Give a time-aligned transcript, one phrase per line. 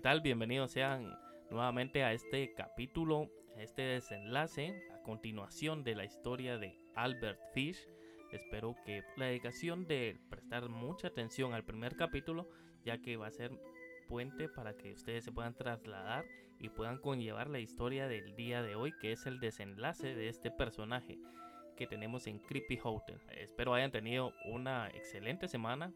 [0.00, 0.22] tal?
[0.22, 1.14] Bienvenidos sean
[1.50, 7.86] nuevamente a este capítulo, a este desenlace, a continuación de la historia de Albert Fish.
[8.32, 12.48] Espero que la dedicación de prestar mucha atención al primer capítulo,
[12.82, 13.50] ya que va a ser
[14.08, 16.24] puente para que ustedes se puedan trasladar
[16.58, 20.50] y puedan conllevar la historia del día de hoy, que es el desenlace de este
[20.50, 21.18] personaje
[21.76, 23.20] que tenemos en Creepy Hotel.
[23.32, 25.92] Espero hayan tenido una excelente semana.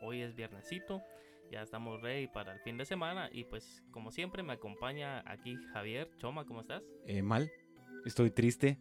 [0.00, 1.02] Hoy es viernesito
[1.50, 5.56] ya estamos ready para el fin de semana y pues como siempre me acompaña aquí
[5.72, 6.10] Javier.
[6.18, 6.82] Choma, ¿cómo estás?
[7.06, 7.50] Eh, mal,
[8.04, 8.78] estoy triste.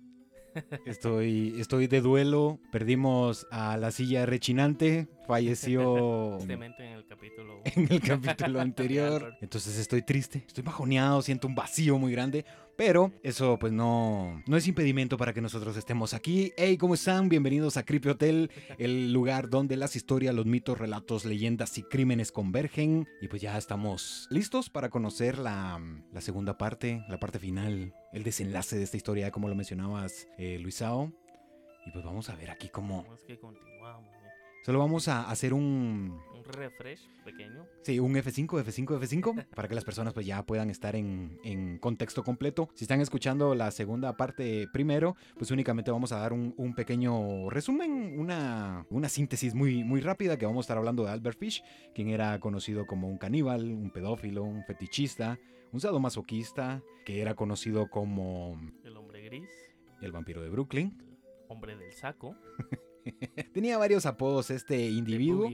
[0.85, 2.59] Estoy, estoy de duelo.
[2.71, 5.07] Perdimos a la silla rechinante.
[5.27, 6.39] Falleció.
[6.47, 7.61] en el capítulo.
[7.65, 9.35] En el capítulo anterior.
[9.41, 10.45] Entonces estoy triste.
[10.47, 11.21] Estoy bajoneado.
[11.21, 12.45] Siento un vacío muy grande.
[12.77, 16.51] Pero eso pues no, no es impedimento para que nosotros estemos aquí.
[16.57, 17.29] Hey, ¿cómo están?
[17.29, 22.33] Bienvenidos a Creepy Hotel, el lugar donde las historias, los mitos, relatos, leyendas y crímenes
[22.33, 23.07] convergen.
[23.21, 25.81] Y pues ya estamos listos para conocer la,
[26.11, 30.59] la segunda parte, la parte final, el desenlace de esta historia, como lo mencionabas, eh,
[30.59, 31.13] Luisao.
[31.85, 33.05] Y pues vamos a ver aquí cómo...
[33.13, 34.09] Es que continuamos.
[34.65, 36.19] Solo vamos a hacer un...
[36.45, 37.65] Refresh pequeño.
[37.81, 41.79] Sí, un F5, F5, F5, para que las personas pues ya puedan estar en, en,
[41.79, 42.69] contexto completo.
[42.75, 47.49] Si están escuchando la segunda parte primero, pues únicamente vamos a dar un, un, pequeño
[47.49, 51.63] resumen, una, una síntesis muy, muy rápida que vamos a estar hablando de Albert Fish,
[51.93, 55.39] quien era conocido como un caníbal, un pedófilo, un fetichista,
[55.71, 58.59] un sadomasoquista, que era conocido como...
[58.83, 59.49] El hombre gris.
[60.01, 60.97] El vampiro de Brooklyn.
[61.47, 62.35] hombre del saco.
[63.53, 65.49] Tenía varios apodos este individuo.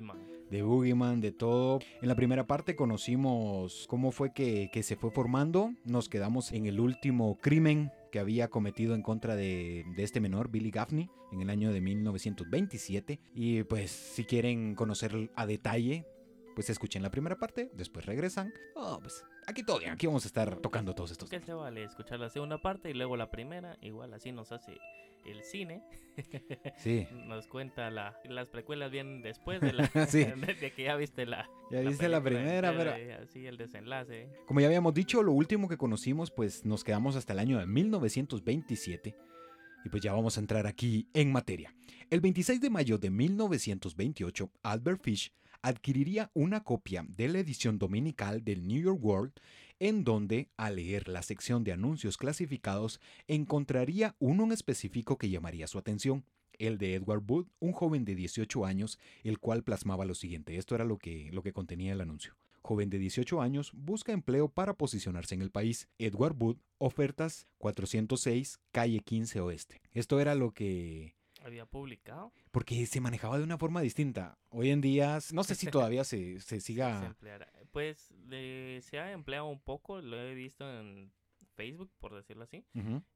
[0.52, 1.80] De Boogeyman, de todo.
[2.02, 5.74] En la primera parte conocimos cómo fue que, se fue formando.
[5.86, 10.52] Nos quedamos en el último crimen que había cometido en contra de, de, este menor,
[10.52, 13.20] Billy Gaffney, en el año de 1927.
[13.34, 16.06] Y pues si quieren conocer a detalle
[16.54, 18.54] pues escuchen la primera parte, después regresan.
[18.76, 21.30] Oh, pues aquí todo bien, aquí vamos a estar tocando todos estos.
[21.30, 23.78] ¿Qué se vale escuchar la segunda parte y luego la primera?
[23.82, 24.78] Igual así nos hace
[25.26, 25.84] el cine.
[26.78, 27.08] Sí.
[27.28, 31.50] nos cuenta la, las precuelas bien después de, la, de, que ya viste la.
[31.70, 32.94] Ya viste la primera, pero.
[33.22, 34.30] Así el desenlace.
[34.46, 37.66] Como ya habíamos dicho, lo último que conocimos, pues nos quedamos hasta el año de
[37.66, 39.16] 1927.
[39.84, 41.74] Y pues ya vamos a entrar aquí en materia.
[42.10, 48.44] El 26 de mayo de 1928, Albert Fish adquiriría una copia de la edición dominical
[48.44, 49.34] del New York World,
[49.80, 55.68] en donde, al leer la sección de anuncios clasificados, encontraría uno en específico que llamaría
[55.68, 56.24] su atención,
[56.60, 60.58] el de Edward Wood, un joven de 18 años, el cual plasmaba lo siguiente.
[60.58, 62.36] Esto era lo que, lo que contenía el anuncio.
[62.62, 65.88] Joven de 18 años, busca empleo para posicionarse en el país.
[65.98, 69.82] Edward Wood, ofertas 406, calle 15 Oeste.
[69.94, 72.32] Esto era lo que había publicado.
[72.52, 74.38] Porque se manejaba de una forma distinta.
[74.50, 77.16] Hoy en día, no sé si todavía se, se siga...
[77.72, 81.12] pues se ha empleado un poco, lo he visto en
[81.56, 82.66] Facebook, por decirlo así,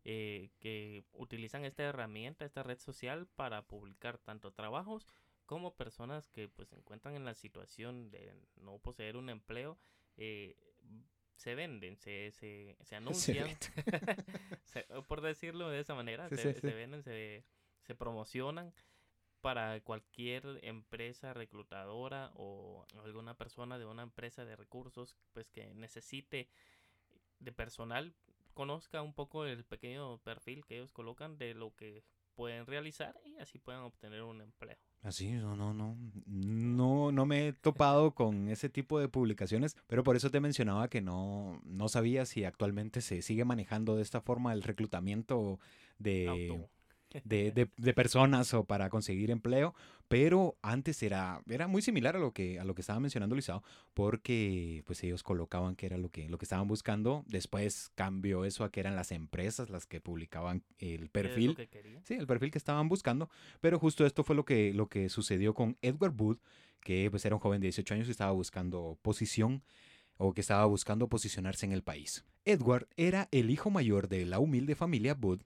[0.03, 5.08] eh, que utilizan esta herramienta, esta red social para publicar tanto trabajos
[5.46, 9.78] como personas que pues se encuentran en la situación de no poseer un empleo.
[10.18, 10.56] Eh,
[11.35, 13.50] se venden, se, se, se anuncian,
[15.08, 17.44] por decirlo de esa manera, se, se venden, se
[17.85, 18.73] se promocionan
[19.41, 26.50] para cualquier empresa reclutadora o alguna persona de una empresa de recursos pues que necesite
[27.40, 28.16] de personal
[28.56, 32.03] conozca un poco el pequeño perfil que ellos colocan de lo que
[32.35, 34.78] pueden realizar y así puedan obtener un empleo.
[35.03, 40.03] Así, no, no, no, no, no me he topado con ese tipo de publicaciones, pero
[40.03, 44.22] por eso te mencionaba que no, no sabía si actualmente se sigue manejando de esta
[44.22, 45.59] forma el reclutamiento
[45.99, 46.67] de,
[47.23, 49.73] de, de, personas o para conseguir empleo,
[50.08, 53.64] pero antes era, era muy similar a lo que, a lo que estaba mencionando Luisao,
[53.94, 58.64] porque pues ellos colocaban que era lo que, lo que estaban buscando, después cambió eso
[58.64, 61.58] a que eran las empresas las que publicaban el perfil,
[62.03, 63.29] sí, el perfil que estaban buscando,
[63.62, 66.38] pero justo esto fue lo que, lo que sucedió con Edward Wood,
[66.82, 69.64] que pues era un joven de 18 años y estaba buscando posición
[70.17, 72.26] o que estaba buscando posicionarse en el país.
[72.46, 75.41] Edward era el hijo mayor de la humilde familia Wood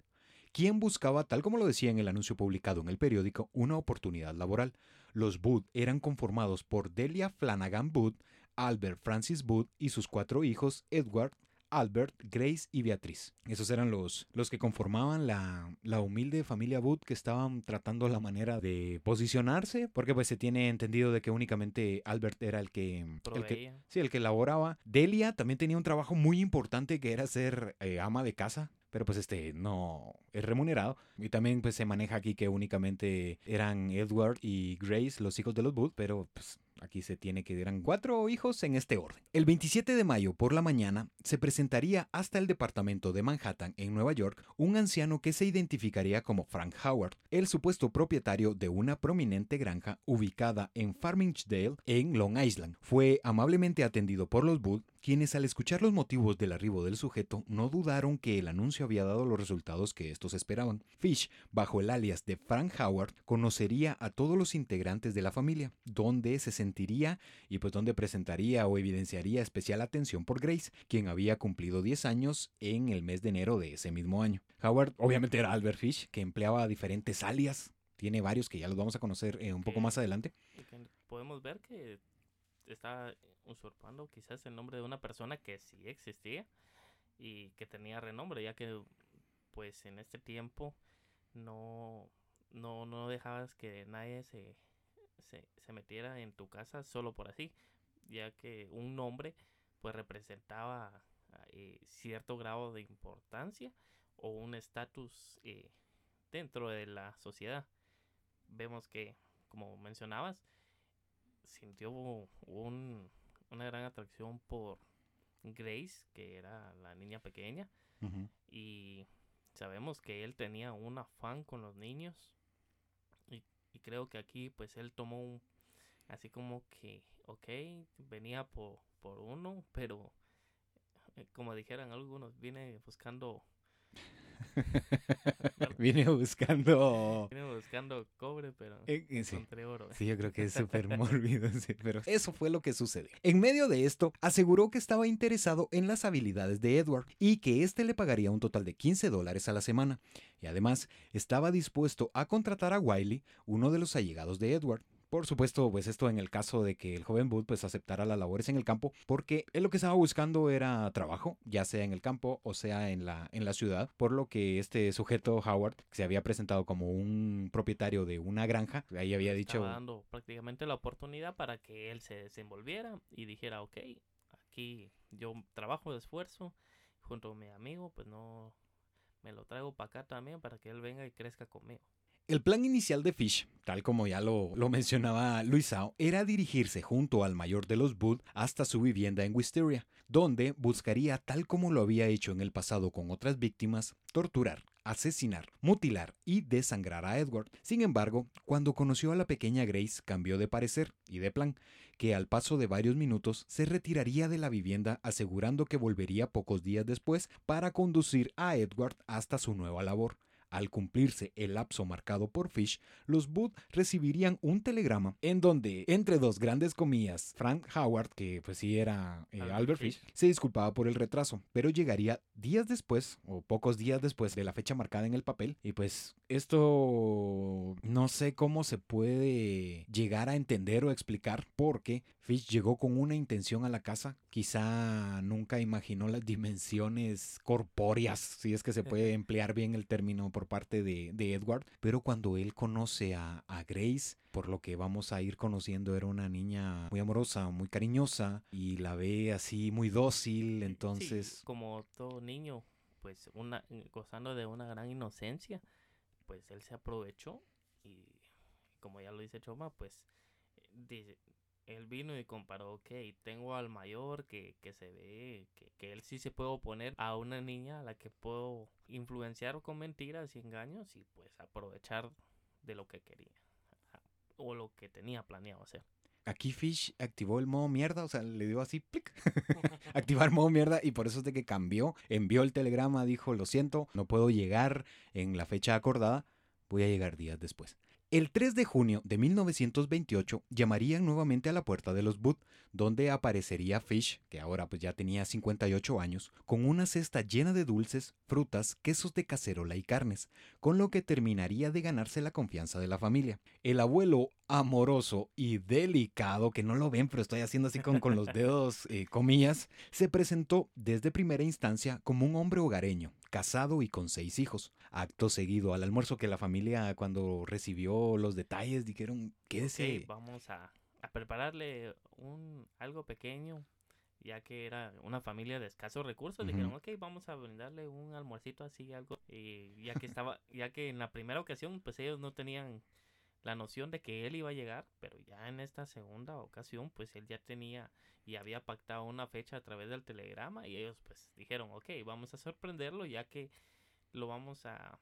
[0.51, 4.33] quien buscaba, tal como lo decía en el anuncio publicado en el periódico, una oportunidad
[4.33, 4.73] laboral.
[5.13, 8.15] Los Booth eran conformados por Delia Flanagan Booth,
[8.55, 11.31] Albert Francis Booth y sus cuatro hijos, Edward,
[11.69, 13.33] Albert, Grace y Beatriz.
[13.45, 18.19] Esos eran los, los que conformaban la, la humilde familia Wood que estaban tratando la
[18.19, 22.99] manera de posicionarse, porque pues se tiene entendido de que únicamente Albert era el que,
[23.35, 24.77] el que sí, el que elaboraba.
[24.83, 29.05] Delia también tenía un trabajo muy importante que era ser eh, ama de casa pero
[29.05, 30.97] pues este no es remunerado.
[31.17, 35.61] Y también pues se maneja aquí que únicamente eran Edward y Grace los hijos de
[35.61, 39.21] los Booth, pero pues aquí se tiene que eran cuatro hijos en este orden.
[39.33, 43.93] El 27 de mayo por la mañana se presentaría hasta el departamento de Manhattan en
[43.93, 48.99] Nueva York un anciano que se identificaría como Frank Howard, el supuesto propietario de una
[48.99, 52.75] prominente granja ubicada en Farmingdale en Long Island.
[52.81, 57.43] Fue amablemente atendido por los Booth quienes al escuchar los motivos del arribo del sujeto
[57.47, 60.83] no dudaron que el anuncio había dado los resultados que estos esperaban.
[60.99, 65.71] Fish, bajo el alias de Frank Howard, conocería a todos los integrantes de la familia,
[65.85, 71.37] donde se sentiría y pues donde presentaría o evidenciaría especial atención por Grace, quien había
[71.37, 74.41] cumplido 10 años en el mes de enero de ese mismo año.
[74.61, 78.95] Howard obviamente era Albert Fish, que empleaba diferentes alias, tiene varios que ya los vamos
[78.95, 80.33] a conocer eh, un poco más adelante.
[81.07, 81.99] Podemos ver que
[82.65, 83.13] está
[83.49, 86.45] usurpando quizás el nombre de una persona que sí existía
[87.17, 88.81] y que tenía renombre, ya que
[89.51, 90.75] pues en este tiempo
[91.33, 92.09] no,
[92.51, 94.55] no, no dejabas que nadie se,
[95.29, 97.51] se, se metiera en tu casa solo por así,
[98.07, 99.35] ya que un nombre
[99.81, 101.03] pues representaba
[101.51, 103.71] eh, cierto grado de importancia
[104.17, 105.71] o un estatus eh,
[106.31, 107.65] dentro de la sociedad.
[108.47, 109.15] Vemos que,
[109.47, 110.37] como mencionabas,
[111.45, 113.11] sintió un,
[113.51, 114.79] una gran atracción por
[115.43, 117.69] Grace, que era la niña pequeña.
[118.47, 119.05] Y
[119.53, 122.33] sabemos que él tenía un afán con los niños.
[123.27, 123.43] Y,
[123.81, 125.41] creo que aquí pues él tomó un...
[126.07, 127.47] Así como que, ok,
[127.97, 130.11] venía por, por uno, pero
[131.15, 133.43] eh, como dijeran algunos, viene buscando
[135.77, 137.27] Vine buscando.
[137.29, 139.89] Vine buscando cobre, pero eh, eh, encontré oro.
[139.97, 141.49] Sí, yo creo que es súper mórbido,
[141.81, 143.09] pero eso fue lo que sucedió.
[143.23, 147.63] En medio de esto, aseguró que estaba interesado en las habilidades de Edward y que
[147.63, 149.99] éste le pagaría un total de 15 dólares a la semana.
[150.41, 155.25] Y además, estaba dispuesto a contratar a Wiley, uno de los allegados de Edward, por
[155.25, 158.49] supuesto, pues esto en el caso de que el joven Booth pues aceptara las labores
[158.49, 162.01] en el campo, porque él lo que estaba buscando era trabajo, ya sea en el
[162.01, 165.95] campo o sea en la, en la ciudad, por lo que este sujeto Howard, que
[165.95, 169.57] se había presentado como un propietario de una granja, ahí había dicho...
[169.57, 173.77] Estaba dando prácticamente la oportunidad para que él se desenvolviera y dijera, ok,
[174.31, 176.53] aquí yo trabajo de esfuerzo
[177.01, 178.53] junto a mi amigo, pues no
[179.23, 181.81] me lo traigo para acá también para que él venga y crezca conmigo.
[182.29, 187.33] El plan inicial de Fish, tal como ya lo, mencionaba Luisao, era dirigirse junto al
[187.33, 192.05] mayor de los Booth hasta su vivienda en Wisteria, donde buscaría, tal como lo había
[192.05, 197.49] hecho en el pasado con otras víctimas, torturar, asesinar, mutilar y desangrar a Edward.
[197.63, 201.55] Sin embargo, cuando conoció a la pequeña Grace, cambió de parecer y de plan,
[201.97, 206.61] que al paso de varios minutos se retiraría de la vivienda asegurando que volvería pocos
[206.61, 210.19] días después para conducir a Edward hasta su nueva labor.
[210.49, 216.17] Al cumplirse el lapso marcado por Fish, los Booth recibirían un telegrama en donde, entre
[216.17, 220.87] dos grandes comillas, Frank Howard, que pues sí era eh, Albert, Fish, se disculpaba por
[220.87, 225.13] el retraso, pero llegaría días después, o pocos días después de la fecha marcada en
[225.13, 231.45] el papel, y pues esto no sé cómo se puede llegar a entender o explicar
[231.55, 238.19] porque Fish llegó con una intención a la casa, quizá nunca imaginó las dimensiones corpóreas,
[238.19, 242.37] si es que se puede emplear bien el término por parte de, Edward, pero cuando
[242.37, 246.99] él conoce a, Grace, por lo que vamos a ir conociendo, era una niña muy
[246.99, 251.41] amorosa, muy cariñosa y la ve así muy dócil, entonces...
[251.45, 252.63] como todo niño,
[253.01, 255.63] pues una, gozando de una gran inocencia,
[256.27, 257.41] pues él se aprovechó
[257.83, 258.05] y
[258.79, 259.99] como ya lo dice Choma, pues
[261.69, 262.89] él vino y comparó, ok,
[263.21, 267.15] tengo al mayor que, que se ve que, que, él sí se puede oponer a
[267.15, 272.11] una niña a la que puedo influenciar con mentiras y engaños y pues aprovechar
[272.63, 273.31] de lo que quería
[274.37, 275.83] o lo que tenía planeado hacer.
[276.25, 279.11] Aquí Fish activó el modo mierda, o sea, le dio así, plic,
[279.93, 283.45] activar modo mierda y por eso es de que cambió, envió el telegrama, dijo, lo
[283.45, 286.25] siento, no puedo llegar en la fecha acordada,
[286.69, 287.77] voy a llegar días después.
[288.11, 292.39] El 3 de junio de 1928 llamarían nuevamente a la puerta de los Booth,
[292.71, 297.65] donde aparecería Fish, que ahora pues ya tenía 58 años, con una cesta llena de
[297.65, 300.27] dulces, frutas, quesos de cacerola y carnes,
[300.59, 303.39] con lo que terminaría de ganarse la confianza de la familia.
[303.61, 308.15] El abuelo amoroso y delicado, que no lo ven, pero estoy haciendo así con, con
[308.15, 313.89] los dedos eh, comillas, se presentó desde primera instancia como un hombre hogareño, casado y
[313.89, 314.73] con seis hijos.
[314.91, 320.03] Acto seguido al almuerzo que la familia cuando recibió los detalles dijeron, quédese.
[320.07, 320.71] vamos a,
[321.11, 323.65] prepararle un algo pequeño,
[324.19, 328.63] ya que era una familia de escasos recursos, dijeron, ok, vamos a brindarle un almuercito
[328.63, 332.33] así, algo, y ya que estaba, ya que en la primera ocasión, pues ellos no
[332.33, 332.81] tenían
[333.43, 337.15] la noción de que él iba a llegar, pero ya en esta segunda ocasión, pues
[337.15, 337.91] él ya tenía
[338.25, 342.33] y había pactado una fecha a través del telegrama y ellos pues dijeron, ok, vamos
[342.33, 343.51] a sorprenderlo ya que
[344.11, 344.99] lo vamos a,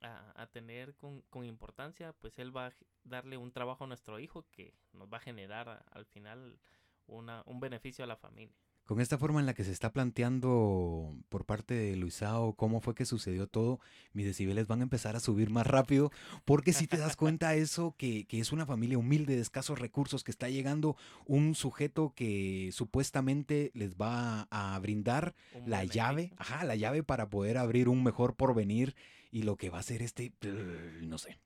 [0.00, 2.72] a, tener con, con, importancia, pues él va a
[3.04, 6.58] darle un trabajo a nuestro hijo que nos va a generar al final
[7.06, 11.14] una, un beneficio a la familia con esta forma en la que se está planteando
[11.28, 13.80] por parte de Luisao cómo fue que sucedió todo,
[14.12, 16.12] mis decibeles van a empezar a subir más rápido,
[16.44, 20.22] porque si te das cuenta eso, que, que, es una familia humilde de escasos recursos,
[20.22, 25.34] que está llegando un sujeto que supuestamente les va a brindar
[25.66, 28.94] la llave, ajá, la llave para poder abrir un mejor porvenir
[29.32, 30.32] y lo que va a ser este,
[31.02, 31.38] no sé.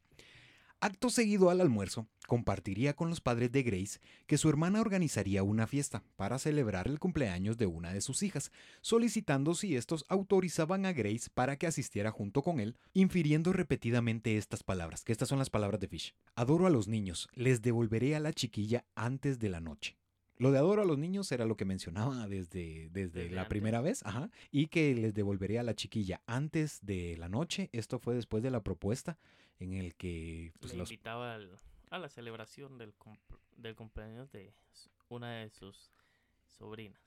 [0.82, 5.66] Acto seguido al almuerzo, compartiría con los padres de Grace que su hermana organizaría una
[5.66, 10.94] fiesta para celebrar el cumpleaños de una de sus hijas, solicitando si estos autorizaban a
[10.94, 15.50] Grace para que asistiera junto con él, infiriendo repetidamente estas palabras, que estas son las
[15.50, 16.14] palabras de Fish.
[16.34, 19.98] Adoro a los niños, les devolveré a la chiquilla antes de la noche.
[20.38, 24.00] Lo de adoro a los niños era lo que mencionaba desde, desde, la primera vez,
[24.06, 27.68] ajá, y que les devolveré a la chiquilla antes de la noche.
[27.74, 29.18] Esto fue después de la propuesta
[29.60, 31.38] en el que pues, Le invitaba
[31.90, 32.92] a la celebración del,
[33.56, 34.52] del cumpleaños de
[35.08, 35.92] una de sus
[36.46, 37.00] sobrinas.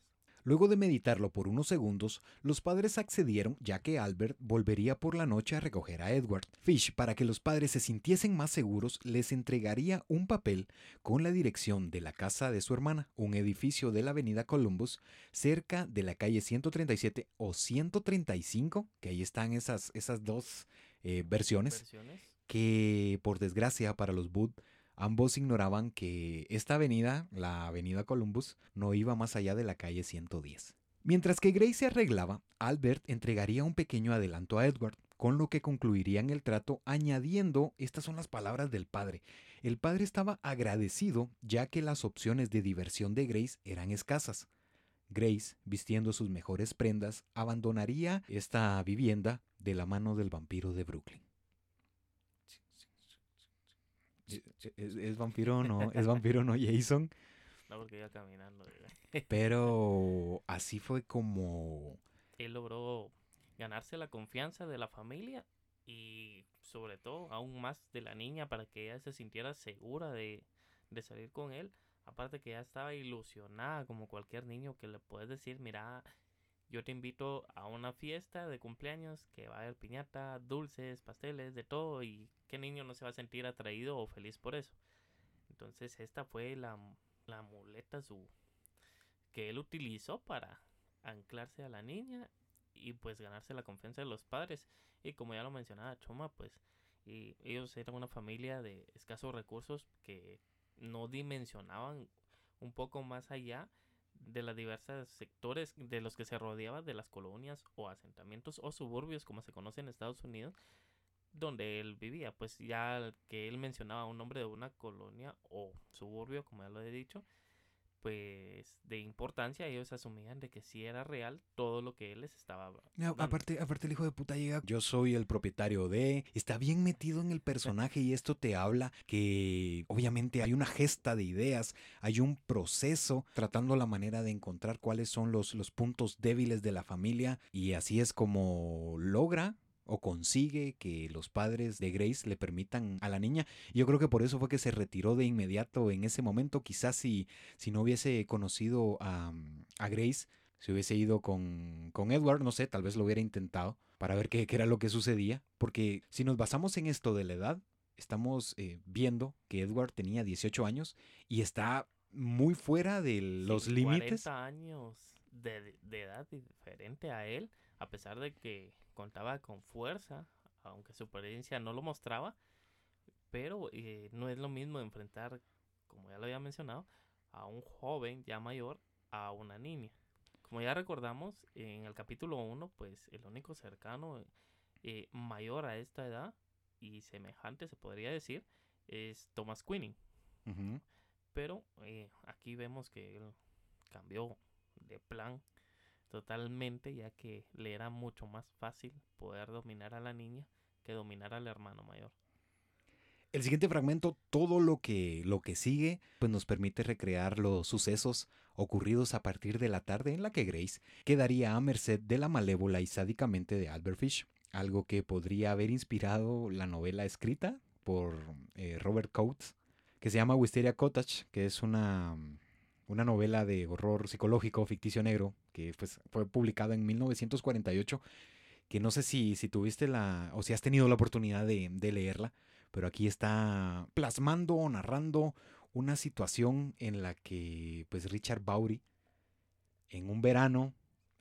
[0.46, 5.26] Luego de meditarlo por unos segundos, los padres accedieron ya que Albert volvería por la
[5.26, 6.44] noche a recoger a Edward.
[6.62, 10.68] Fish, para que los padres se sintiesen más seguros, les entregaría un papel
[11.02, 15.00] con la dirección de la casa de su hermana, un edificio de la avenida Columbus,
[15.32, 20.68] cerca de la calle 137 o 135, que ahí están esas, esas dos
[21.04, 21.86] eh, versiones,
[22.48, 24.62] que por desgracia para los Booth
[24.96, 30.04] ambos ignoraban que esta avenida, la avenida Columbus, no iba más allá de la calle
[30.04, 30.76] 110.
[31.04, 35.62] Mientras que Grace se arreglaba, Albert entregaría un pequeño adelanto a Edward, con lo que
[35.62, 39.24] concluirían el trato añadiendo, estas son las palabras del padre,
[39.62, 44.48] el padre estaba agradecido ya que las opciones de diversión de Grace eran escasas.
[45.10, 51.22] Grace, vistiendo sus mejores prendas, abandonaría esta vivienda de la mano del vampiro de Brooklyn.
[54.28, 55.92] ¿Es, vampiro o no?
[55.92, 57.10] ¿Es vampiro no Jason?
[57.70, 58.66] No, porque iba caminando.
[59.30, 61.98] Pero así fue como...
[62.38, 63.12] Él logró
[63.58, 65.44] ganarse la confianza de la familia
[65.88, 70.44] y sobre todo aún más de la niña para que ella se sintiera segura de,
[70.92, 71.72] de salir con él.
[72.06, 76.04] Aparte que ya estaba ilusionada como cualquier niño que le puedes decir, mira,
[76.74, 81.54] yo te invito a una fiesta de cumpleaños que va a haber piñata, dulces, pasteles,
[81.54, 84.76] de todo y qué niño no se va a sentir atraído o feliz por eso.
[85.52, 86.80] Entonces esta fue la,
[87.28, 88.28] la muleta su,
[89.32, 90.64] que él utilizó para
[91.04, 92.28] anclarse a la niña
[92.74, 94.68] y pues ganarse la confianza de los padres.
[95.04, 96.60] Y como ya lo mencionaba Choma, pues
[97.06, 100.40] y ellos eran una familia de escasos recursos que
[100.78, 102.10] no dimensionaban
[102.60, 103.70] un poco más allá
[104.26, 108.72] de los diversos sectores de los que se rodeaba de las colonias o asentamientos o
[108.72, 110.56] suburbios como se conoce en Estados Unidos
[111.34, 112.32] donde él vivía.
[112.32, 116.82] Pues ya que él mencionaba un nombre de una colonia o suburbio como ya lo
[116.82, 117.24] he dicho
[118.04, 122.36] pues de importancia ellos asumían de que sí era real todo lo que él les
[122.36, 122.70] estaba
[123.18, 127.22] aparte aparte el hijo de puta llega yo soy el propietario de está bien metido
[127.22, 132.20] en el personaje y esto te habla que obviamente hay una gesta de ideas hay
[132.20, 136.84] un proceso tratando la manera de encontrar cuáles son los los puntos débiles de la
[136.84, 139.56] familia y así es como logra
[139.86, 143.46] o consigue que los padres de Grace le permitan a la niña.
[143.74, 146.64] Yo creo que por eso fue que se retiró de inmediato en ese momento.
[146.64, 149.34] Quizás si, si no hubiese conocido a,
[149.80, 150.28] a Grace,
[150.60, 154.30] se hubiese ido con, con, Edward, no sé, tal vez lo hubiera intentado para ver
[154.30, 155.44] qué, qué, era lo que sucedía.
[155.58, 157.62] Porque si nos basamos en esto de la edad,
[157.98, 160.96] estamos eh, viendo que Edward tenía 18 años
[161.28, 164.24] y está muy fuera de los límites.
[164.24, 167.50] 40 años de, de edad diferente a él,
[167.80, 170.26] a pesar de que contaba con fuerza,
[170.64, 172.36] aunque su apariencia no lo mostraba,
[173.32, 175.42] pero eh, no es lo mismo enfrentar,
[175.88, 176.86] como ya lo había mencionado,
[177.32, 178.80] a un joven ya mayor
[179.12, 179.92] a una niña.
[180.42, 184.24] Como ya recordamos, en el capítulo 1, pues el único cercano
[184.84, 186.36] eh, mayor a esta edad
[186.80, 188.46] y semejante, se podría decir,
[188.88, 189.96] es Thomas Queening.
[191.34, 193.34] Pero eh, aquí vemos que él
[193.90, 194.38] cambió
[194.76, 195.42] de plan
[196.14, 200.46] totalmente, ya que le era mucho más fácil poder dominar a la niña
[200.84, 202.12] que dominar al hermano mayor.
[203.32, 208.30] El siguiente fragmento, todo lo que, lo que sigue, pues nos permite recrear los sucesos
[208.56, 212.30] ocurridos a partir de la tarde en la que Grace quedaría a merced de la
[212.30, 218.20] malévola y sádicamente de Albert Fish, algo que podría haber inspirado la novela escrita por
[218.54, 219.56] eh, Robert Coates,
[220.00, 222.16] que se llama Wisteria Cottage, que es una,
[222.94, 228.02] una novela de horror psicológico ficticio negro, que pues, fue publicada en 1948,
[228.70, 231.92] que no sé si, si tuviste la, o si has tenido la oportunidad de, de
[231.92, 232.34] leerla,
[232.72, 235.36] pero aquí está plasmando o narrando
[235.74, 238.82] una situación en la que pues Richard Bowry
[239.90, 240.74] en un verano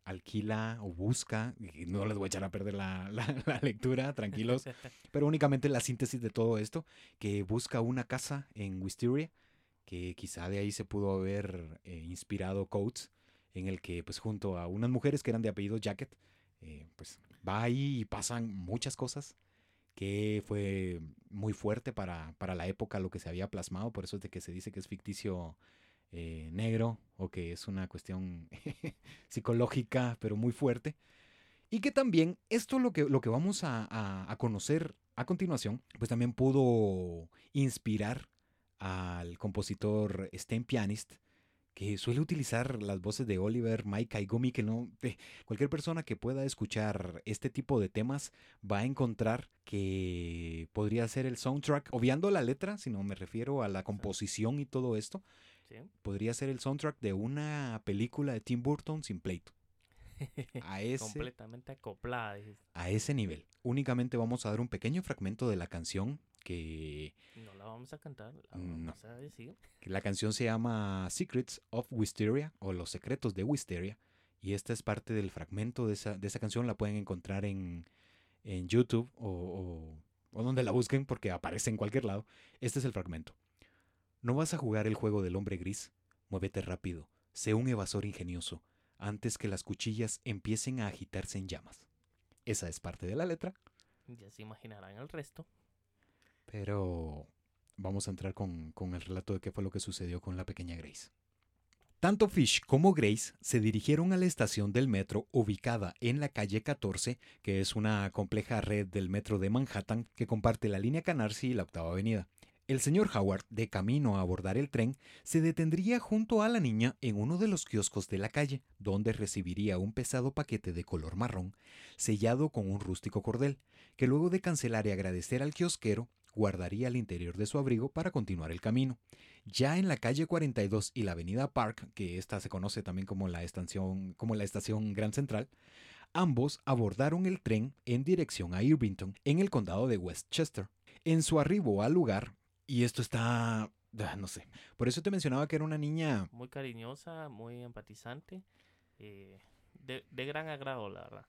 [0.05, 3.11] alquila o busca, y no les voy a echar a perder la,
[3.62, 4.64] lectura, tranquilos,
[5.11, 6.85] pero únicamente la síntesis de todo esto,
[7.19, 9.31] que busca una casa en Wisteria,
[9.92, 13.11] que quizá de ahí se pudo haber eh, inspirado Coates,
[13.52, 16.16] en el que pues junto a unas mujeres que eran de apellido Jacket,
[16.62, 19.37] eh, pues va ahí y pasan muchas cosas
[19.94, 24.22] que fue muy fuerte para, la época lo que se había plasmado, por eso es
[24.22, 25.58] de que se dice que es ficticio
[26.11, 28.49] eh, negro o que es una cuestión
[29.28, 30.96] psicológica, pero muy fuerte.
[31.68, 33.87] Y que también esto lo que, lo que vamos a,
[34.32, 38.30] a conocer a continuación, pues también pudo inspirar
[38.82, 41.12] al compositor Sten Pianist
[41.74, 44.90] que suele utilizar las voces de Oliver, Mike Aigumi, que no,
[45.46, 48.32] cualquier persona que pueda escuchar este tipo de temas
[48.68, 53.62] va a encontrar que podría ser el soundtrack, obviando la letra, si no me refiero
[53.62, 55.22] a la composición y todo esto,
[56.02, 59.52] podría ser el soundtrack de una película de Tim Burton sin pleito.
[60.62, 62.37] A ese, Completamente acoplada.
[62.75, 63.45] A ese nivel.
[63.62, 67.14] Únicamente vamos a dar un pequeño fragmento de la canción que...
[67.37, 69.57] No la vamos a cantar, la vamos a decir.
[69.83, 73.99] La canción se llama Secrets of Wisteria o Los Secretos de Wisteria.
[74.41, 76.67] Y esta es parte del fragmento de esa, de esa canción.
[76.67, 77.89] La pueden encontrar en,
[78.43, 79.97] en YouTube o,
[80.32, 82.26] o donde la busquen porque aparece en cualquier lado.
[82.61, 83.35] Este es el fragmento.
[84.21, 85.93] No vas a jugar el juego del hombre gris.
[86.28, 87.08] Muévete rápido.
[87.32, 88.63] Sé un evasor ingenioso
[89.02, 91.80] antes que las cuchillas empiecen a agitarse en llamas.
[92.45, 93.52] Esa es parte de la letra.
[94.06, 95.47] Ya se imaginarán el resto.
[96.47, 97.26] Pero
[97.76, 100.76] vamos a entrar con, el relato de qué fue lo que sucedió con la pequeña
[100.76, 101.10] Grace.
[102.00, 106.62] Tanto Fish como Grace se dirigieron a la estación del metro ubicada en la calle
[106.62, 111.50] 14, que es una compleja red del metro de Manhattan que comparte la línea Canarsie
[111.50, 112.28] y la Octava Avenida.
[112.73, 116.97] El señor Howard, de camino a abordar el tren, se detendría junto a la niña
[117.02, 121.15] en uno de los kioscos de la calle, donde recibiría un pesado paquete de color
[121.15, 121.54] marrón,
[121.99, 123.58] sellado con un rústico cordel,
[123.97, 128.11] que luego de cancelar y agradecer al kiosquero, guardaría al interior de su abrigo para
[128.11, 128.99] continuar el camino.
[129.45, 133.28] Ya en la calle 42 y la avenida Park, que esta se conoce también como
[133.28, 135.50] la estación, como la estación Grand Central,
[136.15, 140.69] ambos abordaron el tren en dirección a Irvington, en el condado de Westchester.
[141.04, 142.32] En su arribo al lugar,
[142.73, 143.65] y esto está,
[143.99, 146.26] ah, no sé, por eso te mencionaba que era una niña...
[146.32, 148.43] Muy cariñosa, muy empatizante,
[148.99, 149.39] eh,
[149.75, 151.26] de, de gran agrado, la verdad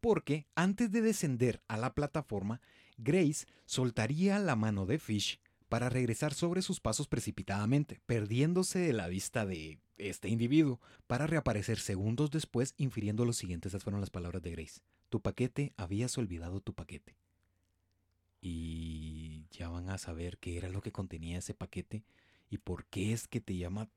[0.00, 2.60] porque antes de descender a la plataforma,
[2.98, 9.08] Grace soltaría la mano de Fish para regresar sobre sus pasos precipitadamente, perdiéndose de la
[9.08, 14.42] vista de este individuo, para reaparecer segundos después infiriendo lo siguiente, esas fueron las palabras
[14.42, 14.82] de Grace.
[15.08, 17.16] Tu paquete, habías olvidado tu paquete.
[18.42, 19.23] Y
[19.58, 22.04] ya van a saber qué era lo que contenía ese paquete
[22.50, 23.88] y por qué es que te llama,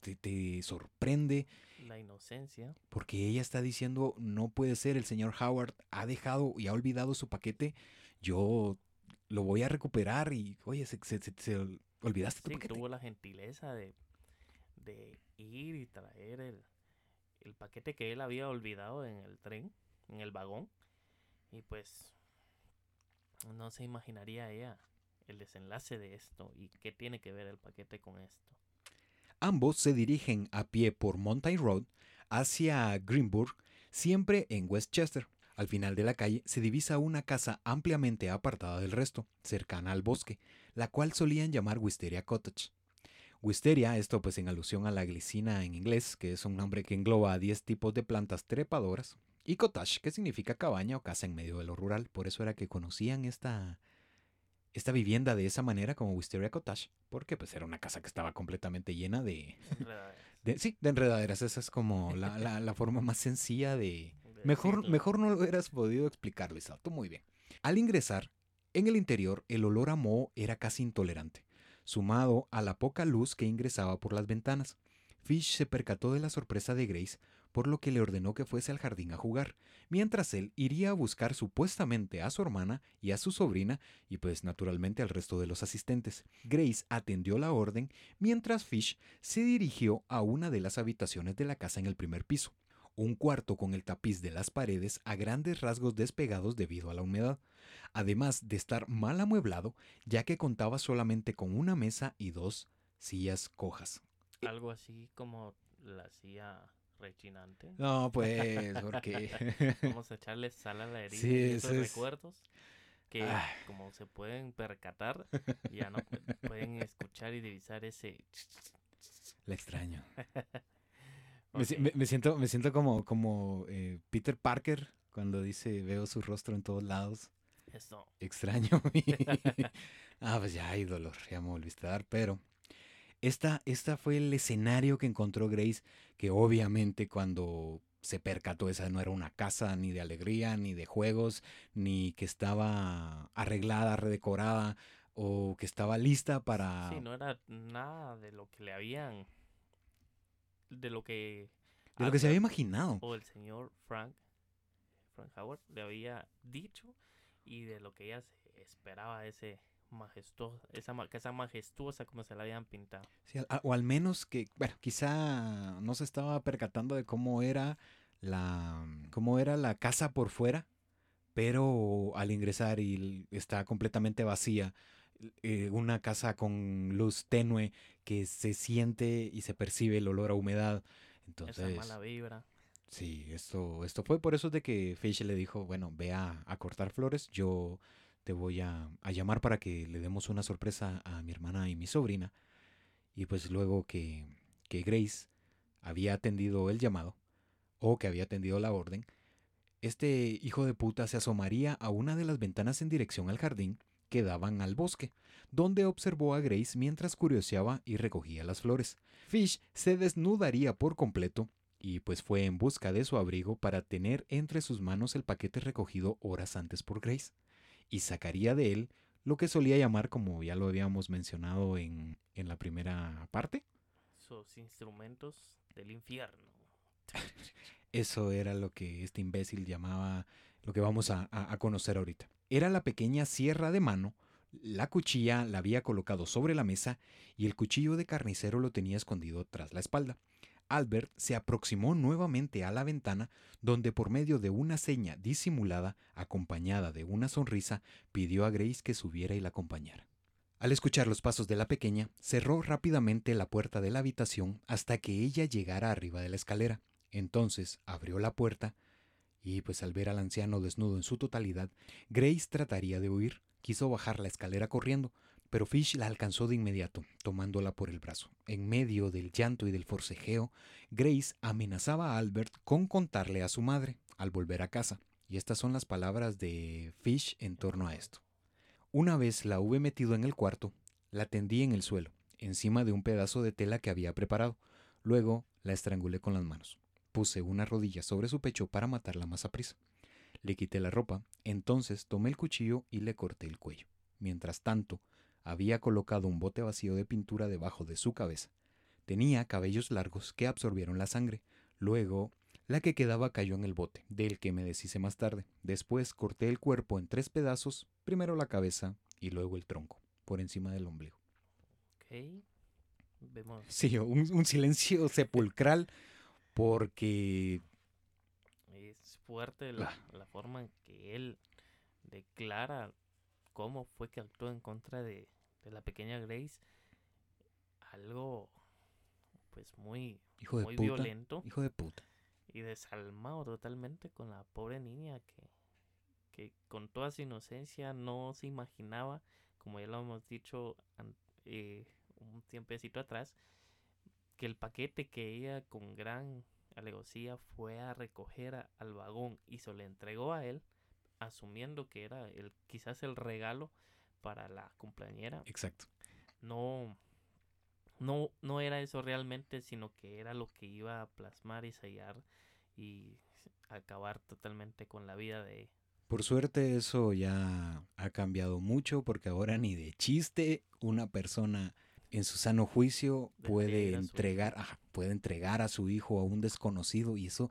[0.00, 1.46] te, te sorprende.
[1.86, 2.74] La inocencia.
[2.88, 7.14] Porque ella está diciendo, no puede ser, el señor Howard ha dejado y ha olvidado
[7.14, 7.74] su paquete
[8.22, 8.78] yo
[9.28, 10.96] lo voy a recuperar y, oye, se,
[12.00, 13.94] olvidaste tu sí, tuvo la gentileza de,
[15.36, 16.64] ir y traer el,
[17.40, 19.72] el paquete que él había olvidado en el tren,
[20.08, 20.70] en el vagón.
[21.50, 22.11] Y pues
[23.44, 24.78] no se imaginaría ella
[25.26, 28.42] el desenlace de esto y qué tiene que ver el paquete con esto.
[29.40, 31.82] Ambos se dirigen a pie por Mountain Road
[32.28, 33.54] hacia Greenburg,
[33.90, 35.26] siempre en Westchester.
[35.56, 40.02] Al final de la calle se divisa una casa ampliamente apartada del resto, cercana al
[40.02, 40.38] bosque,
[40.74, 42.70] la cual solían llamar Wisteria Cottage.
[43.42, 46.94] Wisteria, esto pues en alusión a la glicina en inglés, que es un nombre que
[46.94, 51.34] engloba a 10 tipos de plantas trepadoras, y cottage, que significa cabaña o casa en
[51.34, 53.80] medio de lo rural, por eso era que conocían esta,
[54.72, 58.32] esta vivienda de esa manera como Wisteria Cottage, porque pues era una casa que estaba
[58.32, 59.56] completamente llena de...
[60.44, 61.42] de sí, de enredaderas.
[61.42, 64.14] Esa es como la, la, forma más sencilla de...
[64.44, 66.76] Mejor, mejor no lo hubieras podido explicar, Luisa.
[66.78, 67.22] Tú muy bien.
[67.62, 68.32] Al ingresar,
[68.74, 71.44] en el interior el olor a moho era casi intolerante,
[71.84, 74.76] sumado a la poca luz que ingresaba por las ventanas.
[75.20, 77.18] Fish se percató de la sorpresa de Grace,
[77.52, 79.54] por lo que le ordenó que fuese al jardín a jugar,
[79.88, 84.42] mientras él iría a buscar supuestamente a su hermana y a su sobrina y pues
[84.42, 86.24] naturalmente al resto de los asistentes.
[86.44, 91.56] Grace atendió la orden mientras Fish se dirigió a una de las habitaciones de la
[91.56, 92.52] casa en el primer piso,
[92.96, 97.02] un cuarto con el tapiz de las paredes a grandes rasgos despegados debido a la
[97.02, 97.38] humedad,
[97.92, 103.48] además de estar mal amueblado ya que contaba solamente con una mesa y dos sillas
[103.48, 104.02] cojas.
[104.42, 106.66] Algo así como la silla
[107.02, 107.74] rechinante.
[107.76, 109.30] No, pues, porque...
[109.82, 112.42] Vamos a echarle sal a la herida sí, esos recuerdos
[113.10, 113.28] que,
[113.66, 115.26] como se pueden percatar,
[115.70, 115.98] ya no
[116.40, 118.24] pueden escuchar y divisar ese...
[119.46, 120.04] La extraño.
[121.52, 126.62] me, siento, me siento como, como eh, Peter Parker cuando dice veo su rostro en
[126.62, 127.30] todos lados.
[127.72, 128.06] Eso.
[128.20, 128.80] Extraño.
[130.20, 132.38] ah, pues ya hay dolor, ya me volviste a dar, pero
[133.22, 135.82] esta, esta fue el escenario que encontró Grace,
[136.18, 140.86] que obviamente cuando se percató esa no era una casa ni de alegría, ni de
[140.86, 144.76] juegos, ni que estaba arreglada, redecorada
[145.14, 146.90] o que estaba lista para...
[146.90, 149.26] Sí, no era nada de lo que le habían...
[150.68, 151.48] De lo que...
[151.98, 152.98] De lo que se había imaginado.
[153.02, 154.14] O el señor Frank,
[155.14, 156.92] Frank Howard le había dicho
[157.44, 159.60] y de lo que ella se esperaba ese
[159.92, 163.04] majestuosa, esa casa majestuosa como se la habían pintado.
[163.62, 167.78] o al menos que, bueno, quizá no se estaba percatando de cómo era
[168.20, 170.66] la, cómo era la casa por fuera,
[171.34, 174.74] pero al ingresar y está completamente vacía,
[175.42, 177.72] eh, una casa con luz tenue
[178.04, 180.82] que se siente y se percibe el olor a humedad.
[181.26, 182.44] Entonces, Esa mala vibra.
[182.88, 186.56] Sí, esto, esto fue por eso de que Fish le dijo, bueno, ve a, a
[186.58, 187.80] cortar flores, yo
[188.24, 191.86] te voy a, llamar para que le demos una sorpresa a mi hermana y mi
[191.86, 192.32] sobrina.
[193.14, 194.24] Y pues luego que,
[194.68, 195.26] que Grace
[195.80, 197.16] había atendido el llamado,
[197.78, 199.04] o que había atendido la orden,
[199.80, 203.78] este hijo de puta se asomaría a una de las ventanas en dirección al jardín
[204.08, 205.10] que daban al bosque,
[205.50, 208.96] donde observó a Grace mientras curioseaba y recogía las flores.
[209.26, 211.48] Fish se desnudaría por completo
[211.80, 215.58] y pues fue en busca de su abrigo para tener entre sus manos el paquete
[215.58, 217.32] recogido horas antes por Grace
[217.92, 218.88] y sacaría de él
[219.22, 223.64] lo que solía llamar, como ya lo habíamos mencionado en, en la primera parte.
[224.18, 225.36] Esos instrumentos
[225.74, 226.48] del infierno.
[227.92, 230.26] Eso era lo que este imbécil llamaba,
[230.62, 232.30] lo que vamos a, a, conocer ahorita.
[232.48, 234.14] Era la pequeña sierra de mano,
[234.62, 236.98] la cuchilla la había colocado sobre la mesa
[237.36, 240.16] y el cuchillo de carnicero lo tenía escondido tras la espalda.
[240.72, 243.28] Albert se aproximó nuevamente a la ventana,
[243.60, 248.94] donde por medio de una seña disimulada, acompañada de una sonrisa, pidió a Grace que
[248.94, 250.08] subiera y la acompañara.
[250.58, 254.96] Al escuchar los pasos de la pequeña, cerró rápidamente la puerta de la habitación hasta
[254.96, 256.80] que ella llegara arriba de la escalera.
[257.10, 258.74] Entonces abrió la puerta
[259.42, 261.68] y, pues al ver al anciano desnudo en su totalidad,
[262.08, 263.42] Grace trataría de huir.
[263.60, 265.12] Quiso bajar la escalera corriendo,
[265.52, 268.30] pero Fish la alcanzó de inmediato, tomándola por el brazo.
[268.46, 270.50] En medio del llanto y del forcejeo,
[270.90, 275.58] Grace amenazaba a Albert con contarle a su madre al volver a casa, y estas
[275.58, 278.22] son las palabras de Fish en torno a esto.
[278.92, 280.72] Una vez la hube metido en el cuarto,
[281.10, 284.56] la tendí en el suelo, encima de un pedazo de tela que había preparado.
[285.02, 286.78] Luego la estrangulé con las manos.
[287.12, 289.76] Puse una rodilla sobre su pecho para matarla más a prisa.
[290.40, 293.86] Le quité la ropa, entonces tomé el cuchillo y le corté el cuello.
[294.18, 295.02] Mientras tanto,
[295.44, 298.50] había colocado un bote vacío de pintura debajo de su cabeza.
[299.04, 301.42] Tenía cabellos largos que absorbieron la sangre.
[301.78, 302.32] Luego,
[302.68, 305.44] la que quedaba cayó en el bote, del que me deshice más tarde.
[305.62, 310.40] Después corté el cuerpo en tres pedazos, primero la cabeza y luego el tronco, por
[310.40, 311.18] encima del ombligo.
[311.96, 312.42] Ok.
[313.20, 313.64] Vemos.
[313.68, 315.88] Sí, un, silencio sepulcral
[316.54, 317.62] porque...
[318.72, 321.38] Es fuerte la, la forma en que él
[322.04, 322.92] declara
[323.52, 325.28] cómo fue que actuó en contra de,
[325.64, 326.60] la pequeña Grace.
[327.92, 328.50] Algo,
[329.50, 331.42] pues muy, hijo de muy violento.
[331.44, 332.02] Hijo de puta.
[332.52, 335.50] Y desalmado totalmente con la pobre niña que,
[336.32, 339.22] que con toda su inocencia no se imaginaba,
[339.58, 340.76] como ya lo hemos dicho
[341.44, 341.86] eh,
[342.16, 343.34] un tiempecito atrás,
[344.36, 349.74] que el paquete que ella con gran alegocía fue a recoger al vagón y se
[349.74, 350.62] le entregó a él
[351.24, 353.70] asumiendo que era el, quizás el regalo
[354.20, 355.42] para la cumpleañera.
[355.46, 355.86] Exacto.
[356.40, 356.96] No,
[357.98, 362.22] no, no era eso realmente, sino que era lo que iba a plasmar y sellar
[362.76, 363.18] y
[363.68, 365.70] acabar totalmente con la vida de...
[366.08, 371.74] Por suerte eso ya ha cambiado mucho porque ahora ni de chiste una persona
[372.10, 374.54] en su sano juicio puede entregar,
[374.92, 377.50] puede entregar a su hijo a un desconocido y eso,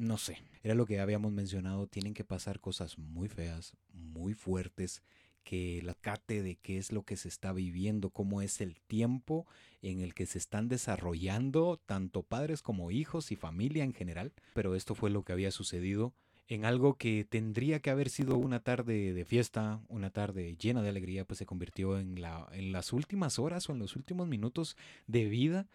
[0.00, 5.02] no sé, era lo que habíamos mencionado, tienen que pasar cosas muy feas, muy fuertes,
[5.44, 9.46] que la cate de qué es lo que se está viviendo, cómo es el tiempo
[9.82, 14.74] en el que se están desarrollando tanto padres como hijos y familia en general, pero
[14.74, 16.14] esto fue lo que había sucedido
[16.48, 20.88] en algo que tendría que haber sido una tarde de fiesta, una tarde llena de
[20.88, 24.76] alegría, pues se convirtió en, la, en las últimas horas o en los últimos minutos
[25.06, 25.68] de vida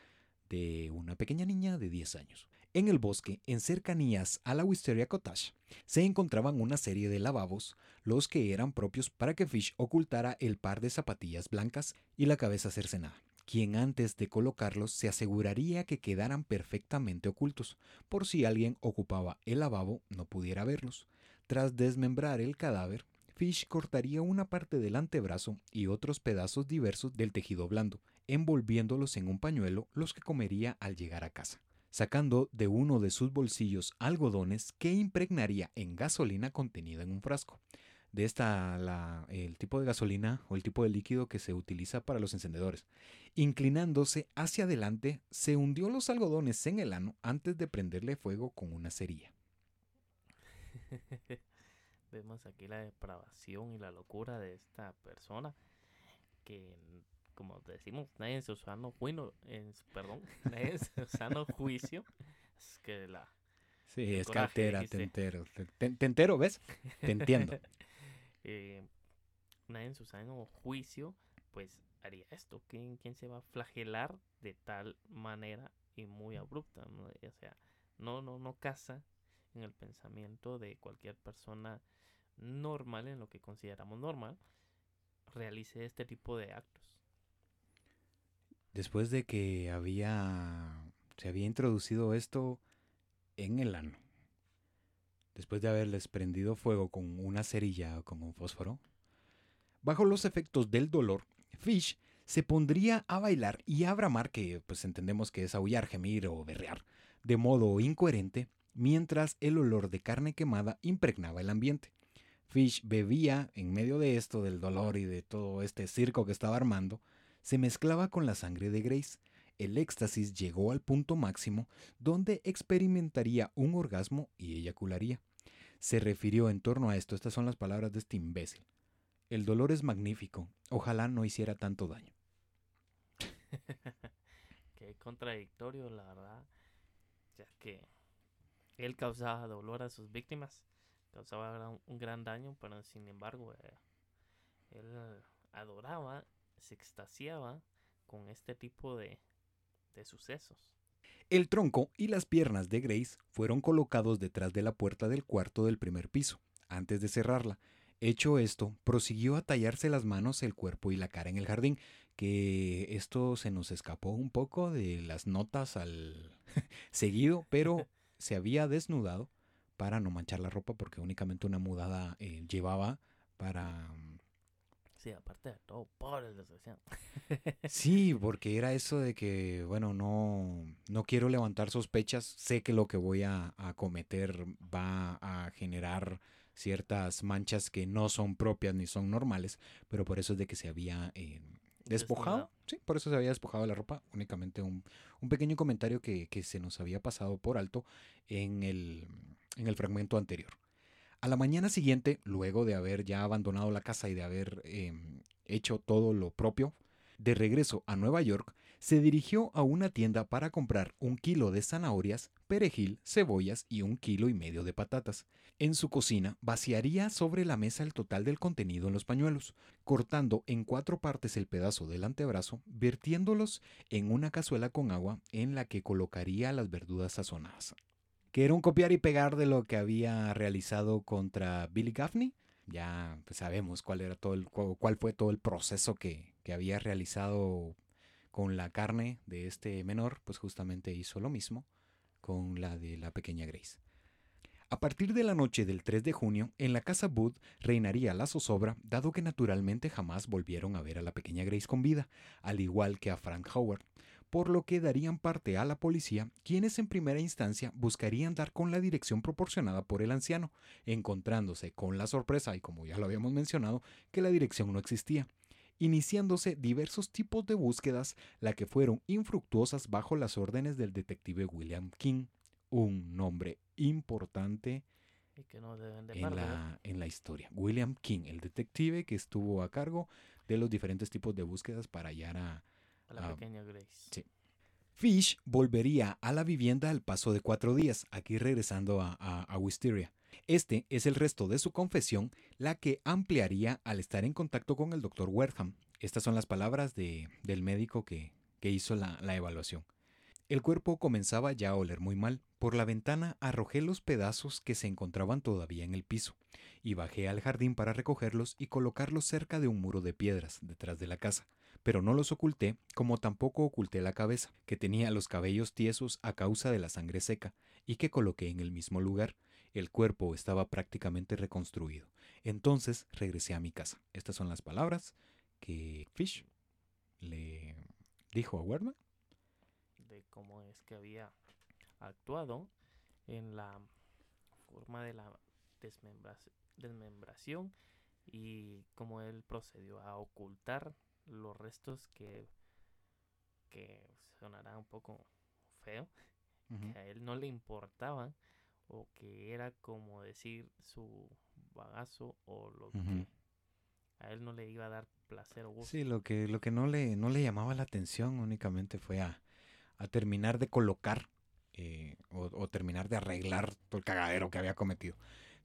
[0.50, 2.48] de una pequeña niña de 10 años.
[2.76, 5.54] En el bosque, en cercanías a la Wisteria Cottage,
[5.86, 10.58] se encontraban una serie de lavabos, los que eran propios para que Fish ocultara el
[10.58, 16.00] par de zapatillas blancas y la cabeza cercenada quien antes de colocarlos se aseguraría que
[16.00, 17.78] quedaran perfectamente ocultos,
[18.10, 21.08] por si alguien ocupaba el lavabo no pudiera verlos.
[21.48, 27.32] Tras desmembrar el cadáver, Fish cortaría una parte del antebrazo y otros pedazos diversos del
[27.32, 31.62] tejido blando, envolviéndolos en un pañuelo los que comería al llegar a casa,
[31.96, 37.62] sacando de uno de sus bolsillos algodones que impregnaría en gasolina contenida en un frasco.
[38.12, 42.20] De esta, el tipo de gasolina o el tipo de líquido que se utiliza para
[42.20, 42.84] los encendedores.
[43.34, 48.74] Inclinándose hacia adelante, se hundió los algodones en el ano antes de prenderle fuego con
[48.74, 49.32] una cerilla.
[52.12, 55.56] Vemos aquí la depravación y la locura de esta persona
[56.44, 56.76] que,
[57.36, 59.34] como decimos, nadie en su sano juicio,
[59.94, 62.04] perdón, nadie en su sano juicio,
[62.58, 63.30] es que la...
[63.88, 65.46] Sí, es cartera, te entero,
[65.78, 66.60] te, entero, ¿ves?
[67.00, 67.58] Te entiendo.
[68.44, 68.84] eh,
[69.68, 71.16] nadie en su sano juicio,
[71.52, 72.62] pues haría esto?
[72.68, 76.86] ¿Quién, ¿Quién, se va a flagelar de tal manera y muy abrupta?
[76.86, 77.58] O sea,
[77.98, 79.04] no, no, no casa
[79.54, 81.82] en el pensamiento de cualquier persona
[82.38, 84.38] normal, en lo que consideramos normal,
[85.34, 86.84] realice este tipo de actos.
[88.76, 92.60] Después de que había se había introducido esto
[93.38, 93.98] en el ano,
[95.34, 98.82] después de haberles prendido fuego con una cerilla o con un fósforo,
[99.82, 101.24] bajo los efectos del dolor,
[101.58, 106.28] Fish se pondría a bailar y a bramar, que pues entendemos que es aullar, gemir
[106.28, 106.86] o berrear,
[107.24, 111.94] de modo incoherente, mientras el olor de carne quemada impregnaba el ambiente.
[112.50, 116.58] Fish bebía en medio de esto, del dolor y de todo este circo que estaba
[116.58, 117.02] armando,
[117.46, 119.20] se mezclaba con la sangre de Grace.
[119.60, 125.20] El éxtasis llegó al punto máximo donde experimentaría un orgasmo y eyacularía.
[125.78, 128.66] Se refirió en torno a esto, estas son las palabras de este imbécil.
[129.30, 130.48] El dolor es magnífico.
[130.72, 132.16] Ojalá no hiciera tanto daño.
[134.74, 136.44] Qué contradictorio, la verdad.
[137.38, 137.88] Ya que
[138.78, 140.64] él causaba dolor a sus víctimas,
[141.12, 143.78] causaba un gran daño, pero sin embargo, eh,
[144.72, 146.26] él adoraba,
[146.60, 147.62] se extasiaba
[148.06, 149.20] con este tipo de,
[149.96, 150.58] de sucesos.
[151.30, 155.66] El tronco y las piernas de Grace fueron colocados detrás de la puerta del cuarto
[155.66, 157.58] del primer piso, antes de cerrarla,
[158.02, 161.80] Hecho esto, prosiguió a tallarse las manos, el cuerpo y la cara en el jardín,
[162.16, 166.32] que esto se nos escapó un poco de las notas al
[166.92, 167.88] seguido, pero
[168.18, 169.30] se había desnudado
[169.78, 173.00] para no manchar la ropa porque únicamente una mudada eh, llevaba
[173.38, 173.90] para...
[175.06, 176.34] Sí, aparte de todo, pobre
[177.70, 182.88] Sí, porque era eso de que, bueno, no, no quiero levantar sospechas, sé que lo
[182.88, 186.20] que voy a, a cometer va a generar
[186.56, 190.56] ciertas manchas que no son propias ni son normales, pero por eso es de que
[190.56, 191.40] se había eh,
[191.86, 192.50] despojado.
[192.66, 194.02] Sí, por eso se había despojado la ropa.
[194.12, 194.84] Únicamente un,
[195.30, 197.86] pequeño comentario que, se nos había pasado por alto
[198.28, 199.08] en el,
[199.56, 200.58] en el fragmento anterior.
[201.26, 205.22] A la mañana siguiente, luego de haber ya abandonado la casa y de haber em,
[205.46, 206.72] hecho todo lo propio,
[207.18, 211.64] de regreso a Nueva York, se dirigió a una tienda para comprar un kilo de
[211.64, 215.26] zanahorias, perejil, cebollas y un kilo y medio de patatas.
[215.58, 220.44] En su cocina vaciaría sobre la mesa el total del contenido en los pañuelos, cortando
[220.46, 225.66] en cuatro partes el pedazo del antebrazo, vertiéndolos en una cazuela con agua en la
[225.66, 227.74] que colocaría las verduras sazonadas.
[228.36, 232.34] Que era un copiar y pegar de lo que había realizado contra Billy Gaffney.
[232.66, 236.78] Ya pues, sabemos cuál era todo el, cuál fue todo el proceso que, que había
[236.78, 237.78] realizado
[238.32, 241.66] con la carne de este menor, pues justamente hizo lo mismo
[242.20, 243.80] con la de la pequeña Grace.
[244.70, 248.28] A partir de la noche del 3 de junio, en la casa Booth reinaría la
[248.28, 252.10] zozobra, dado que naturalmente jamás volvieron a ver a la pequeña Grace con vida,
[252.42, 253.86] al igual que a Frank Howard,
[254.36, 258.70] por lo que darían parte a la policía, quienes en primera instancia buscarían dar con
[258.70, 260.52] la dirección proporcionada por el anciano,
[260.86, 265.30] encontrándose con la sorpresa, y como ya lo habíamos mencionado, que la dirección no existía
[265.80, 271.90] iniciándose diversos tipos de búsquedas, la que fueron infructuosas bajo las órdenes del detective William
[271.98, 272.26] King,
[272.70, 274.84] un nombre importante
[276.10, 277.50] en, la, en, la, historia.
[277.56, 280.10] William King, el detective que estuvo a cargo
[280.46, 282.64] de los diferentes tipos de búsquedas para hallar a,
[283.16, 284.26] la pequeña Grace.
[284.94, 290.14] Fish volvería a la vivienda al paso de cuatro días, aquí regresando a, a, Wisteria.
[290.48, 294.94] Este es el resto de su confesión, la que ampliaría al estar en contacto con
[294.94, 295.74] el doctor Wertham.
[296.00, 299.84] Estas son las palabras de, del médico que, que hizo la, la evaluación.
[300.48, 302.42] El cuerpo comenzaba ya a oler muy mal.
[302.58, 306.38] Por la ventana arrojé los pedazos que se encontraban todavía en el piso,
[306.84, 311.00] y bajé al jardín para recogerlos y colocarlos cerca de un muro de piedras detrás
[311.00, 311.50] de la casa.
[311.86, 316.34] Pero no los oculté, como tampoco oculté la cabeza, que tenía los cabellos tiesos a
[316.34, 317.54] causa de la sangre seca,
[317.86, 319.36] y que coloqué en el mismo lugar.
[319.72, 322.08] El cuerpo estaba prácticamente reconstruido.
[322.44, 324.02] Entonces regresé a mi casa.
[324.14, 325.14] Estas son las palabras
[325.60, 326.44] que Fish
[327.20, 327.76] le
[328.32, 328.96] dijo a Werner
[330.32, 331.32] cómo es que había
[332.00, 332.68] actuado
[333.28, 333.80] en la
[334.66, 335.40] forma de la
[336.76, 337.74] desmembración
[338.26, 342.50] y cómo él procedió a ocultar los restos que,
[343.70, 345.26] que sonará un poco
[345.82, 346.08] feo,
[346.92, 348.34] que a él no le importaban
[348.88, 351.30] o que era como decir su
[351.74, 353.28] bagazo o lo que
[354.20, 355.92] a él no le iba a dar placer o gusto.
[355.92, 359.42] Sí, lo que, lo que no, le, no le llamaba la atención únicamente fue a,
[359.98, 361.30] a terminar de colocar
[361.74, 365.16] eh, o, terminar de arreglar todo el cagadero que había cometido.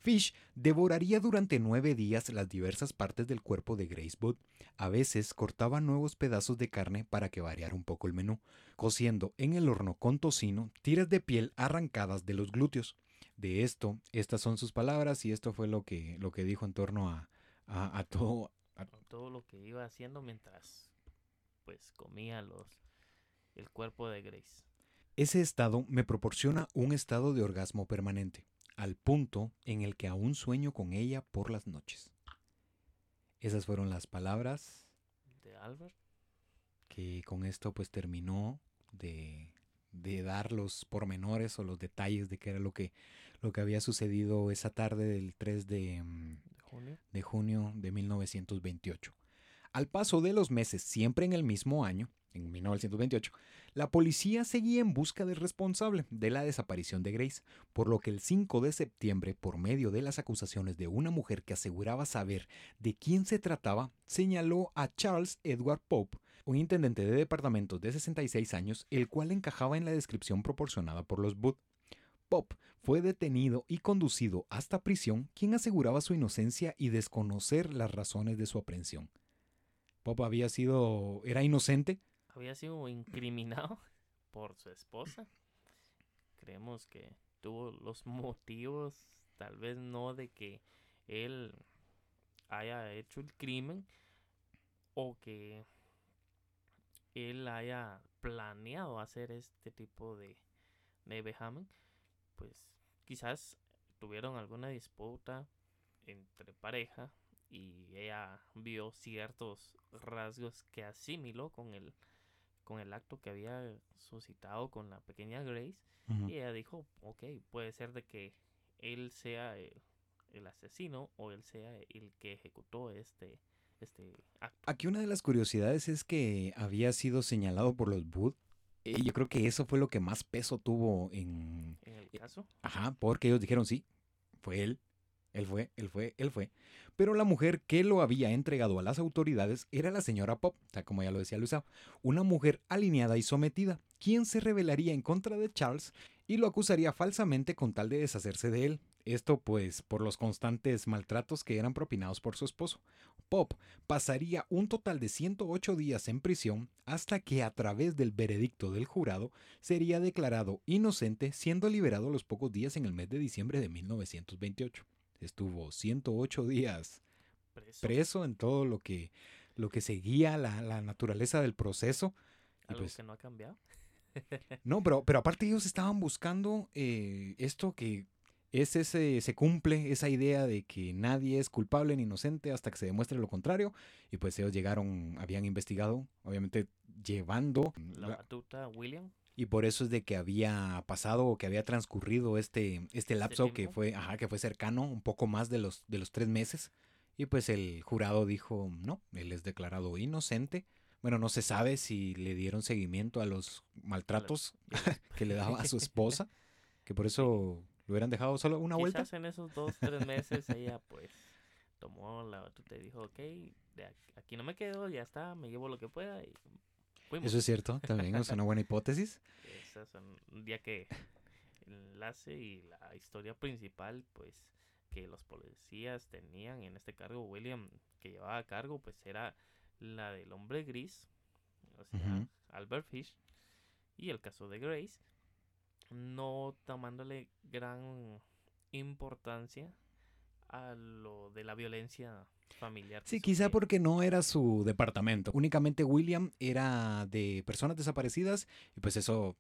[0.01, 4.37] Fish devoraría durante nueve días las diversas partes del cuerpo de Grace Wood.
[4.77, 8.41] A veces cortaba nuevos pedazos de carne para que variara un poco el menú,
[8.77, 12.97] cociendo en el horno con tocino tiras de piel arrancadas de los glúteos.
[13.37, 16.73] De esto, estas son sus palabras y esto fue lo que, lo que dijo en
[16.73, 17.29] torno a,
[17.67, 18.53] a, todo.
[18.77, 18.87] A...
[19.09, 20.91] Todo lo que iba haciendo mientras
[21.65, 22.67] pues comía los,
[23.55, 24.65] el cuerpo de Grace.
[25.17, 30.35] Ese estado me proporciona un estado de orgasmo permanente, al punto en el que aún
[30.35, 32.11] sueño con ella por las noches.
[33.41, 34.87] Esas fueron las palabras
[35.43, 35.95] de Albert.
[36.89, 38.61] Que con esto pues terminó
[38.93, 39.53] de,
[39.93, 42.93] de dar los pormenores o los detalles de qué era lo que,
[43.41, 46.99] lo que había sucedido esa tarde del 3 de, mm, junio?
[47.13, 49.15] de junio de 1928.
[49.73, 53.33] Al paso de los meses, siempre en el mismo año, en 1928,
[53.75, 58.11] la policía seguía en busca del responsable de la desaparición de Grace, por lo que
[58.11, 62.49] el 5 de septiembre, por medio de las acusaciones de una mujer que aseguraba saber
[62.79, 68.55] de quién se trataba, señaló a Charles Edward Pope, un intendente de departamento de 66
[68.55, 71.59] años, el cual encajaba en la descripción proporcionada por los Booth.
[72.29, 78.39] Pope fue detenido y conducido hasta prisión, quien aseguraba su inocencia y desconocer las razones
[78.39, 79.11] de su aprehensión.
[80.03, 81.99] Pope había sido, era inocente,
[82.35, 83.79] había sido incriminado
[84.31, 85.27] por su esposa.
[86.39, 90.63] Creemos que tuvo los motivos, tal vez no de que
[91.07, 91.55] él
[92.49, 93.87] haya hecho el crimen
[94.95, 95.67] o que
[97.15, 100.37] él haya planeado hacer este tipo de,
[101.05, 101.69] de vejamen,
[102.37, 102.67] pues
[103.05, 103.59] quizás
[103.99, 105.49] tuvieron alguna disputa
[106.07, 107.13] entre pareja
[107.49, 111.93] y ella vio ciertos rasgos que asimiló con el
[112.71, 115.75] con el acto que había suscitado con la pequeña Grace.
[116.29, 118.33] Y ella dijo, ok, puede ser de que
[118.79, 123.41] él sea el, asesino o él sea el que ejecutó este,
[123.81, 124.71] este acto.
[124.71, 128.37] Aquí una de las curiosidades es que había sido señalado por los Booth.
[128.85, 131.77] Y yo creo que eso fue lo que más peso tuvo en...
[131.83, 132.47] ¿En el caso?
[132.63, 133.85] Ajá, porque ellos dijeron, sí,
[134.43, 134.79] fue él.
[135.33, 136.51] Él fue, él fue, él fue.
[136.97, 140.73] Pero la mujer que lo había entregado a las autoridades era la señora Pop, o
[140.73, 141.65] sea, como ya lo decía Luisa,
[142.03, 145.93] una mujer alineada y sometida, quien se rebelaría en contra de Charles
[146.27, 148.81] y lo acusaría falsamente con tal de deshacerse de él.
[149.05, 152.81] Esto pues por los constantes maltratos que eran propinados por su esposo.
[153.29, 153.55] Pop
[153.87, 158.85] pasaría un total de 108 días en prisión hasta que a través del veredicto del
[158.85, 163.61] jurado sería declarado inocente siendo liberado a los pocos días en el mes de diciembre
[163.61, 164.85] de 1928
[165.21, 167.03] estuvo 108 días
[167.81, 169.11] preso, en todo lo que,
[169.55, 172.15] lo que seguía la, naturaleza del proceso.
[172.67, 173.57] Algo pues que no ha cambiado.
[174.65, 178.07] no, pero, pero aparte ellos estaban buscando eh, esto que
[178.53, 182.79] es ese, se cumple esa idea de que nadie es culpable ni inocente hasta que
[182.79, 183.73] se demuestre lo contrario.
[184.11, 186.67] Y pues ellos llegaron, habían investigado, obviamente
[187.05, 189.11] llevando la batuta William.
[189.41, 193.55] Y por eso es de que había pasado o que había transcurrido este, este lapso
[193.55, 196.71] que fue, ajá, que fue cercano, un poco más de los, de los tres meses.
[197.17, 200.67] Y pues el jurado dijo, no, él es declarado inocente.
[201.01, 204.53] Bueno, no se sabe si le dieron seguimiento a los maltratos
[205.17, 206.29] que le daba a su esposa,
[206.85, 209.17] que por eso lo hubieran dejado solo una Quizás vuelta.
[209.17, 211.11] en esos dos, tres meses ella pues
[211.79, 215.79] tomó la y dijo, ok, de aquí no me quedo, ya está, me llevo lo
[215.79, 216.31] que pueda y
[217.11, 217.27] fuimos.
[217.27, 219.21] Eso es cierto, también es una buena hipótesis.
[219.65, 219.95] Esa es
[220.33, 220.87] un día que
[221.67, 224.35] el enlace y la historia principal pues
[224.91, 229.35] que los policías tenían en este cargo, William que llevaba a cargo pues era
[229.81, 231.09] la del hombre gris,
[231.79, 233.17] o sea, Albert Fish,
[233.97, 235.01] y el caso de Grace,
[235.91, 238.21] no tomándole gran
[238.73, 239.73] importancia
[240.49, 243.03] a lo de la violencia familiar.
[243.05, 245.31] Sí, quizá porque no era su departamento.
[245.35, 249.37] Únicamente William era de personas desaparecidas y pues eso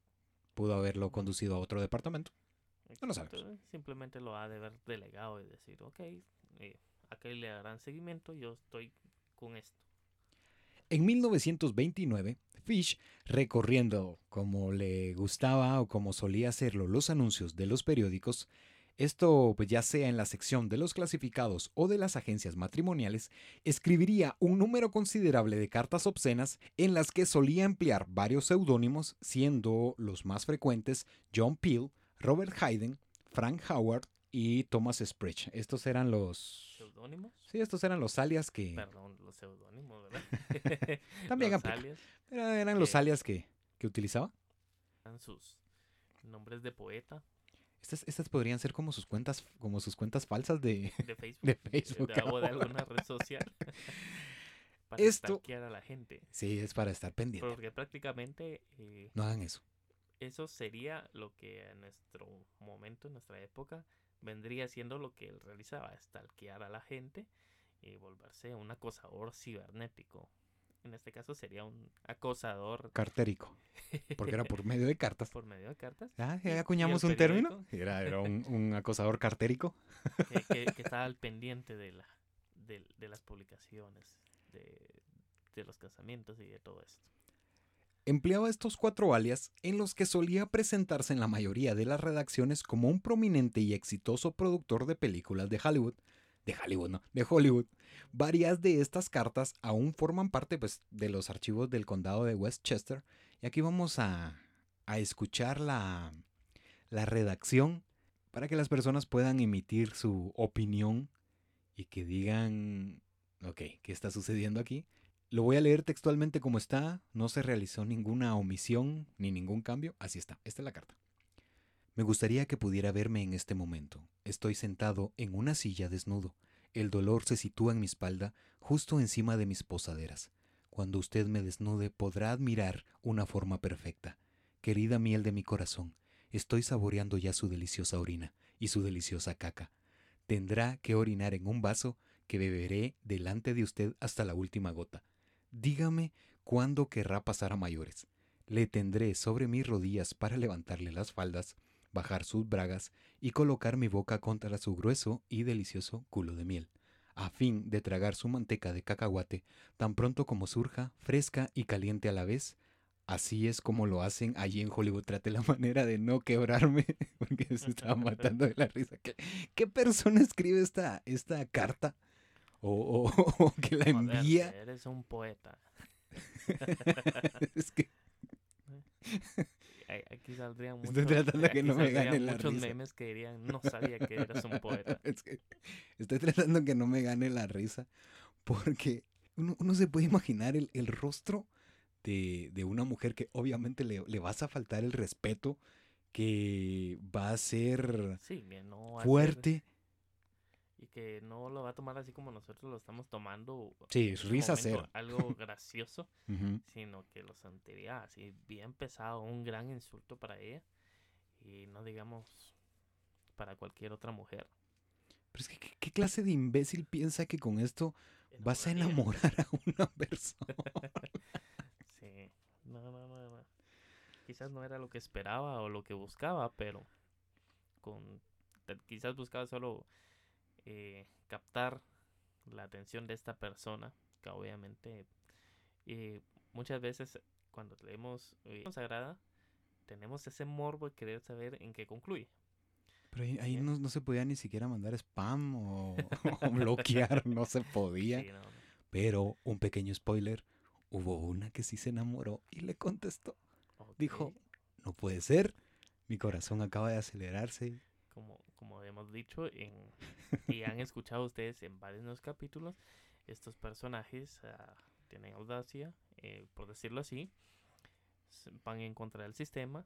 [0.54, 2.32] pudo haberlo conducido a otro departamento.
[3.00, 3.30] No lo sabes.
[3.70, 6.00] Simplemente lo ha de haber delegado y decir, ok,
[6.58, 6.76] eh,
[7.08, 8.92] acá le darán seguimiento, yo estoy
[9.36, 9.78] con esto.
[10.90, 17.84] En 1929, Fish, recorriendo como le gustaba o como solía hacerlo los anuncios de los
[17.84, 18.48] periódicos,
[19.00, 23.30] esto pues ya sea en la sección de los clasificados o de las agencias matrimoniales,
[23.64, 29.94] escribiría un número considerable de cartas obscenas en las que solía emplear varios seudónimos, siendo
[29.96, 32.98] los más frecuentes John Peel, Robert Hayden,
[33.32, 35.48] Frank Howard y Thomas Spritch.
[35.54, 36.74] Estos eran los...
[36.76, 37.32] ¿Seudónimos?
[37.50, 38.74] Sí, estos eran los alias que...
[38.74, 41.00] Perdón, los seudónimos, ¿verdad?
[41.28, 41.98] También los alias.
[42.30, 43.48] Eran, los alias que,
[43.78, 44.30] que utilizaba.
[45.06, 45.58] Eran sus
[46.22, 47.24] nombres de poeta.
[47.82, 51.46] Estas, estas podrían ser como sus cuentas, como sus cuentas falsas de, de Facebook.
[51.46, 52.12] De Facebook.
[52.12, 53.44] De, o de alguna red social.
[54.88, 56.20] para Esto, a la gente.
[56.30, 57.48] Sí, es para estar pendiente.
[57.48, 58.62] Porque prácticamente...
[58.78, 59.62] Eh, no hagan eso.
[60.18, 63.86] Eso sería lo que en nuestro momento, en nuestra época,
[64.20, 67.26] vendría siendo lo que él realizaba, stalkear a la gente
[67.80, 70.28] y volverse un acosador cibernético.
[70.82, 73.54] En este caso sería un acosador cartérico,
[74.16, 75.30] porque era por medio de cartas.
[75.32, 76.10] Por medio de cartas.
[76.18, 77.66] Ah, ya acuñamos un término.
[77.70, 79.74] Era, era un, acosador cartérico.
[80.48, 82.06] Que, estaba al pendiente de, la,
[82.66, 84.18] de, las publicaciones,
[84.52, 85.02] de,
[85.54, 87.10] de los casamientos y de todo esto.
[88.06, 92.62] Empleaba estos cuatro alias en los que solía presentarse en la mayoría de las redacciones
[92.62, 95.94] como un prominente y exitoso productor de películas de Hollywood,
[96.46, 97.66] de Hollywood, no, de Hollywood.
[98.12, 103.04] Varias de estas cartas aún forman parte pues, de los archivos del condado de Westchester
[103.40, 104.40] y aquí vamos a,
[104.86, 106.12] a escuchar la,
[106.90, 107.84] la redacción
[108.30, 111.08] para que las personas puedan emitir su opinión
[111.76, 113.02] y que digan,
[113.44, 114.86] ok, ¿qué está sucediendo aquí?
[115.30, 119.94] Lo voy a leer textualmente como está, no se realizó ninguna omisión ni ningún cambio,
[119.98, 120.96] así está, esta es la carta.
[121.94, 124.08] Me gustaría que pudiera verme en este momento.
[124.24, 126.34] Estoy sentado en una silla desnudo.
[126.72, 130.30] El dolor se sitúa en mi espalda, justo encima de mis posaderas.
[130.70, 134.18] Cuando usted me desnude podrá admirar una forma perfecta.
[134.60, 135.94] Querida miel de mi corazón,
[136.30, 139.72] estoy saboreando ya su deliciosa orina y su deliciosa caca.
[140.26, 145.02] Tendrá que orinar en un vaso que beberé delante de usted hasta la última gota.
[145.50, 146.12] Dígame
[146.44, 148.06] cuándo querrá pasar a mayores.
[148.46, 151.56] Le tendré sobre mis rodillas para levantarle las faldas,
[151.92, 156.68] bajar sus bragas y colocar mi boca contra su grueso y delicioso culo de miel,
[157.14, 159.44] a fin de tragar su manteca de cacahuate
[159.76, 162.56] tan pronto como surja, fresca y caliente a la vez.
[163.06, 165.02] Así es como lo hacen allí en Hollywood.
[165.02, 166.86] Trate la manera de no quebrarme,
[167.18, 168.96] porque se estaba matando de la risa.
[169.02, 169.16] ¿Qué,
[169.54, 171.96] qué persona escribe esta, esta carta?
[172.60, 174.50] o, o, que la envía.
[174.50, 175.58] eres un poeta.
[177.54, 177.90] es que.
[180.10, 182.66] Aquí saldrían muchos, estoy tratando de que no me gane la muchos risa.
[182.66, 185.00] memes que dirían, no sabía que eres un poeta.
[185.04, 185.40] es que
[185.98, 187.86] estoy tratando que no me gane la risa
[188.44, 189.04] porque
[189.36, 191.46] uno, uno se puede imaginar el, el rostro
[192.04, 195.58] de, de, una mujer que obviamente le, le, vas a faltar el respeto,
[196.12, 199.64] que va a ser sí, no fuerte,
[200.80, 203.76] y que no lo va a tomar así como nosotros lo estamos tomando.
[203.90, 204.88] Sí, risa cero.
[204.94, 206.08] Algo gracioso,
[206.72, 210.62] sino que lo sentiría así bien pesado, un gran insulto para ella
[211.40, 212.56] y no digamos
[213.36, 214.46] para cualquier otra mujer.
[215.32, 217.94] Pero es que, ¿qué, clase de imbécil piensa que con esto
[218.38, 220.54] vas a enamorar a una persona?
[222.00, 222.32] sí,
[222.64, 223.44] no, no, no, no.
[224.26, 226.86] Quizás no era lo que esperaba o lo que buscaba, pero
[227.80, 228.20] con
[228.86, 229.84] quizás buscaba solo
[230.64, 231.82] eh, captar
[232.46, 235.06] la atención de esta persona, que obviamente
[235.86, 237.18] eh, muchas veces
[237.50, 239.18] cuando leemos eh, sagrada,
[239.86, 242.28] tenemos ese morbo de querer saber en qué concluye.
[243.10, 245.96] Pero ahí, no, se podía ni siquiera mandar spam o,
[246.52, 248.24] bloquear, no se podía.
[248.90, 250.44] Pero un pequeño spoiler,
[250.90, 253.36] hubo una que sí se enamoró y le contestó.
[253.98, 254.32] Dijo,
[254.84, 255.54] no puede ser,
[256.06, 257.80] mi corazón acaba de acelerarse.
[258.14, 258.38] Como,
[258.70, 259.72] como hemos dicho en,
[260.46, 262.76] y han escuchado ustedes en varios capítulos,
[263.26, 264.76] estos personajes ah,
[265.08, 267.32] tienen audacia, eh, por decirlo así,
[268.64, 269.84] van en contra del sistema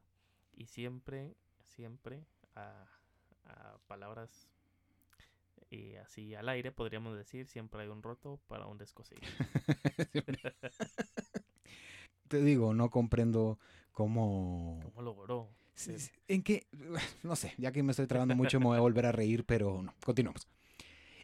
[0.53, 2.87] y siempre, siempre a,
[3.87, 4.49] palabras
[5.69, 9.21] y así al aire podríamos decir siempre hay un roto para un descosido.
[12.29, 13.59] Te digo, no comprendo
[13.93, 14.81] cómo...
[14.83, 15.51] ¿Cómo logró?
[16.29, 16.67] En qué,
[17.23, 19.83] no sé, ya que me estoy trabando mucho me voy a volver a reír, pero
[19.83, 20.47] no, continuamos.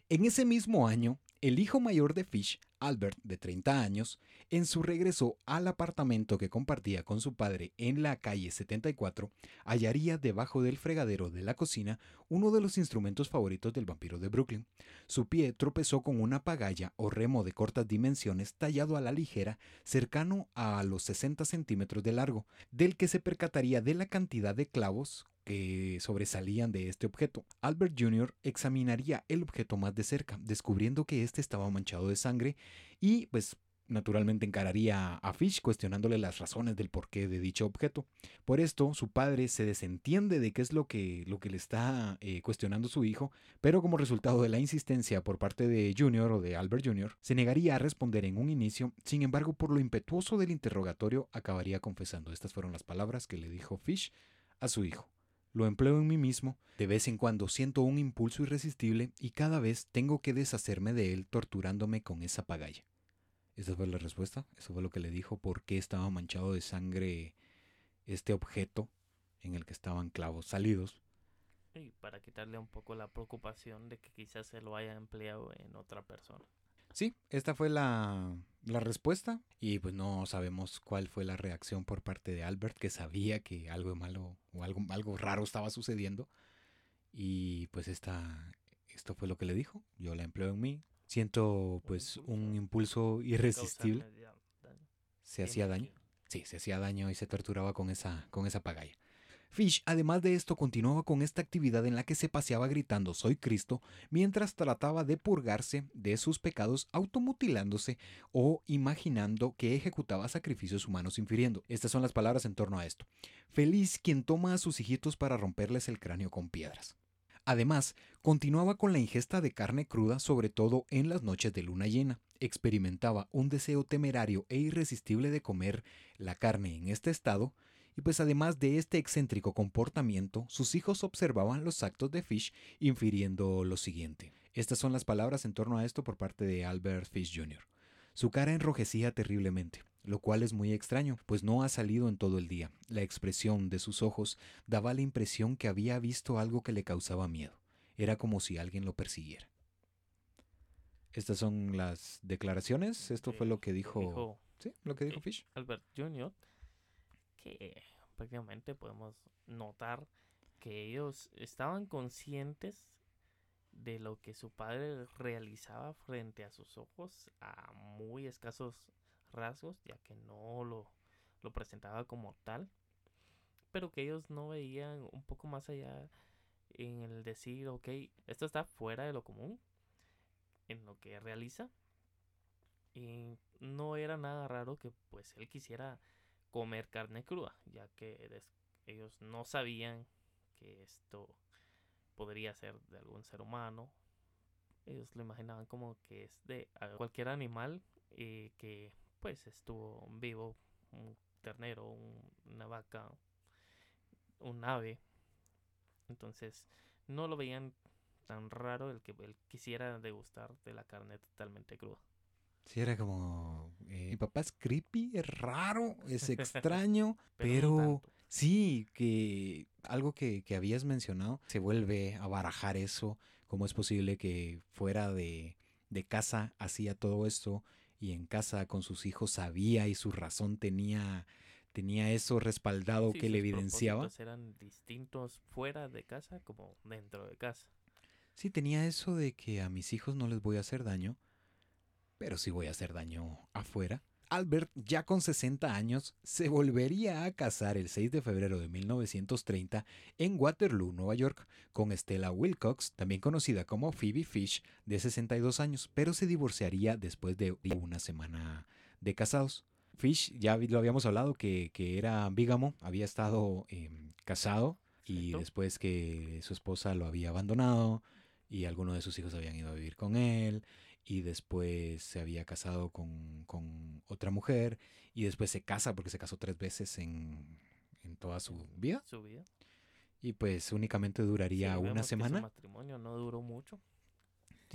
[0.09, 4.19] En ese mismo año, el hijo mayor de Fish, Albert, de 30 años,
[4.51, 9.31] en su regreso al apartamento que compartía con su padre en la calle 74,
[9.65, 14.29] hallaría debajo del fregadero de la cocina uno de los instrumentos favoritos del vampiro de
[14.29, 14.67] Brooklyn.
[15.07, 19.57] Su pie tropezó con una pagaya o remo de cortas dimensiones tallado a la ligera,
[19.83, 24.67] cercano a los 60 centímetros de largo, del que se percataría de la cantidad de
[24.67, 27.45] clavos que sobresalían de este objeto.
[27.61, 28.35] Albert Jr.
[28.43, 32.55] examinaría el objeto más de cerca, descubriendo que este estaba manchado de sangre
[32.99, 33.57] y pues
[33.91, 38.07] naturalmente encararía a Fish cuestionándole las razones del porqué de dicho objeto.
[38.45, 42.17] Por esto, su padre se desentiende de qué es lo que, lo que le está
[42.21, 46.41] eh, cuestionando su hijo, pero como resultado de la insistencia por parte de Junior o
[46.41, 50.37] de Albert Jr., se negaría a responder en un inicio, sin embargo, por lo impetuoso
[50.37, 52.31] del interrogatorio, acabaría confesando.
[52.31, 54.11] Estas fueron las palabras que le dijo Fish
[54.59, 55.09] a su hijo.
[55.53, 59.59] Lo empleo en mí mismo, de vez en cuando siento un impulso irresistible y cada
[59.59, 62.85] vez tengo que deshacerme de él torturándome con esa pagalla.
[63.57, 66.61] Esa fue la respuesta, eso fue lo que le dijo, por qué estaba manchado de
[66.61, 67.35] sangre
[68.05, 68.87] este objeto
[69.41, 71.01] en el que estaban clavos salidos.
[71.73, 75.75] Y para quitarle un poco la preocupación de que quizás se lo haya empleado en
[75.75, 76.45] otra persona.
[76.93, 82.33] Sí, esta fue la, respuesta y pues no sabemos cuál fue la reacción por parte
[82.33, 86.29] de Albert, que sabía que algo malo o algo, algo raro estaba sucediendo.
[87.11, 88.51] Y pues esta,
[88.89, 89.83] esto fue lo que le dijo.
[89.97, 90.83] Yo la empleo en mí.
[91.07, 94.05] Siento pues un impulso irresistible.
[95.23, 95.91] Se hacía daño.
[96.29, 99.00] Sí, se hacía daño y se torturaba con esa, con esa pagaya.
[99.51, 103.35] Fish, además de esto, continuaba con esta actividad en la que se paseaba gritando Soy
[103.35, 107.97] Cristo, mientras trataba de purgarse de sus pecados automutilándose
[108.31, 111.65] o imaginando que ejecutaba sacrificios humanos infiriendo.
[111.67, 113.05] Estas son las palabras en torno a esto.
[113.49, 116.95] Feliz quien toma a sus hijitos para romperles el cráneo con piedras.
[117.43, 121.87] Además, continuaba con la ingesta de carne cruda, sobre todo en las noches de luna
[121.87, 122.21] llena.
[122.39, 125.83] Experimentaba un deseo temerario e irresistible de comer
[126.15, 127.53] la carne en este estado,
[127.97, 133.63] y pues además de este excéntrico comportamiento, sus hijos observaban los actos de Fish infiriendo
[133.63, 134.33] lo siguiente.
[134.53, 137.67] Estas son las palabras en torno a esto por parte de Albert Fish Jr.
[138.13, 142.37] Su cara enrojecía terriblemente, lo cual es muy extraño, pues no ha salido en todo
[142.37, 142.71] el día.
[142.87, 144.37] La expresión de sus ojos
[144.67, 147.59] daba la impresión que había visto algo que le causaba miedo.
[147.97, 149.47] Era como si alguien lo persiguiera.
[151.13, 153.11] Estas son las declaraciones.
[153.11, 155.45] Esto fue lo que dijo, sí, lo que dijo Fish.
[155.55, 156.33] Albert Jr
[157.41, 157.83] que
[158.15, 159.15] prácticamente podemos
[159.47, 160.07] notar
[160.59, 162.87] que ellos estaban conscientes
[163.71, 168.91] de lo que su padre realizaba frente a sus ojos a muy escasos
[169.31, 170.91] rasgos, ya que no lo,
[171.41, 172.69] lo presentaba como tal,
[173.71, 176.09] pero que ellos no veían un poco más allá
[176.73, 177.87] en el decir, ok,
[178.27, 179.59] esto está fuera de lo común
[180.67, 181.69] en lo que realiza.
[182.93, 185.99] Y no era nada raro que pues él quisiera
[186.51, 188.43] comer carne cruda, ya que
[188.85, 190.05] ellos no sabían
[190.55, 191.33] que esto
[192.15, 193.89] podría ser de algún ser humano.
[194.85, 197.81] Ellos lo imaginaban como que es de cualquier animal
[198.11, 200.57] eh, que pues estuvo vivo,
[200.91, 201.97] un ternero,
[202.45, 203.09] una vaca,
[204.39, 204.99] un ave.
[206.09, 206.65] Entonces
[207.07, 207.73] no lo veían
[208.25, 211.99] tan raro el que él quisiera degustar de la carne totalmente cruda.
[212.65, 219.67] Sí, era como, eh, mi papá es creepy, es raro, es extraño, pero, sí, que
[219.83, 225.11] algo que, que, habías mencionado, se vuelve a barajar eso, cómo es posible que fuera
[225.11, 225.57] de,
[225.89, 227.63] de casa hacía todo esto
[227.99, 231.27] y en casa con sus hijos sabía y su razón tenía
[231.71, 234.09] tenía eso respaldado que le evidenciaba.
[234.17, 237.67] eran distintos fuera de casa como dentro de casa.
[238.33, 241.17] Sí, tenía eso de que a mis hijos no les voy a hacer daño,
[242.21, 244.03] pero sí voy a hacer daño afuera.
[244.29, 249.87] Albert, ya con 60 años, se volvería a casar el 6 de febrero de 1930
[250.19, 255.89] en Waterloo, Nueva York, con Stella Wilcox, también conocida como Phoebe Fish, de 62 años,
[255.95, 258.67] pero se divorciaría después de una semana
[258.99, 259.65] de casados.
[259.97, 266.39] Fish, ya lo habíamos hablado, que, era bígamo, había estado em, casado y después que
[266.43, 268.03] su esposa lo había abandonado
[268.47, 270.63] y algunos de sus hijos habían ido a vivir con él
[271.05, 273.45] y después se había casado con,
[274.07, 274.77] otra mujer
[275.13, 277.57] y después se casa porque se casó tres veces en,
[278.19, 279.01] toda su vida.
[279.05, 279.43] Su vida.
[280.21, 282.37] Y pues únicamente duraría una semana.
[282.37, 283.79] su matrimonio no duró mucho.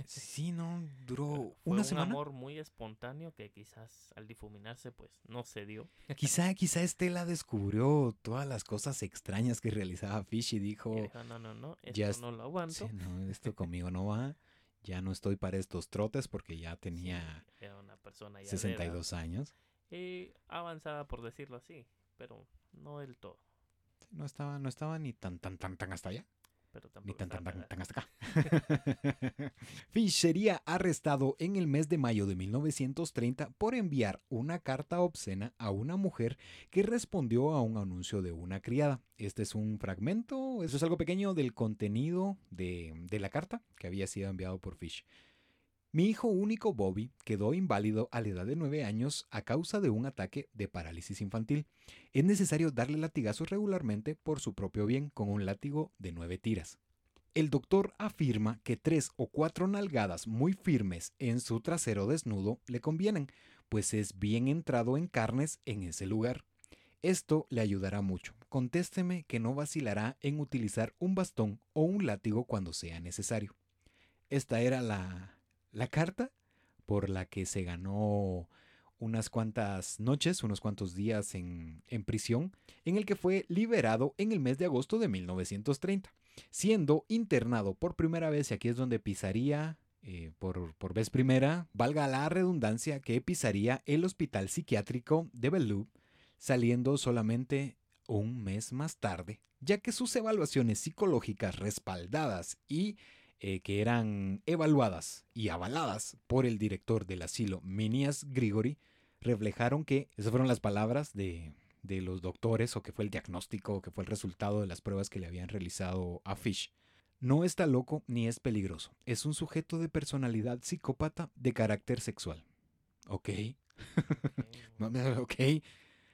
[0.05, 2.05] Sí, no, duró una semana.
[2.05, 5.89] un amor muy espontáneo que quizás al difuminarse pues no se dio.
[6.15, 10.93] Quizá, quizá Estela descubrió todas las cosas extrañas que realizaba Fish y dijo...
[11.27, 12.89] no, no, no, esto no lo aguanto.
[12.93, 14.35] no, esto conmigo no va.
[14.83, 17.45] Ya no estoy para estos trotes porque ya tenía
[17.79, 19.55] una persona 62 años.
[19.89, 21.85] Y avanzada por decirlo así,
[22.17, 23.39] pero no del todo.
[24.11, 26.25] No estaba, no estaba ni tan, tan, tan, tan hasta allá.
[27.03, 28.09] Ni tan, tan, tan, hasta acá.
[29.89, 35.53] Fish sería arrestado en el mes de mayo de 1930 por enviar una carta obscena
[35.57, 36.37] a una mujer
[36.69, 39.01] que respondió a un anuncio de una criada.
[39.17, 43.87] Este es un fragmento, eso es algo pequeño del contenido de, de la carta que
[43.87, 45.05] había sido enviado por Fish.
[45.91, 49.89] Mi hijo único Bobby quedó inválido a la edad de 9 años a causa de
[49.89, 51.65] un ataque de parálisis infantil.
[52.11, 56.77] Es necesario darle latigazos regularmente por su propio bien con un látigo de 9 tiras.
[57.33, 62.81] El doctor afirma que tres o cuatro nalgadas muy firmes en su trasero desnudo le
[62.81, 63.27] convienen,
[63.69, 66.43] pues es bien entrado en carnes en ese lugar.
[67.03, 68.33] Esto le ayudará mucho.
[68.49, 73.55] Contésteme que no vacilará en utilizar un bastón o un látigo cuando sea necesario.
[74.29, 75.36] Esta era la
[75.71, 76.31] la carta
[76.85, 78.47] por la que se ganó
[78.99, 82.55] unas cuantas noches, unos cuantos días en, prisión,
[82.85, 86.13] en el que fue liberado en el mes de agosto de 1930,
[86.49, 91.67] siendo internado por primera vez, y aquí es donde pisaría eh, por, por, vez primera,
[91.73, 95.87] valga la redundancia, que pisaría el hospital psiquiátrico de Bellevue,
[96.37, 102.97] saliendo solamente un mes más tarde, ya que sus evaluaciones psicológicas respaldadas y
[103.39, 108.77] eh, que eran evaluadas y avaladas por el director del asilo, Minias Grigori,
[109.21, 113.81] reflejaron que, esas fueron las palabras de, de los doctores o que fue el diagnóstico,
[113.81, 116.71] que fue el resultado de las pruebas que le habían realizado a Fish.
[117.19, 118.91] No está loco ni es peligroso.
[119.05, 122.43] Es un sujeto de personalidad psicópata de carácter sexual.
[123.07, 123.29] Ok.
[125.17, 125.33] ok.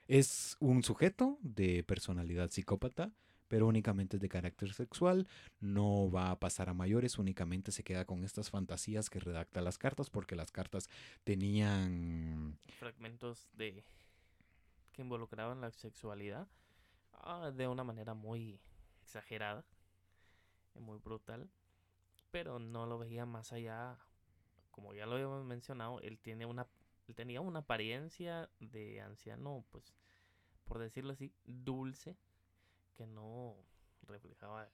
[0.07, 3.11] Es un sujeto de personalidad psicópata
[3.53, 5.27] pero únicamente es de carácter sexual,
[5.59, 9.77] no va a pasar a mayores, únicamente se queda con estas fantasías que redacta las
[9.77, 10.89] cartas, porque las cartas
[11.23, 13.83] tenían fragmentos de
[14.91, 16.47] que involucraban la sexualidad
[17.11, 18.59] ah, de una manera muy
[19.03, 19.63] exagerada,
[20.73, 21.47] muy brutal,
[22.31, 23.99] pero no lo veía más allá,
[24.71, 26.65] como ya lo habíamos mencionado, él tiene una
[27.07, 29.93] él tenía una apariencia de anciano, pues
[30.63, 32.17] por decirlo así, dulce,
[32.93, 33.55] que no
[34.03, 34.69] reflejaba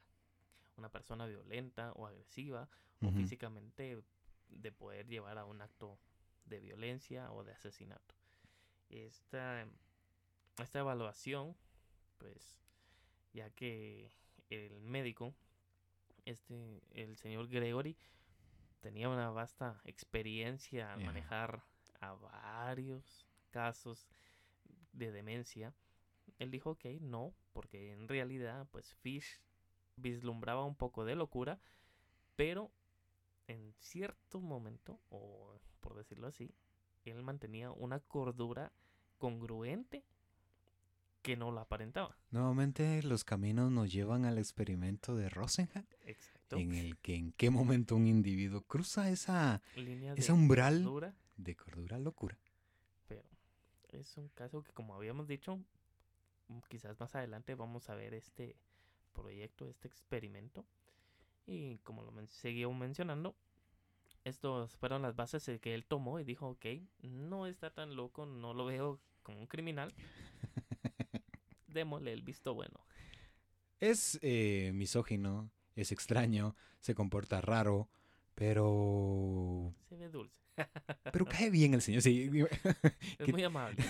[0.78, 2.70] una persona violenta o agresiva
[3.02, 4.02] o físicamente
[4.50, 6.00] de poder llevar a un acto
[6.46, 8.16] de violencia o de asesinato.
[8.90, 9.68] Esta,
[10.58, 11.56] esta evaluación,
[12.18, 12.60] pues,
[13.34, 14.12] ya que
[14.50, 15.36] el médico,
[16.26, 17.96] este, el señor Gregory,
[18.80, 21.64] tenía una vasta experiencia al manejar
[22.00, 24.08] a varios casos
[24.94, 25.74] de demencia,
[26.40, 29.40] él dijo que no, porque en realidad, pues Fish
[29.98, 31.60] vislumbraba un poco de locura,
[32.36, 32.72] pero
[33.48, 36.54] en cierto momento, o por decirlo así,
[37.04, 38.72] él mantenía una cordura
[39.18, 40.06] congruente
[41.22, 42.18] que no la aparentaba.
[42.32, 45.88] Nuevamente los caminos nos llevan al experimento de Rosenhan.
[46.06, 46.58] Exacto.
[46.58, 52.00] En el que en qué momento un individuo cruza esa, Línea esa umbral de cordura
[52.00, 52.38] locura.
[53.08, 53.24] Pero
[53.90, 55.60] es un caso que como habíamos dicho,
[56.68, 58.56] quizás más adelante vamos a ver este
[59.14, 60.66] proyecto, este experimento.
[61.45, 63.36] Y como lo seguí mencionando,
[64.24, 66.66] estos fueron las bases que él tomó y dijo, ok,
[67.02, 69.93] no está tan loco, no lo veo como un criminal.
[71.68, 72.80] Démosle el visto bueno.
[73.80, 77.89] Es eh, misógino, es extraño, se comporta raro,
[78.36, 79.74] pero...
[79.88, 80.41] Se ve dulce.
[81.12, 82.30] pero cae bien el señor, sí.
[83.20, 83.84] Es muy amable.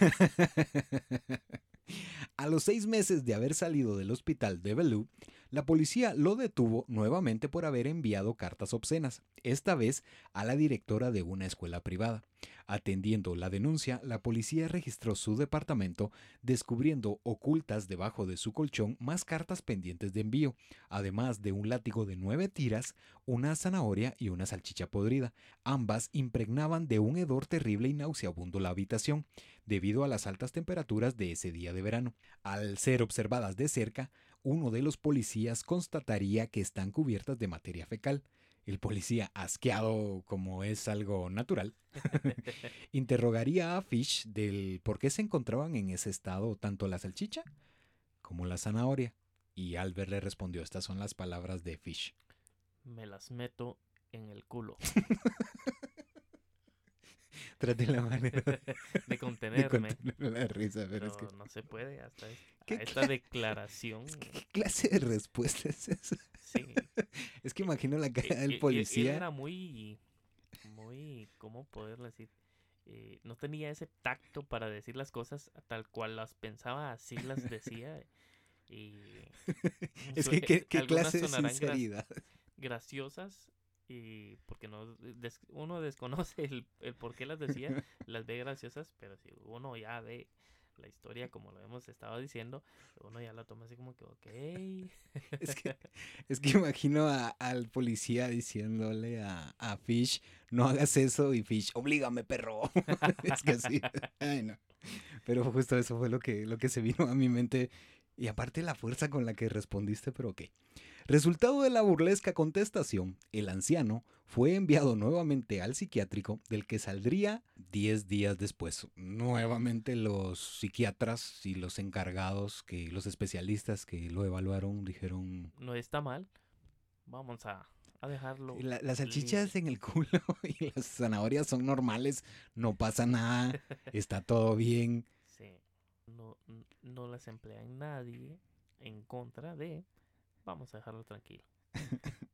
[2.38, 5.08] A los seis meses de haber salido del hospital de Bellu,
[5.50, 11.12] la policía lo detuvo nuevamente por haber enviado cartas obscenas, esta vez a la directora
[11.12, 12.24] de una escuela privada.
[12.68, 16.12] Atendiendo la denuncia, la policía registró su departamento,
[16.43, 20.56] descubriendo ocultas debajo de su colchón más cartas pendientes de envío,
[20.88, 22.93] además de un látigo de nueve tiras,
[23.26, 25.34] una zanahoria y una salchicha podrida.
[25.64, 29.26] Ambas impregnaban de un hedor terrible y nauseabundo la habitación,
[29.66, 32.14] debido a las altas temperaturas de ese día de verano.
[32.43, 34.12] Al ser observadas de cerca,
[34.44, 38.24] uno de los policías constataría que están cubiertas de materia fecal.
[38.66, 41.74] El policía, asqueado como es algo natural,
[42.92, 47.44] interrogaría a Fish del por qué se encontraban en ese estado tanto la salchicha
[48.22, 49.14] como la zanahoria.
[49.56, 52.14] Y Albert le respondió, estas son las palabras de Fish.
[52.84, 53.78] Me las meto
[54.12, 54.78] en el culo.
[57.60, 58.41] Trate la manera
[59.07, 59.89] de contenerme.
[60.18, 61.36] la risa, pero no, es que...
[61.36, 62.28] no se puede hasta
[62.68, 64.05] esta declaración.
[64.05, 66.16] ¿Qué clase de respuesta es esa?
[66.39, 66.66] Sí.
[67.43, 69.14] Es que imagino la cara del Él policía.
[69.14, 69.99] era muy,
[70.74, 72.30] muy, ¿cómo poderlo decir?
[72.86, 77.47] Eh, no tenía ese tacto para decir las cosas tal cual las pensaba, así las
[77.49, 78.01] decía.
[78.70, 78.95] Y
[80.16, 82.07] es que, ¿qué, qué clase de sinceridad?
[82.57, 83.49] graciosas
[83.90, 87.70] y porque no des- uno desconoce el, el por qué las decía,
[88.06, 90.28] las ve graciosas, pero si uno ya ve
[90.78, 92.64] la historia como lo hemos estado diciendo,
[93.02, 94.28] uno ya la toma así como que, ok,
[95.42, 95.76] Es que,
[96.30, 100.22] es que imagino a- al policía diciéndole a, a Fish,
[100.52, 102.72] no hagas eso, y Fish, oblígame, perro.
[103.24, 103.82] es que sí.
[104.20, 104.58] Ay, no.
[105.26, 107.70] Pero justo eso fue lo que, lo que se vino a mi mente.
[108.18, 110.44] Y aparte la fuerza con la que respondiste, pero ok.
[111.10, 117.41] Resultado de la burlesca contestación, el anciano fue enviado nuevamente al psiquiátrico, del que saldría
[117.72, 118.88] 10 días después.
[118.95, 125.99] Nuevamente los psiquiatras y los encargados, que los especialistas que lo evaluaron, dijeron, no está
[125.99, 126.28] mal,
[127.07, 127.68] vamos a,
[128.01, 128.55] a dejarlo.
[128.60, 130.05] "La- las salchichas en el culo
[130.43, 133.60] y las zanahorias son normales, no pasa nada,
[133.93, 135.07] está todo bien.
[135.26, 135.57] Sí,
[136.05, 136.38] no,
[136.84, 138.38] no las emplea en nadie
[138.80, 139.84] en contra de,
[140.46, 141.44] vamos a dejarlo tranquilo.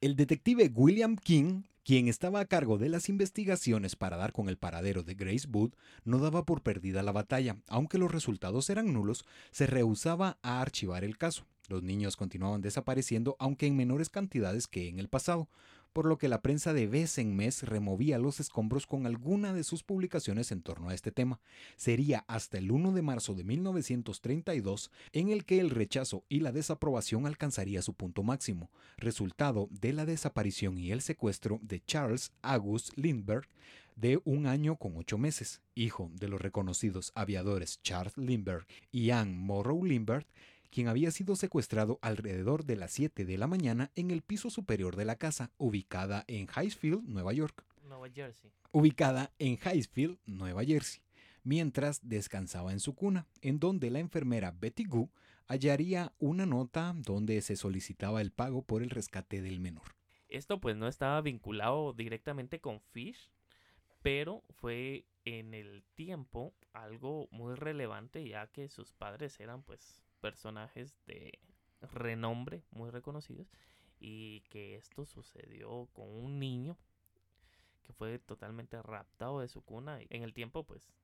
[0.00, 4.58] El detective William King, quien estaba a cargo de las investigaciones para dar con el
[4.58, 5.72] paradero de Grace Wood,
[6.04, 7.56] no daba por perdida la batalla.
[7.68, 11.46] Aunque los resultados eran nulos, se rehusaba a archivar el caso.
[11.68, 15.48] Los niños continuaban desapareciendo, aunque en menores cantidades que en el pasado,
[15.94, 19.64] por lo que la prensa de vez en mes removía los escombros con alguna de
[19.64, 21.40] sus publicaciones en torno a este tema.
[21.76, 26.52] Sería hasta el 1 de marzo de 1932 en el que el rechazo y la
[26.52, 32.90] desaprobación alcanzaría su punto máximo, resultado de la desaparición y el secuestro de Charles August
[32.96, 33.46] Lindbergh
[33.94, 39.34] de un año con ocho meses, hijo de los reconocidos aviadores Charles Lindbergh y Anne
[39.34, 40.26] Morrow Lindbergh,
[40.74, 44.96] quien había sido secuestrado alrededor de las 7 de la mañana en el piso superior
[44.96, 47.64] de la casa, ubicada en Highfield, Nueva York.
[47.84, 48.50] Nueva Jersey.
[48.72, 51.00] Ubicada en Highfield, Nueva Jersey,
[51.44, 55.08] mientras descansaba en su cuna, en donde la enfermera Betty Gu
[55.46, 59.94] hallaría una nota donde se solicitaba el pago por el rescate del menor.
[60.28, 63.30] Esto pues no estaba vinculado directamente con Fish,
[64.02, 70.96] pero fue en el tiempo algo muy relevante ya que sus padres eran pues personajes
[71.04, 71.38] de
[71.82, 73.52] renombre muy reconocidos
[74.00, 76.78] y que esto sucedió con un niño
[77.82, 80.94] que fue totalmente raptado de su cuna en el tiempo pues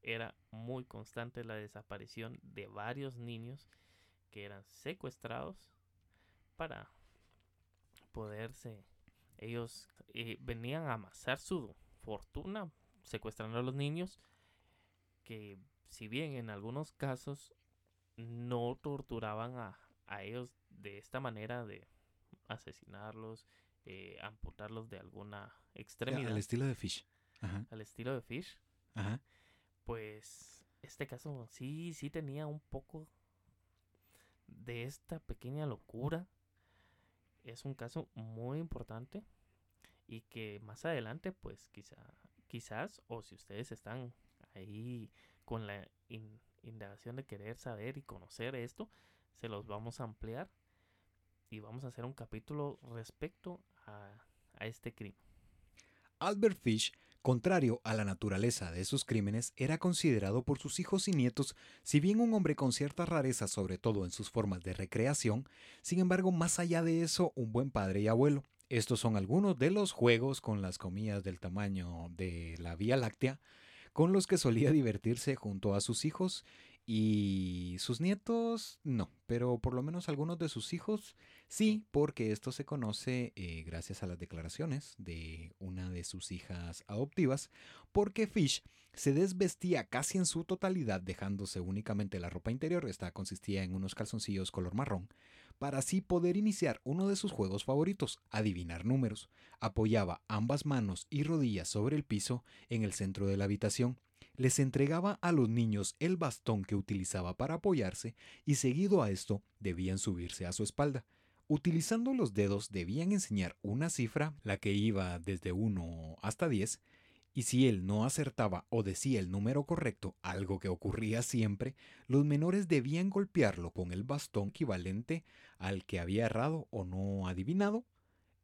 [0.00, 3.68] era muy constante la desaparición de varios niños
[4.30, 5.70] que eran secuestrados
[6.56, 6.90] para
[8.10, 8.86] poderse
[9.36, 12.72] ellos eh, venían a amasar su fortuna
[13.02, 14.18] secuestrando a los niños
[15.24, 15.58] que
[15.90, 17.52] si bien en algunos casos
[18.20, 21.86] no torturaban a, a ellos de esta manera de
[22.48, 23.46] asesinarlos
[23.84, 27.06] eh, amputarlos de alguna extremidad Al estilo de Fish.
[27.40, 28.58] Ajá, al estilo de Fish
[28.94, 29.20] ajá.
[29.84, 33.08] pues este caso sí, sí tenía un poco
[34.46, 36.26] de esta pequeña locura.
[37.44, 39.24] Es un caso muy importante
[40.06, 41.96] y que más adelante, pues quizá,
[42.48, 44.12] quizás, o si ustedes están
[44.54, 45.10] ahí
[45.44, 48.90] con la in- indagación de querer saber y conocer esto,
[49.40, 50.50] se los vamos a ampliar
[51.48, 54.10] y vamos a hacer un capítulo respecto a,
[54.58, 55.18] a este crimen.
[56.18, 56.92] Albert Fish,
[57.22, 61.98] contrario a la naturaleza de sus crímenes, era considerado por sus hijos y nietos, si
[61.98, 65.48] bien un hombre con cierta rareza, sobre todo en sus formas de recreación,
[65.82, 68.44] sin embargo, más allá de eso, un buen padre y abuelo.
[68.68, 73.40] Estos son algunos de los juegos con las comillas del tamaño de la Vía Láctea,
[73.92, 76.44] con los que solía divertirse junto a sus hijos
[76.92, 81.14] Y sus nietos, no, pero por lo menos algunos de sus hijos,
[81.46, 86.82] sí, porque esto se conoce eh, gracias a las declaraciones de una de sus hijas
[86.88, 87.52] adoptivas,
[87.92, 93.62] porque Fish se desvestía casi en su totalidad, dejándose únicamente la ropa interior, esta consistía
[93.62, 95.08] en unos calzoncillos color marrón,
[95.58, 99.30] para así poder iniciar uno de sus juegos favoritos, adivinar números.
[99.60, 103.96] Apoyaba ambas manos y rodillas sobre el piso en el centro de la habitación
[104.36, 108.14] les entregaba a los niños el bastón que utilizaba para apoyarse
[108.44, 111.04] y seguido a esto debían subirse a su espalda.
[111.46, 116.80] Utilizando los dedos debían enseñar una cifra, la que iba desde 1 hasta 10,
[117.32, 121.74] y si él no acertaba o decía el número correcto, algo que ocurría siempre,
[122.06, 125.24] los menores debían golpearlo con el bastón equivalente
[125.58, 127.84] al que había errado o no adivinado.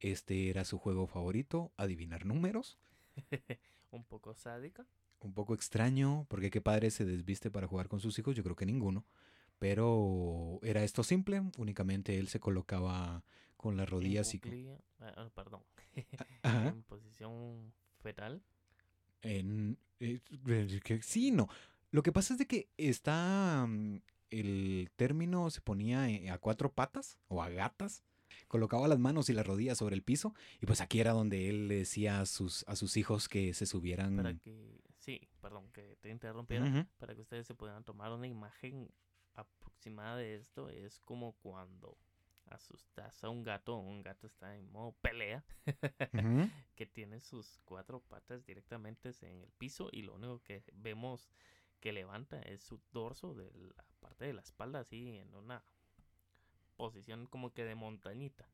[0.01, 2.79] Este era su juego favorito, adivinar números.
[3.91, 4.87] Un poco sádica
[5.27, 8.57] un poco extraño, porque qué padre se desviste para jugar con sus hijos, yo creo
[8.57, 9.05] que ninguno.
[9.59, 13.25] Pero era esto simple, únicamente él se colocaba
[13.57, 14.41] con las rodillas y...
[15.01, 15.63] Ah, ah, perdón.
[16.43, 18.43] en posición fetal.
[19.23, 20.21] En, eh,
[21.03, 21.49] sí, no.
[21.91, 23.67] Lo que pasa es de que está...
[23.67, 24.01] Mm,
[24.31, 28.03] el término se ponía eh, a cuatro patas o a gatas
[28.49, 31.69] colocaba las manos y las rodillas sobre el piso y pues aquí era donde él
[31.69, 34.17] le decía a sus, a sus hijos que se subieran.
[34.17, 38.91] Para que, sí, perdón, que te interrumpiera, para que ustedes se puedan tomar una imagen
[39.35, 41.97] aproximada de esto, es como cuando
[42.47, 45.45] asustas a un gato, un gato está en modo pelea,
[46.75, 51.31] que tiene sus cuatro patas directamente en el piso y lo único que vemos
[51.79, 55.63] que levanta es su dorso de la parte de la espalda así en una
[56.77, 58.49] posición como que de montañita.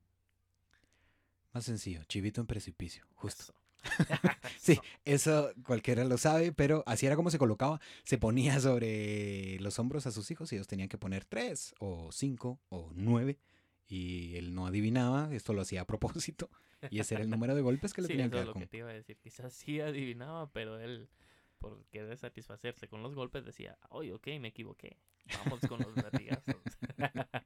[1.52, 3.54] Más sencillo, chivito en precipicio, justo.
[4.58, 7.80] sí, eso cualquiera lo sabe, pero así era como se colocaba.
[8.04, 12.10] Se ponía sobre los hombros a sus hijos y ellos tenían que poner tres o
[12.12, 13.38] cinco o nueve
[13.88, 16.48] y él no adivinaba, esto lo hacía a propósito
[16.90, 18.46] y ese era el número de golpes que le tenían que dar.
[18.46, 21.08] lo que te iba a decir, quizás sí adivinaba, pero él
[21.58, 24.98] por querer satisfacerse con los golpes decía, oye, ok, me equivoqué,
[25.44, 26.56] vamos con los latigazos.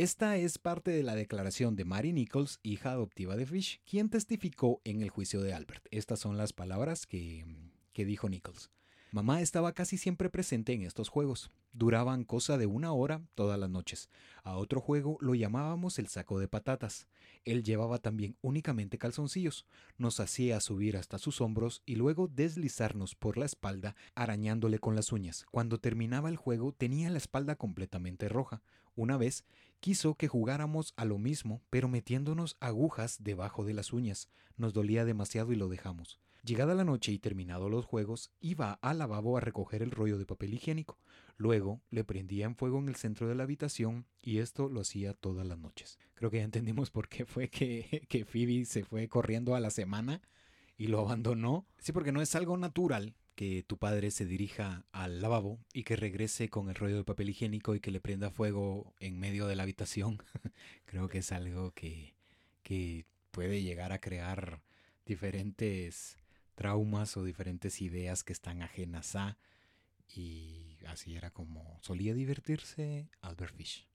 [0.00, 4.80] Esta es parte de la declaración de Mary Nichols, hija adoptiva de Fish, quien testificó
[4.82, 5.84] en el juicio de Albert.
[5.90, 7.44] Estas son las palabras que,
[7.92, 8.70] que dijo Nichols.
[9.12, 11.50] Mamá estaba casi siempre presente en estos juegos.
[11.74, 14.08] Duraban cosa de una hora todas las noches.
[14.42, 17.06] A otro juego lo llamábamos el saco de patatas.
[17.44, 19.66] Él llevaba también únicamente calzoncillos.
[19.98, 25.12] Nos hacía subir hasta sus hombros y luego deslizarnos por la espalda arañándole con las
[25.12, 25.44] uñas.
[25.50, 28.62] Cuando terminaba el juego tenía la espalda completamente roja.
[29.00, 29.46] Una vez
[29.80, 34.28] quiso que jugáramos a lo mismo, pero metiéndonos agujas debajo de las uñas.
[34.58, 36.20] Nos dolía demasiado y lo dejamos.
[36.44, 40.26] Llegada la noche y terminados los juegos, iba al lavabo a recoger el rollo de
[40.26, 40.98] papel higiénico.
[41.38, 45.14] Luego le prendía en fuego en el centro de la habitación y esto lo hacía
[45.14, 45.98] todas las noches.
[46.12, 49.70] Creo que ya entendimos por qué fue que, que Phoebe se fue corriendo a la
[49.70, 50.20] semana
[50.76, 51.66] y lo abandonó.
[51.78, 55.96] Sí, porque no es algo natural que tu padre se dirija al lavabo y que
[55.96, 59.56] regrese con el rollo de papel higiénico y que le prenda fuego en medio de
[59.56, 60.22] la habitación.
[60.84, 62.12] Creo que es algo que,
[62.62, 64.60] que puede llegar a crear
[65.06, 66.18] diferentes
[66.54, 69.38] traumas o diferentes ideas que están ajenas a.
[70.14, 73.88] Y así era como solía divertirse Albert Fish.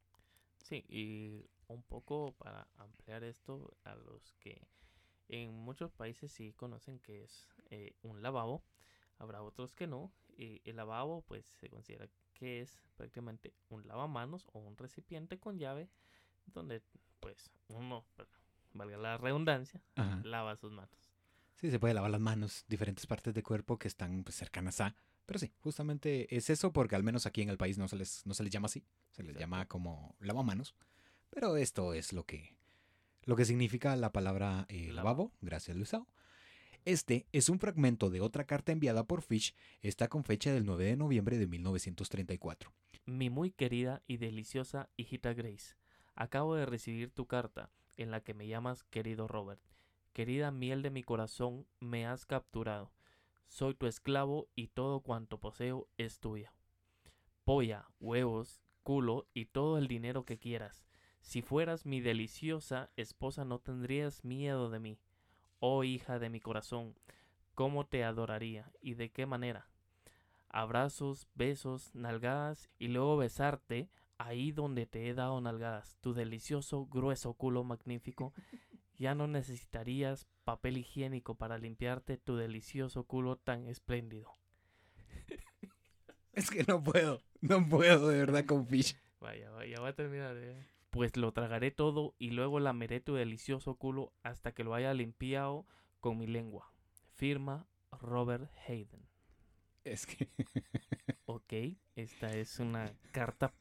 [0.64, 4.60] Sí, y un poco para ampliar esto a los que
[5.28, 8.64] en muchos países sí conocen que es eh, un lavabo
[9.18, 10.12] habrá otros que no.
[10.38, 15.58] Y el lavabo pues se considera que es prácticamente un lavamanos o un recipiente con
[15.58, 15.90] llave
[16.48, 16.82] donde
[17.20, 18.06] pues uno,
[18.74, 19.82] valga la redundancia,
[20.24, 21.12] lava sus manos.
[21.56, 24.96] Sí, se puede lavar las manos, diferentes partes del cuerpo que están pues, cercanas a...
[25.26, 28.26] Pero sí, justamente es eso porque al menos aquí en el país no se les,
[28.28, 30.76] no se les llama así, se les llama como lavamanos.
[31.32, 32.56] Pero esto es lo que,
[33.24, 36.08] lo que significa la palabra eh, lavabo, gracias Luisao.
[36.86, 40.86] Este es un fragmento de otra carta enviada por Fish, esta con fecha del 9
[40.86, 42.72] de noviembre de 1934.
[43.08, 45.74] Mi muy querida y deliciosa hijita Grace,
[46.14, 49.60] acabo de recibir tu carta, en la que me llamas querido Robert.
[50.14, 52.92] Querida miel de mi corazón, me has capturado.
[53.48, 56.52] Soy tu esclavo y todo cuanto poseo es tuyo.
[57.46, 60.86] Polla, huevos, culo y todo el dinero que quieras.
[61.22, 65.00] Si fueras mi deliciosa esposa no tendrías miedo de mí
[65.60, 66.96] oh hija de mi corazón,
[67.56, 69.70] cómo te adoraría y de qué manera.
[70.50, 77.34] Abrazos, besos, nalgadas y luego besarte ahí donde te he dado nalgadas, tu delicioso grueso
[77.34, 78.34] culo magnífico.
[78.98, 84.32] Ya no necesitarías papel higiénico para limpiarte tu delicioso culo tan espléndido.
[86.32, 87.22] Es que no puedo.
[87.42, 88.96] No puedo de verdad con Fish.
[89.20, 90.38] Vaya, vaya, va a terminar.
[90.38, 90.66] eh.
[90.96, 95.66] Pues lo tragaré todo y luego lameré tu delicioso culo hasta que lo haya limpiado
[96.00, 96.72] con mi lengua.
[97.16, 99.06] Firma Robert Hayden.
[99.84, 100.30] Es que.
[101.28, 101.52] Ok,
[101.98, 103.54] esta es una carta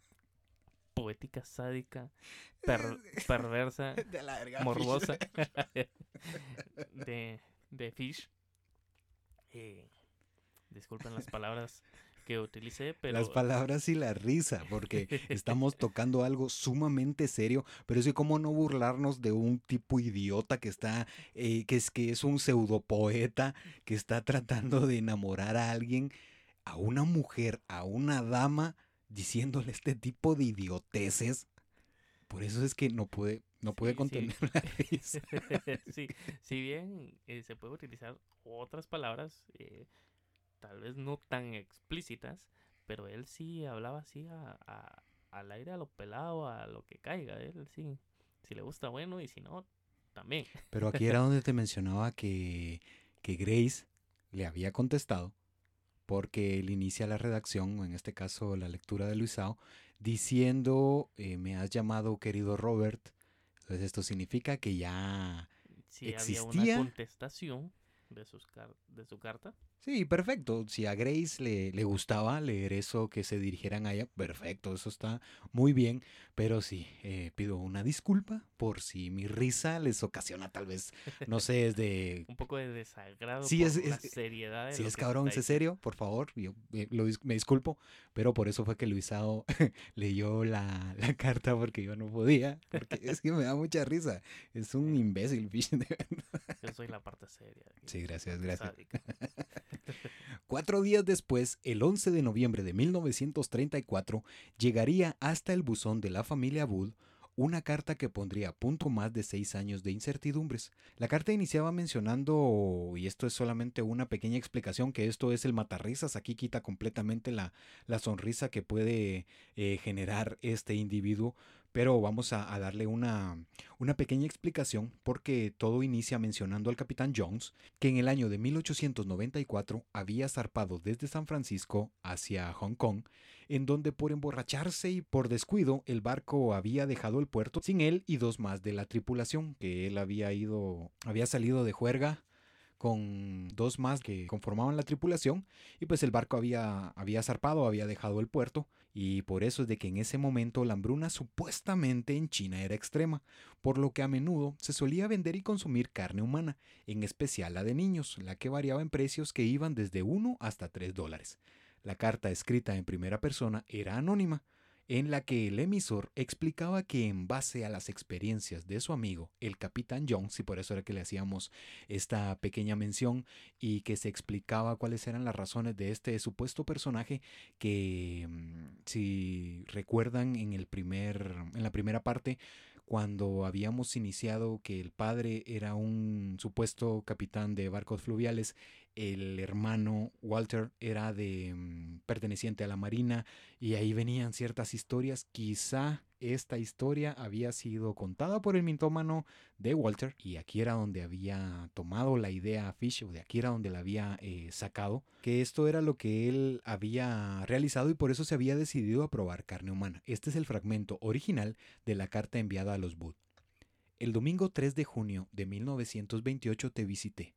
[0.95, 2.13] poética, sádica,
[2.61, 5.17] per- perversa, De la verga, morbosa
[6.93, 8.29] de, de Fish.
[9.51, 9.89] Eh,
[10.71, 11.83] disculpen las palabras
[12.25, 18.01] que utilicé, pero Las palabras y la risa, porque estamos tocando algo sumamente serio, pero
[18.01, 22.11] es que cómo no burlarnos de un tipo idiota que está, eh, que es que
[22.11, 23.55] es un pseudopoeta,
[23.85, 26.11] que está tratando de enamorar a alguien,
[26.65, 28.77] a una mujer, a una dama,
[29.09, 31.47] diciéndole este tipo de idioteces.
[32.29, 34.33] Por eso es que no puede, no puede Sí, sí.
[34.33, 35.21] contener la risa.
[35.93, 36.09] sí,
[36.41, 39.87] si bien eh, se puede utilizar otras palabras, eh,
[40.69, 42.49] tal vez no tan explícitas,
[42.87, 46.99] pero él sí hablaba así a, a- al aire, a lo pelado, a lo que
[46.99, 47.37] caiga.
[47.41, 47.99] Él sí,
[48.43, 49.67] si le gusta, bueno, y si no,
[50.13, 50.47] también.
[50.71, 52.81] Pero aquí era donde te mencionaba que,
[53.23, 53.87] que Grace
[54.33, 55.33] le había contestado
[56.07, 59.59] porque él inicia la redacción, o en este caso la lectura de Luisao,
[60.01, 63.11] diciendo, eh, me has llamado querido Robert.
[63.61, 65.49] Entonces esto significa que ya...
[65.89, 66.75] Si había ¿Existía?
[66.75, 67.73] una contestación
[68.11, 68.47] de, sus
[68.89, 69.55] de su carta.
[69.85, 70.65] Sí, perfecto.
[70.67, 74.89] Si a Grace le, le gustaba leer eso, que se dirigieran a ella, perfecto, eso
[74.89, 75.21] está
[75.53, 76.03] muy bien.
[76.35, 80.93] Pero sí, eh, pido una disculpa por si mi risa les ocasiona tal vez,
[81.27, 84.73] no sé, es de Un poco de desagrado Sí, por es- la es- seriedad de
[84.73, 87.79] Si lo es cabrón, es serio, por favor, yo eh, lo me disculpo,
[88.15, 89.45] pero por eso fue que Luisao
[89.97, 94.23] leyó la, la carta porque yo no podía, porque es que me da mucha risa,
[94.55, 96.43] es un imbécil, de verdad.
[96.63, 97.63] Yo soy la parte seria.
[97.85, 98.71] Sí, gracias, gracias.
[98.71, 99.03] sádica.
[100.47, 104.25] Cuatro días después, el 11 de noviembre de 1934,
[104.59, 106.93] llegaría hasta el buzón de la familia Wood
[107.37, 110.71] una carta que pondría a punto más de seis años de incertidumbres.
[110.97, 115.53] La carta iniciaba mencionando, y esto es solamente una pequeña explicación, que esto es el
[115.53, 117.53] matarrisas, aquí quita completamente la,
[117.87, 119.27] la sonrisa que puede
[119.57, 121.35] eh, generar este individuo,
[121.75, 123.37] pero vamos a, darle una,
[123.81, 128.39] una pequeña explicación porque todo inicia mencionando al capitán Jones, que en el año de
[128.39, 133.03] 1894 había zarpado desde San Francisco hacia Hong Kong,
[133.49, 138.05] en donde por emborracharse y por descuido el barco había dejado el puerto sin él
[138.07, 142.23] y dos más de la tripulación, que él había ido, había salido de juerga
[142.79, 145.47] con dos más que conformaban la tripulación
[145.81, 149.69] y pues el barco había, había zarpado, había dejado el puerto y por eso es
[149.69, 153.23] de que en ese momento la hambruna supuestamente en China era extrema,
[153.61, 156.57] por lo que a menudo se solía vender y consumir carne humana,
[156.87, 160.69] en especial la de niños, la que variaba en precios que iban desde 1 hasta
[160.69, 161.39] 3 dólares.
[161.83, 164.43] La carta escrita en primera persona era anónima,
[164.89, 169.31] en la que el emisor explicaba que en base a las experiencias de su amigo,
[169.41, 171.51] el capitán Jones, y por eso era que le hacíamos
[171.89, 173.25] esta pequeña mención
[173.59, 177.23] y que se explicaba cuáles eran las razones de este supuesto personaje
[177.59, 182.39] que mm, si recuerdan en el primer en la primera parte
[182.85, 188.57] cuando habíamos iniciado que el padre era un supuesto capitán de barcos fluviales,
[188.97, 193.27] el hermano Walter era de mm, perteneciente a la marina
[193.61, 195.27] y ahí venían ciertas historias.
[195.33, 199.27] Quizá esta historia había sido contada por el mintómano
[199.59, 203.51] de Walter y aquí era donde había tomado la idea Fish o de aquí era
[203.51, 208.11] donde la había eh, sacado que esto era lo que él había realizado y por
[208.11, 210.03] eso se había decidido a probar carne humana.
[210.07, 213.17] Este es el fragmento original de la carta enviada a los Booth.
[213.99, 217.35] El domingo 3 de junio de 1928 te visité.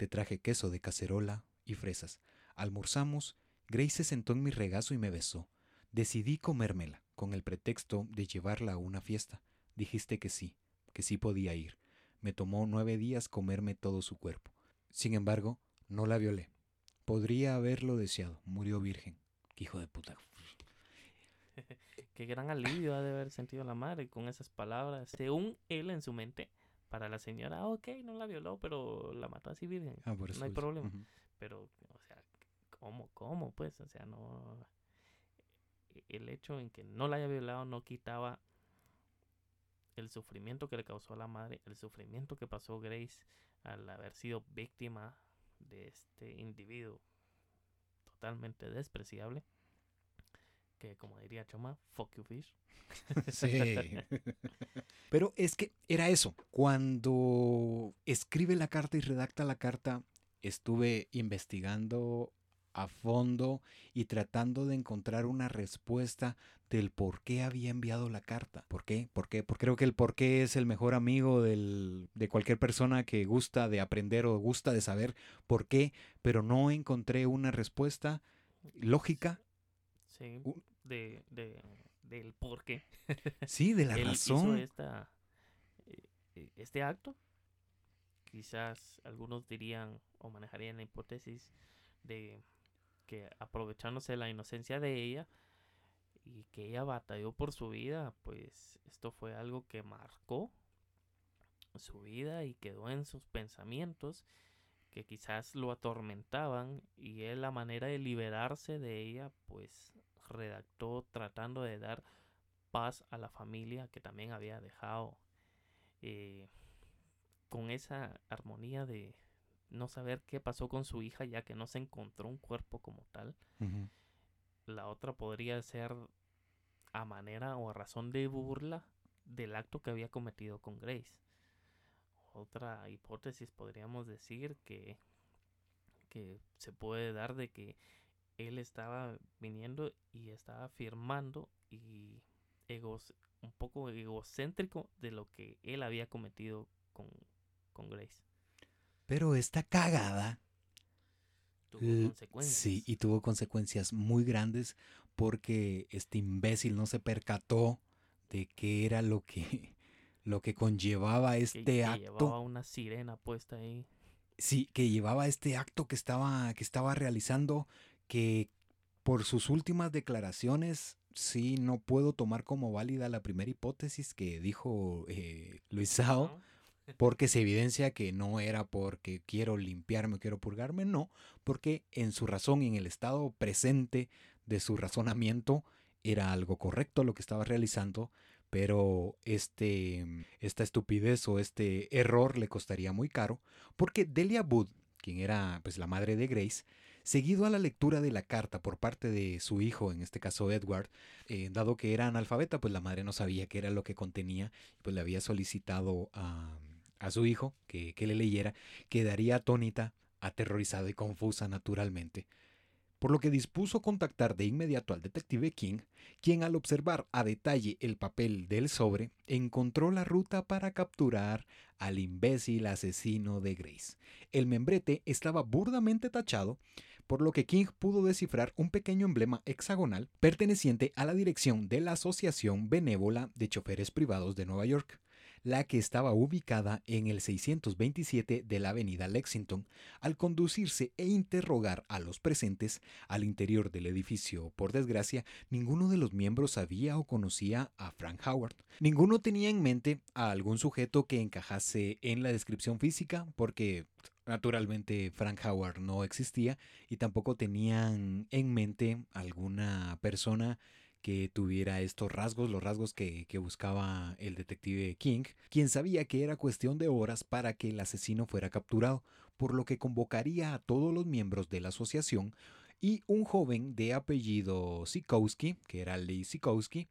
[0.00, 2.22] Te traje queso de cacerola y fresas.
[2.56, 3.36] Almorzamos,
[3.68, 5.46] Grace se sentó en mi regazo y me besó.
[5.92, 9.42] Decidí comérmela, con el pretexto de llevarla a una fiesta.
[9.74, 10.56] Dijiste que sí,
[10.94, 11.76] que sí podía ir.
[12.22, 14.50] Me tomó nueve días comerme todo su cuerpo.
[14.90, 16.48] Sin embargo, no la violé.
[17.04, 18.40] Podría haberlo deseado.
[18.46, 19.18] Murió virgen.
[19.54, 20.16] Qué hijo de puta.
[22.14, 25.10] Qué gran alivio ha de haber sentido la madre con esas palabras.
[25.10, 26.48] Según él en su mente,
[26.90, 29.96] para la señora, ah, ok, no la violó, pero la mató así virgen.
[30.04, 30.90] Ah, por eso no hay problema.
[31.38, 31.62] Pero,
[31.94, 32.22] o sea,
[32.78, 33.52] ¿cómo, cómo?
[33.52, 34.66] Pues, o sea, no...
[36.08, 38.40] El hecho en que no la haya violado no quitaba
[39.96, 43.20] el sufrimiento que le causó a la madre, el sufrimiento que pasó Grace
[43.62, 45.16] al haber sido víctima
[45.58, 47.00] de este individuo
[48.04, 49.44] totalmente despreciable.
[50.80, 52.52] Que como diría Choma, fuck you fish.
[53.28, 53.76] Sí.
[55.10, 56.34] Pero es que era eso.
[56.50, 60.02] Cuando escribe la carta y redacta la carta,
[60.42, 62.32] estuve investigando
[62.72, 63.62] a fondo
[63.92, 66.36] y tratando de encontrar una respuesta
[66.70, 68.64] del por qué había enviado la carta.
[68.68, 69.08] ¿Por qué?
[69.12, 69.42] ¿Por qué?
[69.42, 73.24] Porque creo que el por qué es el mejor amigo del, de cualquier persona que
[73.24, 75.14] gusta de aprender o gusta de saber
[75.46, 78.22] por qué, pero no encontré una respuesta
[78.74, 79.40] lógica.
[80.06, 80.42] Sí,
[80.90, 81.62] de, de,
[82.02, 82.84] del por qué.
[83.46, 84.58] Sí, de la razón.
[84.58, 85.10] esta,
[85.86, 86.02] eh,
[86.34, 87.16] eh, este acto.
[88.24, 91.52] Quizás algunos dirían o manejarían la hipótesis
[92.02, 92.44] de
[93.06, 95.26] que aprovechándose de la inocencia de ella
[96.24, 100.52] y que ella batalló por su vida, pues esto fue algo que marcó
[101.76, 104.24] su vida y quedó en sus pensamientos
[104.90, 109.92] que quizás lo atormentaban y él la manera de liberarse de ella pues
[110.30, 112.02] redactó tratando de dar
[112.70, 115.18] paz a la familia que también había dejado
[116.02, 116.48] eh,
[117.48, 119.14] con esa armonía de
[119.70, 123.04] no saber qué pasó con su hija ya que no se encontró un cuerpo como
[123.12, 123.34] tal.
[124.66, 125.94] La otra podría ser
[126.92, 128.84] a manera o a razón de burla
[129.24, 131.12] del acto que había cometido con Grace.
[132.32, 134.98] Otra hipótesis podríamos decir que,
[136.08, 137.76] que se puede dar de que
[138.48, 142.22] él estaba viniendo y estaba afirmando y
[142.68, 147.08] egos, un poco egocéntrico de lo que él había cometido con,
[147.72, 148.22] con Grace.
[149.06, 150.38] Pero esta cagada
[151.70, 152.56] tuvo consecuencias.
[152.56, 154.76] Sí, y tuvo consecuencias muy grandes
[155.16, 157.80] porque este imbécil no se percató
[158.30, 159.74] de qué era lo que
[160.24, 162.00] lo que conllevaba este que, acto.
[162.00, 163.86] Llevaba una sirena puesta ahí.
[164.38, 167.68] Sí, que llevaba este acto que estaba que estaba realizando
[168.10, 168.48] que
[169.04, 175.06] por sus últimas declaraciones sí no puedo tomar como válida la primera hipótesis que dijo
[175.08, 176.40] eh, Luisao
[176.96, 181.08] porque se evidencia que no era porque quiero limpiarme quiero purgarme, no,
[181.44, 184.08] porque en su razón en el estado presente
[184.44, 185.64] de su razonamiento
[186.02, 188.10] era algo correcto lo que estaba realizando,
[188.50, 193.40] pero este, esta estupidez o este error le costaría muy caro,
[193.76, 196.64] porque Delia Wood, quien era pues la madre de Grace,
[197.02, 200.50] seguido a la lectura de la carta por parte de su hijo, en este caso
[200.50, 200.90] Edward,
[201.26, 204.52] eh, dado que era analfabeta, pues la madre no sabía qué era lo que contenía,
[204.82, 206.58] pues le había solicitado a
[207.00, 208.54] a su hijo que, le leyera,
[208.88, 212.26] quedaría atónita, aterrorizada y confusa naturalmente,
[212.98, 215.78] por lo que dispuso contactar de inmediato al detective King,
[216.20, 221.46] quien al observar a detalle el papel del sobre, encontró la ruta para capturar
[221.78, 223.96] al imbécil asesino de Grace.
[224.30, 226.58] El membrete estaba burdamente tachado,
[227.10, 231.80] por lo que King pudo descifrar un pequeño emblema hexagonal perteneciente a la dirección de
[231.80, 235.00] la Asociación Benévola de Choferes Privados de Nueva York
[235.42, 239.66] la que estaba ubicada en el 627 de la avenida Lexington,
[240.00, 244.52] al conducirse e interrogar a los presentes al interior del edificio.
[244.54, 248.56] Por desgracia, ninguno de los miembros sabía o conocía a Frank Howard.
[248.80, 253.86] Ninguno tenía en mente a algún sujeto que encajase en la descripción física, porque
[254.26, 256.58] Naturalmente Frank Howard no existía
[256.88, 260.58] y tampoco tenían en mente alguna persona
[261.02, 266.36] que tuviera estos rasgos, los rasgos que, buscaba el detective King, quien sabía que era
[266.36, 269.02] cuestión de horas para que el asesino fuera capturado,
[269.36, 272.34] por lo que convocaría a todos los miembros de la asociación
[272.80, 276.88] y un joven de apellido Sikowski, que era Lee Sikowski,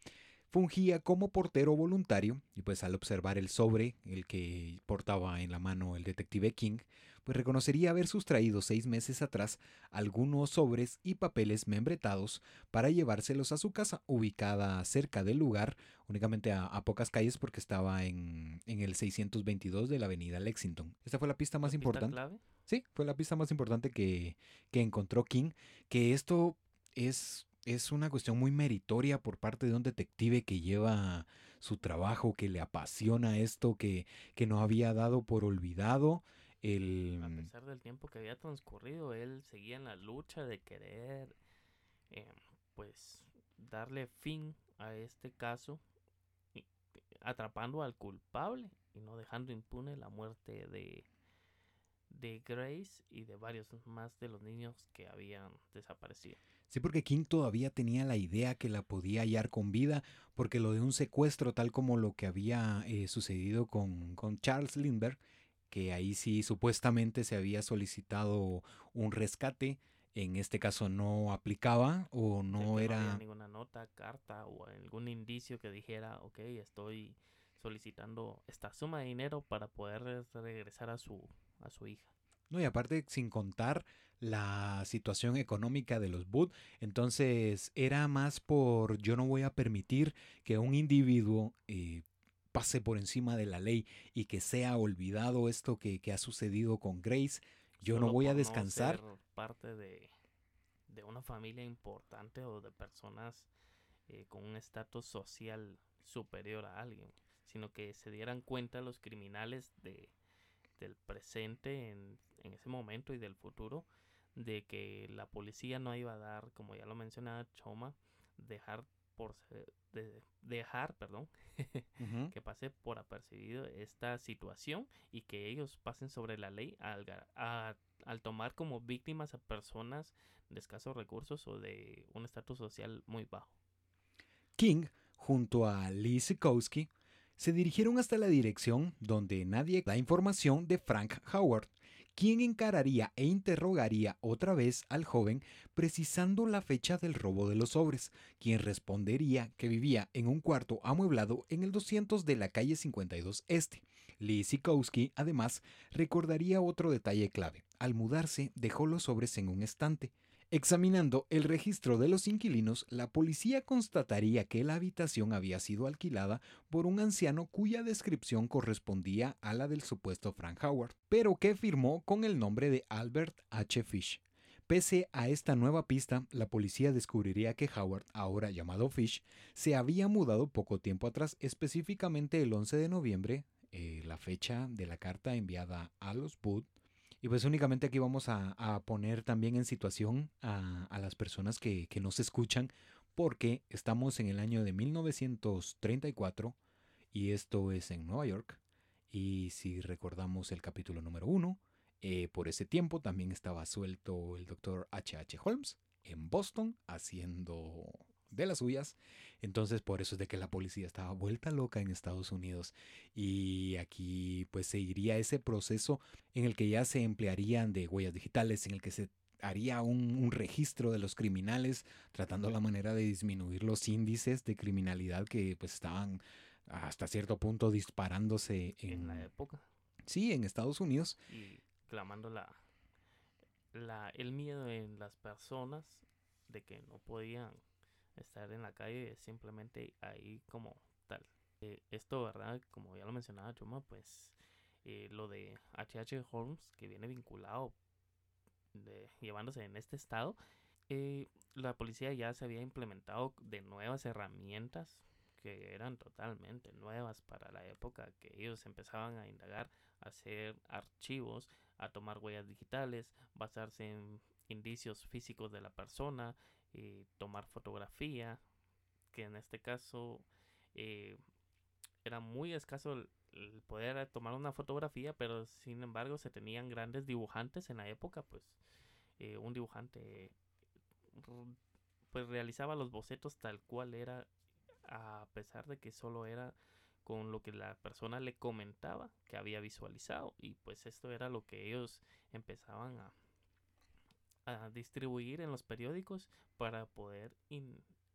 [0.52, 5.60] fungía como portero voluntario y pues al observar el sobre, el que portaba en la
[5.60, 6.80] mano el detective King,
[7.30, 9.60] pues reconocería haber sustraído seis meses atrás
[9.92, 15.78] algunos sobres y papeles membretados para llevárselos a su casa, ubicada cerca del lugar,
[16.08, 20.96] únicamente a, pocas calles porque estaba en, el 622 de la avenida Lexington.
[21.06, 22.16] Esta fue la pista más importante.
[22.16, 22.39] Clave?
[22.66, 24.36] Sí, fue la pista más importante que,
[24.72, 25.51] que encontró King,
[25.88, 26.58] que esto
[26.96, 31.28] es, es una cuestión muy meritoria por parte de un detective que lleva
[31.60, 36.24] su trabajo, que le apasiona esto, que, que no había dado por olvidado
[36.62, 41.36] a pesar del tiempo que había transcurrido, él seguía en la lucha de querer,
[42.12, 42.28] eh,
[42.76, 43.24] pues,
[43.58, 45.80] darle fin a este caso,
[47.22, 51.06] atrapando al culpable y no dejando impune la muerte de,
[52.10, 56.38] de Grace y de varios más de los niños que habían desaparecido.
[56.68, 60.04] Sí, porque King todavía tenía la idea que la podía hallar con vida,
[60.36, 64.78] porque lo de un secuestro, tal como lo que había eh, sucedido con, con Charles
[64.78, 65.18] Lindbergh,
[65.70, 68.63] que ahí sí supuestamente se había solicitado
[68.93, 69.79] un rescate,
[70.16, 73.00] en este caso no aplicaba o no era...
[73.00, 77.16] No había ninguna nota, carta o algún indicio que dijera, ok, estoy
[77.62, 81.29] solicitando esta suma de dinero para poder regresar a su,
[81.59, 82.12] a su hija.
[82.50, 83.86] No, y aparte, sin contar
[84.20, 86.51] la situación económica de los Booth,
[86.82, 90.13] entonces era más por yo no voy a permitir
[90.43, 92.04] que un individuo eh,
[92.60, 97.02] pase por encima de la ley y que sea olvidado esto que, ha sucedido con
[97.02, 97.40] Grace.
[97.82, 99.00] Yo no voy a descansar.
[99.34, 100.10] parte de,
[100.90, 103.46] de, una familia importante o de personas
[104.10, 107.14] eh, con un estatus social superior a alguien,
[107.46, 110.10] sino que se dieran cuenta los criminales de,
[110.82, 113.86] del presente en, en ese momento y del futuro
[114.36, 117.96] de que la policía no iba a dar, como ya lo mencionaba Choma,
[118.36, 118.84] dejar
[119.20, 119.36] por
[119.91, 121.28] de, dejar, perdón,
[122.32, 127.05] que pase por apercibido esta situación y que ellos pasen sobre la ley al,
[127.36, 130.16] al tomar como víctimas a personas
[130.47, 133.50] de escasos recursos o de un estatus social muy bajo.
[134.55, 134.86] King,
[135.16, 136.89] junto a Lee Sikowski,
[137.36, 141.67] se dirigieron hasta la dirección donde nadie da información de Frank Howard,
[142.16, 147.72] quien encararía e interrogaría otra vez al joven precisando la fecha del robo de los
[147.72, 152.76] sobres, quien respondería que vivía en un cuarto amueblado en el 200 de la calle
[152.76, 153.82] 52 Este.
[154.20, 157.64] Lee Sikowski, además, recordaría otro detalle clave.
[157.80, 160.12] Al mudarse, dejó los sobres en un estante.
[160.51, 166.42] Examinando el registro de los inquilinos, la policía constataría que la habitación había sido alquilada
[166.70, 172.01] por un anciano cuya descripción correspondía a la del supuesto Frank Howard, pero que firmó
[172.01, 173.84] con el nombre de Albert H.
[173.84, 174.21] Fish.
[174.66, 179.21] Pese a esta nueva pista, la policía descubriría que Howard, ahora llamado Fish,
[179.54, 184.88] se había mudado poco tiempo atrás, específicamente el 11 de noviembre, eh, la fecha de
[184.88, 186.66] la carta enviada a los Booth,
[187.21, 192.00] y pues únicamente aquí vamos a, poner también en situación a, las personas que, que,
[192.00, 192.71] nos escuchan
[193.16, 196.55] porque estamos en el año de 1934
[197.12, 198.59] y esto es en Nueva York.
[199.12, 201.59] Y si recordamos el capítulo número uno,
[202.01, 205.17] eh, por ese tiempo también estaba suelto el doctor H.H.
[205.17, 205.39] H.
[205.43, 207.91] Holmes en Boston haciendo
[208.32, 208.96] de las suyas.
[209.42, 212.74] Entonces por eso es de que la policía estaba vuelta loca en Estados Unidos
[213.16, 216.00] y aquí pues seguiría ese proceso
[216.34, 219.10] en el que ya se emplearían de huellas digitales, en el que se
[219.42, 225.26] haría un, registro de los criminales, tratando la manera de disminuir los índices de criminalidad
[225.26, 226.22] que pues estaban
[226.68, 229.62] hasta cierto punto disparándose en, la época.
[230.06, 231.18] Sí, en Estados Unidos.
[231.30, 232.54] Y clamando la,
[233.74, 235.86] la, el miedo en las personas
[236.47, 237.51] de que no podían
[238.16, 241.26] estar en la calle es simplemente ahí como tal.
[241.62, 242.62] Eh, esto, ¿verdad?
[242.72, 244.32] Como ya lo mencionaba Chuma, pues
[244.86, 246.24] eh, lo de H.H.
[246.32, 247.74] Holmes, que viene vinculado,
[248.74, 250.38] de, llevándose en este estado,
[250.90, 254.98] eh, la policía ya se había implementado de nuevas herramientas
[255.36, 259.70] que eran totalmente nuevas para la época, que ellos empezaban a indagar,
[260.02, 266.36] a hacer archivos, a tomar huellas digitales, basarse en indicios físicos de la persona,
[266.74, 268.39] eh, tomar fotografía,
[269.12, 270.21] que en este caso
[270.75, 271.17] eh,
[272.04, 277.70] era muy escaso el, poder tomar una fotografía, pero sin embargo se tenían grandes dibujantes
[277.70, 278.43] en la época, pues
[279.20, 280.32] eh, un dibujante
[282.12, 284.28] pues realizaba los bocetos tal cual era,
[284.87, 286.55] a pesar de que solo era
[287.04, 291.46] con lo que la persona le comentaba que había visualizado y pues esto era lo
[291.46, 292.01] que ellos
[292.32, 293.13] empezaban a,
[294.50, 297.36] a distribuir en los periódicos para poder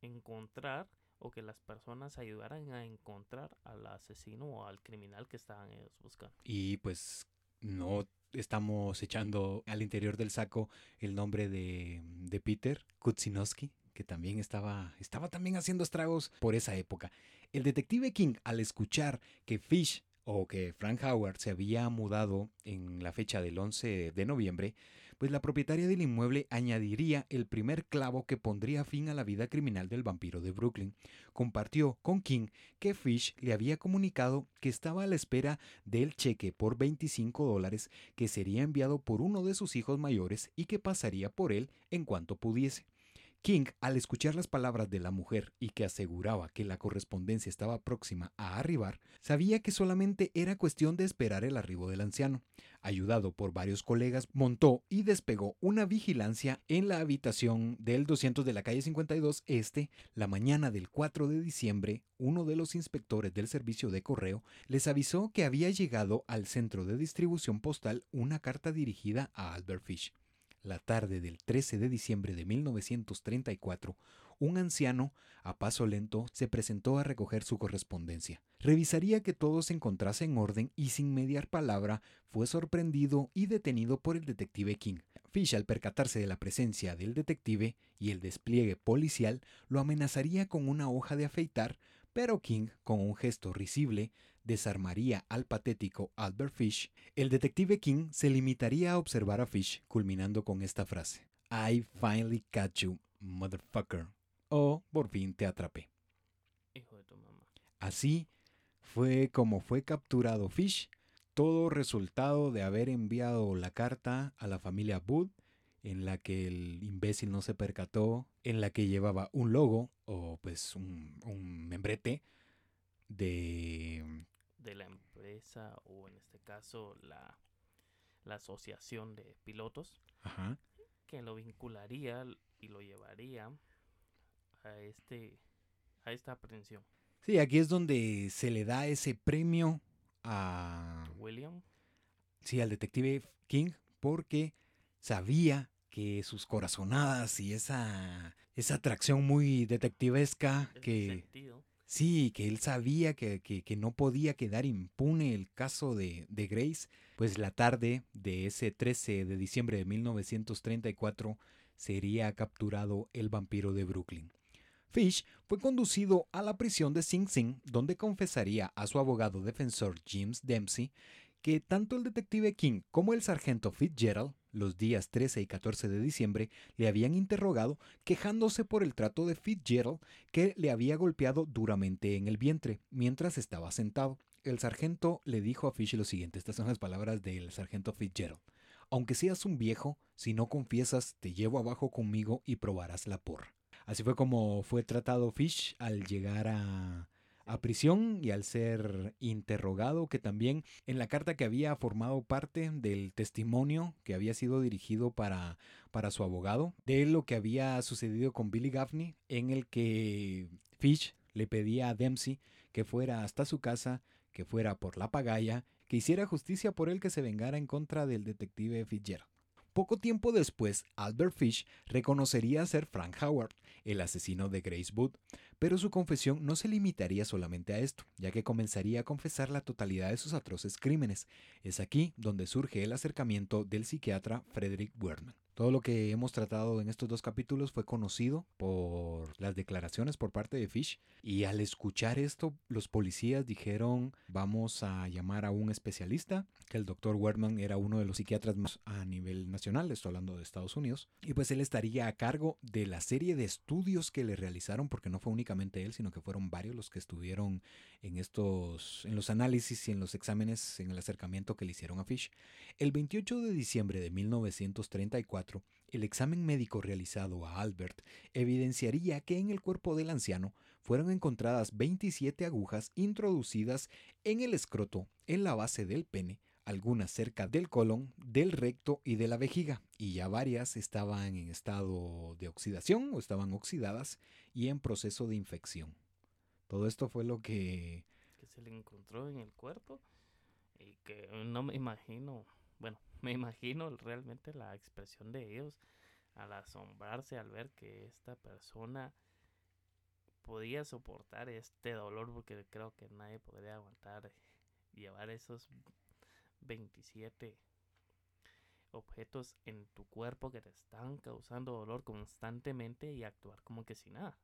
[0.01, 0.89] encontrar
[1.19, 5.97] o que las personas ayudaran a encontrar al asesino o al criminal que estaban ellos
[6.01, 6.35] buscando.
[6.45, 7.27] Y pues
[7.61, 14.39] no estamos echando al interior del saco el nombre de, de Peter Kutsinowski, que también
[14.39, 17.11] estaba, estaba también haciendo estragos por esa época.
[17.53, 23.03] El detective King, al escuchar que Fish o que Frank Howard se había mudado en
[23.03, 24.75] la fecha del 11 de noviembre,
[25.19, 29.47] pues la propietaria del inmueble añadiría el primer clavo que pondría fin a la vida
[29.49, 30.95] criminal del vampiro de Brooklyn.
[31.33, 36.53] Compartió con King que Fish le había comunicado que estaba a la espera del cheque
[36.53, 41.31] por 25 dólares que sería enviado por uno de sus hijos mayores y que pasaría
[41.31, 42.87] por él en cuanto pudiese.
[43.45, 47.79] King, al escuchar las palabras de la mujer y que aseguraba que la correspondencia estaba
[47.79, 52.41] próxima a arribar, sabía que solamente era cuestión de esperar el arribo del anciano.
[52.81, 58.55] Ayudado por varios colegas, montó y despegó una vigilancia en la habitación del 200 de
[58.55, 59.91] la calle 52 Este.
[60.15, 64.87] La mañana del 4 de diciembre, uno de los inspectores del servicio de correo les
[64.87, 70.15] avisó que había llegado al centro de distribución postal una carta dirigida a Albert Fish.
[70.65, 73.97] La tarde del 13 de diciembre de 1934,
[74.41, 75.13] un anciano,
[75.43, 78.43] a paso lento, se presentó a recoger su correspondencia.
[78.59, 84.01] Revisaría que todo se encontrase en orden y sin mediar palabra fue sorprendido y detenido
[84.01, 84.97] por el detective King.
[85.31, 90.69] Fish, al percatarse de la presencia del detective y el despliegue policial, lo amenazaría con
[90.69, 91.79] una hoja de afeitar,
[92.13, 94.13] pero King, con un gesto risible,
[94.45, 96.93] desarmaría al patético Albert Fish.
[97.17, 102.45] El detective King se limitaría a observar a Fish, culminando con esta frase: I finally
[102.51, 104.07] catch you, motherfucker.
[104.49, 105.89] O por fin te atrapé.
[106.75, 107.41] Hijo de tu mamá.
[107.81, 108.29] Así
[108.81, 110.89] fue como fue capturado Fish,
[111.35, 115.31] todo resultado de haber enviado la carta a la familia Wood,
[115.83, 120.39] en la que el imbécil no se percató, en la que llevaba un logo o
[120.41, 122.23] pues un, un membrete
[123.09, 124.25] de...
[124.65, 127.39] De la empresa o en este caso la,
[128.25, 130.59] la asociación de pilotos Ajá.
[131.07, 132.25] que lo vincularía
[132.59, 133.53] y lo llevaría
[134.65, 135.39] a este
[136.05, 136.85] a esta aprehensión.
[137.21, 139.81] Sí, aquí es donde se le da ese premio
[140.23, 141.09] a...
[141.17, 141.63] William,
[142.41, 143.71] Sí, al detective King,
[144.01, 144.53] porque
[145.01, 151.09] sabía que sus corazonadas y esa, esa atracción muy detectivesca que...
[151.09, 151.65] sentido,
[151.95, 156.49] Sí, que él sabía que, que- que no podía quedar impune el caso de, de
[156.49, 161.39] Grace, pues la tarde de ese 13 de diciembre de 1934
[161.77, 164.33] sería capturado el vampiro de Brooklyn.
[164.91, 169.95] Fish fue conducido a la prisión de Sing Sing, donde confesaría a su abogado defensor
[170.05, 170.91] James Dempsey
[171.43, 176.01] que tanto el detective King como el sargento Fitzgerald, los días 13 y 14 de
[176.01, 179.99] diciembre, le habían interrogado quejándose por el trato de Fitzgerald
[180.33, 184.19] que le había golpeado duramente en el vientre mientras estaba sentado.
[184.43, 188.41] El sargento le dijo a Fish lo siguiente, estas son las palabras del sargento Fitzgerald.
[188.91, 193.55] Aunque seas un viejo, si no confiesas, te llevo abajo conmigo y probarás la porra.
[193.87, 197.09] Así fue como fue tratado Fish al llegar a,
[197.47, 202.71] a prisión y al ser interrogado, que también en la carta que había formado parte
[202.71, 205.59] del testimonio que había sido dirigido para,
[205.91, 210.49] para su abogado, de lo que había sucedido con Billy Gaffney, en el que
[210.79, 212.41] Fish le pedía a Dempsey
[212.73, 214.03] que fuera hasta su casa,
[214.33, 218.07] que fuera por la pagaya, que hiciera justicia por él que se vengara en contra
[218.07, 219.29] del detective Fitzgerald.
[219.75, 223.55] Poco tiempo después, Albert Fish reconocería ser Frank Howard,
[223.85, 225.17] el asesino de Grace Wood,
[225.59, 229.61] pero su confesión no se limitaría solamente a esto, ya que comenzaría a confesar la
[229.61, 231.29] totalidad de sus atroces crímenes.
[231.63, 235.35] Es aquí donde surge el acercamiento del psiquiatra Frederick Werman.
[235.55, 240.33] Todo lo que hemos tratado en estos dos capítulos fue conocido por las declaraciones por
[240.33, 245.71] parte de Fish y al escuchar esto los policías dijeron vamos a llamar a un
[245.71, 250.11] especialista, que el doctor Werman era uno de los psiquiatras más a nivel nacional, estoy
[250.11, 254.11] hablando de Estados Unidos, y pues él estaría a cargo de la serie de estudios
[254.11, 257.63] que le realizaron, porque no fue únicamente él, sino que fueron varios los que estuvieron
[258.03, 261.99] en estos, en los análisis y en los exámenes, en el acercamiento que le hicieron
[262.01, 262.31] a Fish.
[262.79, 268.03] El 28 de diciembre de 1934, el examen médico realizado a Albert
[268.33, 273.89] evidenciaría que en el cuerpo del anciano fueron encontradas 27 agujas introducidas
[274.23, 279.17] en el escroto, en la base del pene, algunas cerca del colon, del recto y
[279.17, 284.19] de la vejiga, y ya varias estaban en estado de oxidación o estaban oxidadas
[284.53, 285.95] y en proceso de infección.
[286.67, 288.07] Todo esto fue lo que...
[288.39, 290.01] que se le encontró en el cuerpo
[290.79, 292.47] y que no me imagino,
[292.79, 295.75] bueno, me imagino realmente la expresión de ellos
[296.35, 299.15] al asombrarse al ver que esta persona
[300.43, 304.33] podía soportar este dolor porque creo que nadie podría aguantar
[304.93, 305.69] llevar esos
[306.65, 307.57] 27
[308.91, 314.11] objetos en tu cuerpo que te están causando dolor constantemente y actuar como que si
[314.11, 314.39] nada.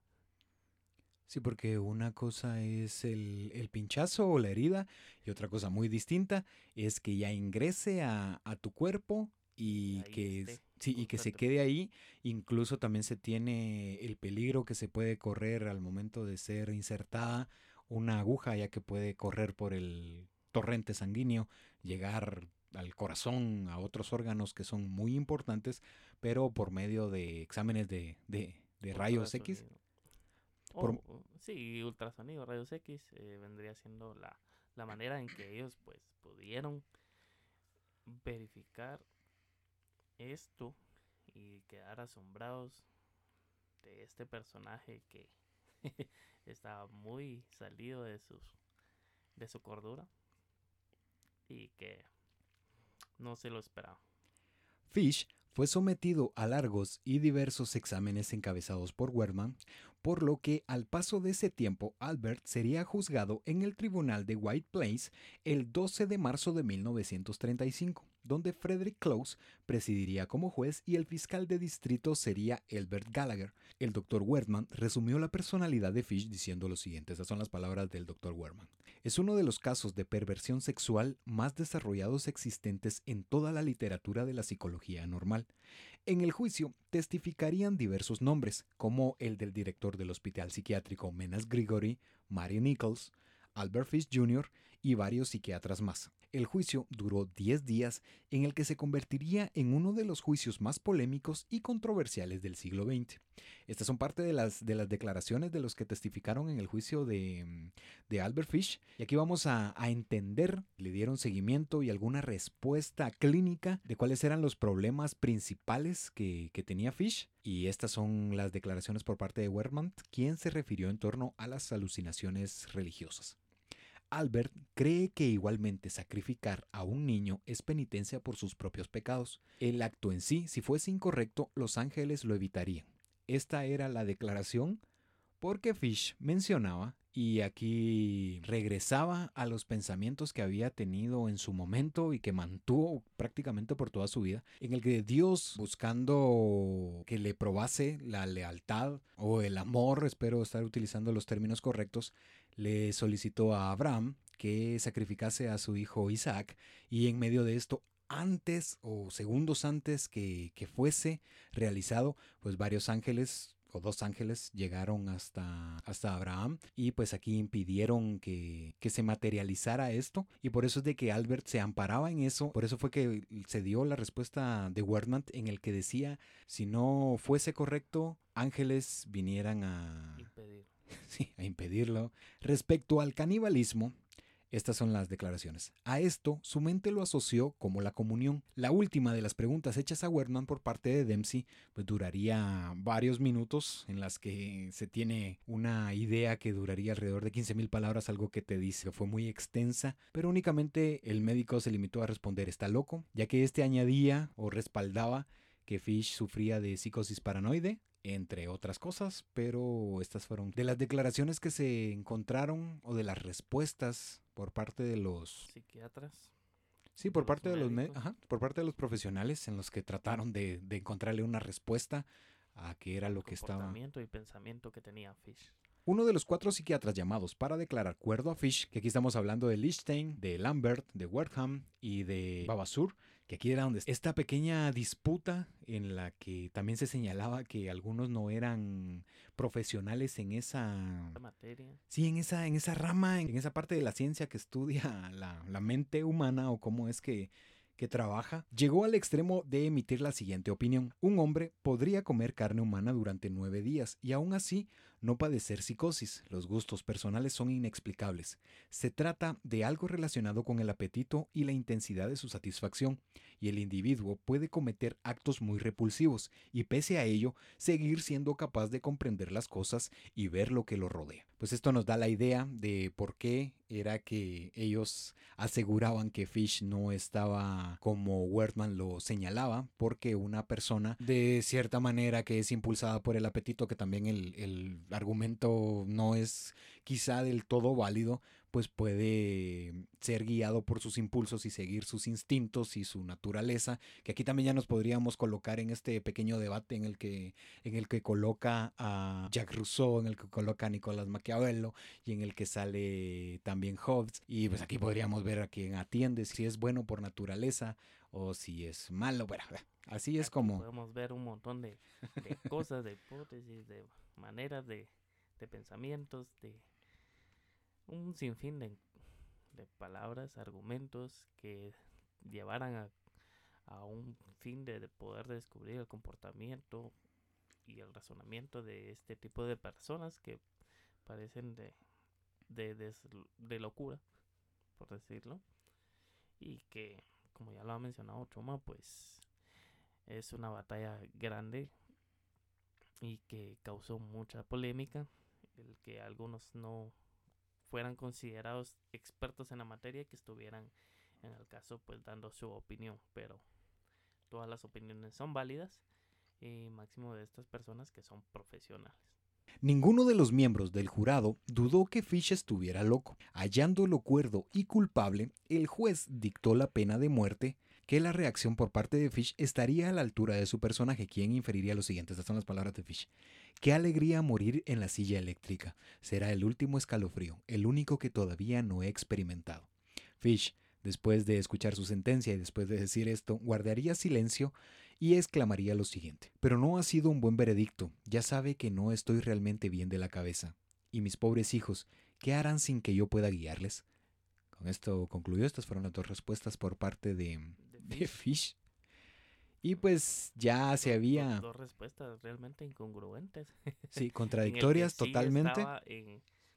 [1.26, 4.88] Sí, porque una cosa es el, el pinchazo o la herida
[5.24, 6.44] y otra cosa muy distinta
[6.74, 11.18] es que ya ingrese a, a tu cuerpo y ahí que, esté, sí, y que
[11.18, 11.92] se quede ahí.
[12.24, 17.48] Incluso también se tiene el peligro que se puede correr al momento de ser insertada
[17.88, 21.48] una aguja, ya que puede correr por el torrente sanguíneo,
[21.82, 25.82] llegar al corazón, a otros órganos que son muy importantes,
[26.20, 29.66] pero por medio de exámenes de, de- de rayos X.
[30.72, 31.00] Por-
[31.38, 34.38] sí, ultrasonido, rayos X eh, vendría siendo la,
[34.76, 36.82] la manera en que ellos pues pudieron
[38.24, 39.00] verificar
[40.18, 40.74] esto
[41.34, 42.84] y quedar asombrados
[43.82, 45.28] de este personaje que
[46.46, 48.42] estaba muy salido de sus
[49.36, 50.06] de su cordura
[51.50, 52.04] y que
[53.18, 54.00] no se lo esperaba.
[54.90, 59.56] Fish fue sometido a largos y diversos exámenes encabezados por Werman,
[60.02, 64.36] por lo que al paso de ese tiempo Albert sería juzgado en el tribunal de
[64.36, 65.12] White Plains
[65.44, 69.36] el 12 de marzo de 1935, donde Frederick Close
[69.66, 73.52] presidiría como juez y el fiscal de distrito sería Albert Gallagher.
[73.78, 74.22] El Dr.
[74.22, 78.32] Werman resumió la personalidad de Fish diciendo lo siguiente, esas son las palabras del Dr.
[78.32, 78.68] Werman.
[79.02, 84.26] Es uno de los casos de perversión sexual más desarrollados existentes en toda la literatura
[84.26, 85.46] de la psicología normal.
[86.06, 91.98] En el juicio testificarían diversos nombres, como el del director del hospital psiquiátrico Menas Grigori,
[92.28, 93.12] Mario Nichols,
[93.54, 94.50] Albert Fish Jr.
[94.82, 96.10] y varios psiquiatras más.
[96.32, 100.60] El juicio duró 10 días en el que se convertiría en uno de los juicios
[100.60, 103.20] más polémicos y controversiales del siglo XX.
[103.66, 107.04] Estas son parte de las, de las declaraciones de los que testificaron en el juicio
[107.04, 107.70] de,
[108.08, 108.80] de Albert Fish.
[108.98, 114.42] Y aquí vamos a, entender, le dieron seguimiento y alguna respuesta clínica de cuáles eran
[114.42, 117.28] los problemas principales que, tenía Fish.
[117.42, 121.46] Y estas son las declaraciones por parte de Wermant, quien se refirió en torno a
[121.46, 123.39] las alucinaciones religiosas.
[124.10, 129.40] Albert cree que igualmente sacrificar a un niño es penitencia por sus propios pecados.
[129.58, 132.86] El acto en sí, si fuese incorrecto, los ángeles lo evitarían.
[133.26, 134.80] Esta era la declaración
[135.38, 142.12] porque Fish mencionaba, y aquí regresaba a los pensamientos que había tenido en su momento
[142.12, 147.34] y que mantuvo prácticamente por toda su vida, en el que Dios, buscando que le
[147.34, 152.14] probase la lealtad o el amor, espero estar utilizando los términos correctos,
[152.60, 156.56] le solicitó a Abraham que sacrificase a su hijo Isaac
[156.88, 161.22] y en medio de esto antes o segundos antes que, que fuese
[161.52, 168.18] realizado, pues varios ángeles o dos ángeles llegaron hasta, hasta Abraham y pues aquí impidieron
[168.18, 172.20] que, que, se materializara esto y por eso es de que Albert se amparaba en
[172.20, 176.18] eso, por eso fue que se dio la respuesta de Wernant en el que decía
[176.46, 180.16] si no fuese correcto ángeles vinieran a.
[181.08, 182.12] sí, a impedirlo.
[182.40, 183.92] Respecto al canibalismo,
[184.50, 185.72] estas son las declaraciones.
[185.84, 188.42] A esto, su mente lo asoció como la comunión.
[188.56, 193.20] La última de las preguntas hechas a Werman por parte de Dempsey pues duraría varios
[193.20, 198.28] minutos en las que se tiene una idea que duraría alrededor de 15.000 palabras, algo
[198.28, 202.66] que te dice fue muy extensa, pero únicamente el médico se limitó a responder está
[202.66, 205.28] loco, ya que este añadía o respaldaba
[205.64, 211.40] que Fish sufría de psicosis paranoide, entre otras cosas, pero estas fueron de las declaraciones
[211.40, 216.30] que se encontraron o de las respuestas por parte de los psiquiatras.
[216.94, 219.82] Sí, por parte los de los ajá, por parte de los profesionales en los que
[219.82, 222.04] trataron de, de encontrarle una respuesta
[222.54, 223.54] a qué era lo que estaba.
[223.54, 225.52] comportamiento y pensamiento que tenía Fish.
[225.86, 229.48] Uno de los cuatro psiquiatras llamados para declarar cuerdo a Fish, que aquí estamos hablando
[229.48, 232.94] de Lichtenstein, de Lambert, de Wertham y de Babasur,
[233.30, 238.10] que aquí era donde esta pequeña disputa en la que también se señalaba que algunos
[238.10, 239.04] no eran
[239.36, 241.78] profesionales en esa materia.
[241.86, 244.82] Sí, en esa, en esa rama, en esa parte de la ciencia que estudia
[245.14, 247.30] la, la mente humana o cómo es que,
[247.76, 250.92] que trabaja, llegó al extremo de emitir la siguiente opinión.
[251.00, 254.68] Un hombre podría comer carne humana durante nueve días y aún así
[255.00, 256.24] no padecer psicosis.
[256.28, 258.38] Los gustos personales son inexplicables.
[258.68, 263.00] Se trata de algo relacionado con el apetito y la intensidad de su satisfacción,
[263.40, 268.68] y el individuo puede cometer actos muy repulsivos y pese a ello seguir siendo capaz
[268.68, 271.26] de comprender las cosas y ver lo que lo rodea.
[271.38, 276.62] Pues esto nos da la idea de por qué era que ellos aseguraban que Fish
[276.62, 283.02] no estaba como Wertman lo señalaba, porque una persona de cierta manera que es impulsada
[283.02, 286.54] por el apetito, que también el, el argumento no es
[286.84, 292.76] quizá del todo válido, pues puede ser guiado por sus impulsos y seguir sus instintos
[292.76, 296.84] y su naturaleza, que aquí también ya nos podríamos colocar en este pequeño debate en
[296.84, 297.34] el que,
[297.64, 302.12] en el que coloca a Jacques Rousseau, en el que coloca a Nicolás Maquiavelo y
[302.12, 304.22] en el que sale también Hobbes.
[304.26, 307.76] Y pues aquí podríamos ver a quién atiende, si es bueno por naturaleza
[308.10, 309.26] o si es malo.
[309.26, 309.44] Bueno,
[309.86, 310.58] así es Aquí como...
[310.58, 311.78] Podemos ver un montón de,
[312.24, 313.88] de cosas, de hipótesis, de
[314.20, 314.88] maneras, de,
[315.38, 316.60] de pensamientos, de
[317.86, 318.76] un sinfín de,
[319.52, 321.74] de palabras, argumentos que
[322.22, 322.90] llevaran a,
[323.66, 326.92] a un fin de, de poder descubrir el comportamiento
[327.66, 330.40] y el razonamiento de este tipo de personas que
[331.04, 331.74] parecen de,
[332.48, 332.94] de,
[333.38, 334.00] de locura,
[334.76, 335.40] por decirlo,
[336.38, 339.20] y que, como ya lo ha mencionado Choma, pues
[340.06, 341.70] es una batalla grande
[343.00, 345.08] y que causó mucha polémica,
[345.56, 346.92] el que algunos no
[347.70, 350.70] fueran considerados expertos en la materia que estuvieran
[351.22, 353.40] en el caso pues dando su opinión, pero
[354.28, 355.82] todas las opiniones son válidas
[356.40, 358.98] y máximo de estas personas que son profesionales.
[359.60, 363.18] Ninguno de los miembros del jurado dudó que Fish estuviera loco.
[363.32, 367.58] Hallándolo cuerdo y culpable, el juez dictó la pena de muerte
[367.90, 371.34] que la reacción por parte de Fish estaría a la altura de su personaje, quien
[371.34, 373.08] inferiría lo siguiente, estas son las palabras de Fish.
[373.60, 375.74] Qué alegría morir en la silla eléctrica.
[376.00, 379.68] Será el último escalofrío, el único que todavía no he experimentado.
[380.20, 380.54] Fish,
[380.84, 384.54] después de escuchar su sentencia y después de decir esto, guardaría silencio
[385.00, 386.30] y exclamaría lo siguiente.
[386.38, 389.98] Pero no ha sido un buen veredicto, ya sabe que no estoy realmente bien de
[389.98, 390.54] la cabeza.
[390.92, 391.88] Y mis pobres hijos,
[392.20, 393.84] ¿qué harán sin que yo pueda guiarles?
[394.60, 397.40] Con esto concluyó, estas fueron las dos respuestas por parte de,
[397.98, 398.56] de Fish.
[399.62, 401.40] Y pues ya se había...
[401.40, 403.48] Dos, respuestas realmente incongruentes.
[403.90, 405.66] Sí, contradictorias totalmente.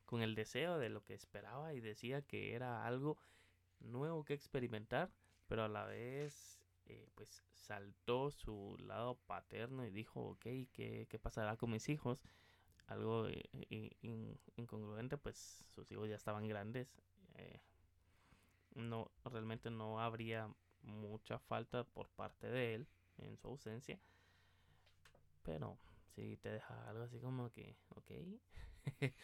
[0.05, 3.17] con el deseo de lo que esperaba y decía que era algo
[3.79, 5.11] nuevo que experimentar,
[5.47, 11.19] pero a la vez eh, pues saltó su lado paterno y dijo, ok, ¿qué, qué
[11.19, 12.21] pasará con mis hijos?
[12.87, 13.91] Algo eh,
[14.55, 16.93] incongruente, pues sus hijos ya estaban grandes.
[17.35, 17.61] Eh,
[18.75, 20.53] no, realmente no habría
[20.83, 22.87] mucha falta por parte de él
[23.17, 23.99] en su ausencia.
[25.43, 25.77] Pero
[26.15, 28.11] si te deja algo así como que, ok,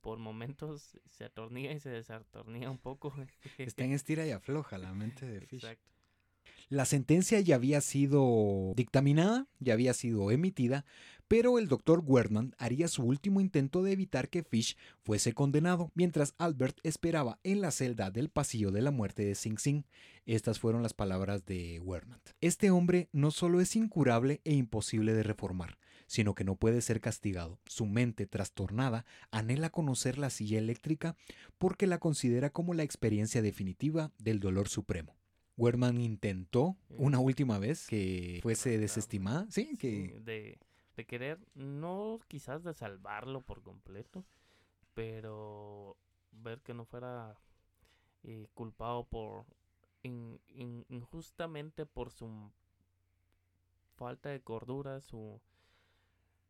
[0.00, 3.14] por momentos se atornilla y se desatornilla un poco.
[3.58, 5.64] Está en estira y afloja la mente de Fish.
[5.64, 5.95] Exacto.
[6.68, 10.84] La sentencia ya había sido dictaminada, ya había sido emitida,
[11.28, 16.34] pero el doctor Wertman haría su último intento de evitar que Fish fuese condenado, mientras
[16.38, 19.84] Albert esperaba en la celda del pasillo de la muerte de Sing Sing.
[20.24, 22.20] Estas fueron las palabras de Wertman.
[22.40, 25.78] Este hombre no solo es incurable e imposible de reformar,
[26.08, 27.60] sino que no puede ser castigado.
[27.66, 31.16] Su mente trastornada anhela conocer la silla eléctrica
[31.58, 35.14] porque la considera como la experiencia definitiva del dolor supremo.
[35.56, 40.58] Werman intentó una última vez que fuese desestimada, sí, que de,
[41.04, 44.24] querer no quizás de salvarlo por completo,
[44.94, 45.96] pero
[46.32, 47.38] ver que no fuera
[48.22, 49.46] eh, culpado por
[50.02, 52.52] injustamente por su
[53.96, 55.40] falta de cordura, su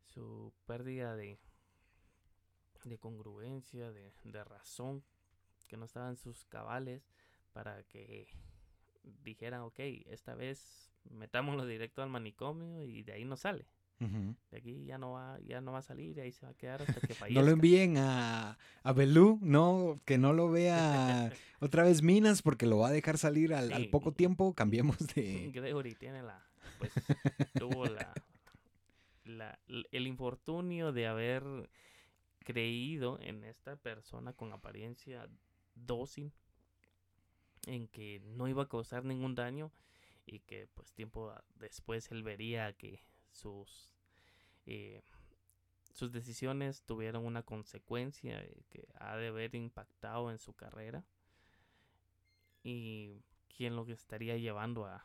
[0.05, 1.39] su pérdida de
[2.83, 5.03] de congruencia, de, de razón,
[5.67, 7.03] que no estaba en sus cabales
[7.51, 8.27] para que
[9.23, 13.65] dijeran, ok, esta vez metámoslo directo al manicomio y de ahí no sale.
[13.99, 16.55] De aquí ya no va, ya no va a salir, y ahí se va a
[16.55, 17.29] quedar hasta que fallezca.
[17.41, 22.67] no lo envíen a, a Belú, no, que no lo vea otra vez Minas porque
[22.67, 25.49] lo va a dejar salir al, poco tiempo, cambiemos de...
[25.51, 26.45] Gregory tiene la,
[26.77, 26.91] pues,
[27.59, 28.13] tuvo la,
[29.25, 31.43] la, el infortunio de haber
[32.43, 35.27] creído en esta persona con apariencia
[35.73, 36.31] dócil
[37.67, 39.71] en que no iba a causar ningún daño
[40.25, 43.93] y que pues tiempo después él vería que sus
[44.65, 45.03] eh,
[45.93, 51.03] sus decisiones tuvieron una consecuencia que ha de haber impactado en su carrera.
[52.63, 53.23] Y
[53.55, 55.03] quién lo que estaría llevando a,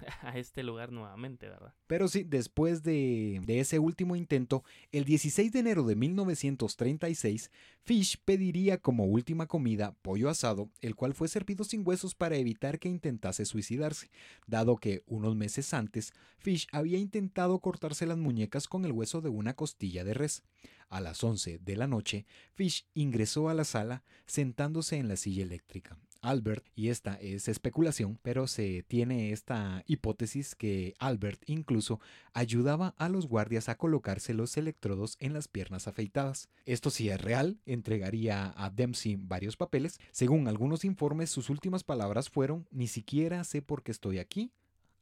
[0.22, 1.74] a este lugar nuevamente, ¿verdad?
[1.86, 7.50] Pero sí, después de, de, ese último intento, el 16 de enero de 1936,
[7.82, 12.78] Fish pediría como última comida pollo asado, el cual fue servido sin huesos para evitar
[12.78, 14.10] que intentase suicidarse,
[14.46, 19.28] dado que unos meses antes Fish había intentado cortarse las muñecas con el hueso de
[19.28, 20.42] una costilla de res.
[20.88, 25.44] A las 11 de la noche, Fish ingresó a la sala sentándose en la silla
[25.44, 25.96] eléctrica.
[26.22, 32.00] Albert, y esta es especulación, pero se tiene esta hipótesis que Albert incluso
[32.32, 36.48] ayudaba a los guardias a colocarse los electrodos en las piernas afeitadas.
[36.66, 39.98] Esto sí es real, entregaría a Dempsey varios papeles.
[40.10, 44.52] Según algunos informes, sus últimas palabras fueron, ni siquiera sé por qué estoy aquí,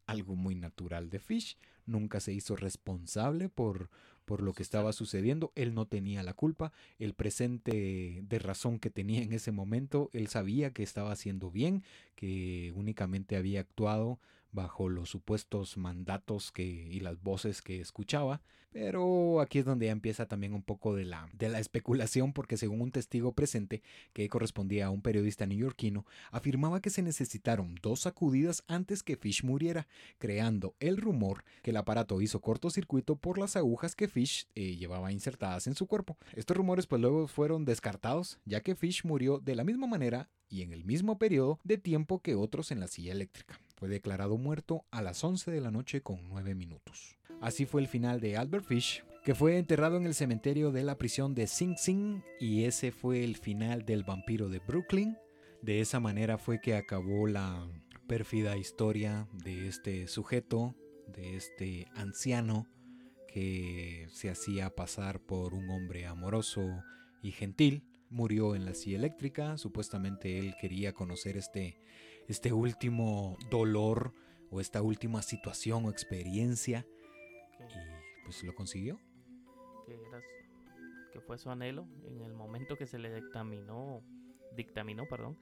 [0.06, 3.90] algo muy natural de Fish, nunca se hizo responsable por,
[4.28, 8.90] por lo que estaba sucediendo, él no tenía la culpa, el presente de razón que
[8.90, 11.82] tenía en ese momento, él sabía que estaba haciendo bien,
[12.14, 14.18] que únicamente había actuado
[14.52, 18.42] bajo los supuestos mandatos que, y las voces que escuchaba.
[18.70, 22.56] Pero aquí es donde ya empieza también un poco de la, de la especulación, porque
[22.56, 23.82] según un testigo presente,
[24.12, 29.42] que correspondía a un periodista neoyorquino, afirmaba que se necesitaron dos sacudidas antes que Fish
[29.42, 29.88] muriera,
[30.18, 35.12] creando el rumor que el aparato hizo cortocircuito por las agujas que Fish eh, llevaba
[35.12, 36.18] insertadas en su cuerpo.
[36.34, 40.62] Estos rumores pues luego fueron descartados, ya que Fish murió de la misma manera y
[40.62, 43.60] en el mismo periodo de tiempo que otros en la silla eléctrica.
[43.76, 47.18] Fue declarado muerto a las 11 de la noche con 9 minutos.
[47.40, 48.57] Así fue el final de Albert
[49.22, 53.24] Que fue enterrado en el cementerio de la prisión de Sing Sing y ese fue
[53.24, 55.16] el final del vampiro de Brooklyn.
[55.62, 57.68] De esa manera fue que acabó la
[58.06, 60.74] pérfida historia de este sujeto,
[61.06, 62.66] de este anciano
[63.26, 66.82] que se hacía pasar por un hombre amoroso
[67.22, 67.84] y gentil.
[68.10, 71.78] Murió en la silla eléctrica, supuestamente él quería conocer este,
[72.28, 74.14] este último dolor
[74.50, 76.86] o esta última situación o experiencia
[78.28, 79.00] pues lo consiguió.
[81.12, 84.02] Que, fue su anhelo en el momento que se le dictaminó,
[84.54, 85.38] dictaminó perdón,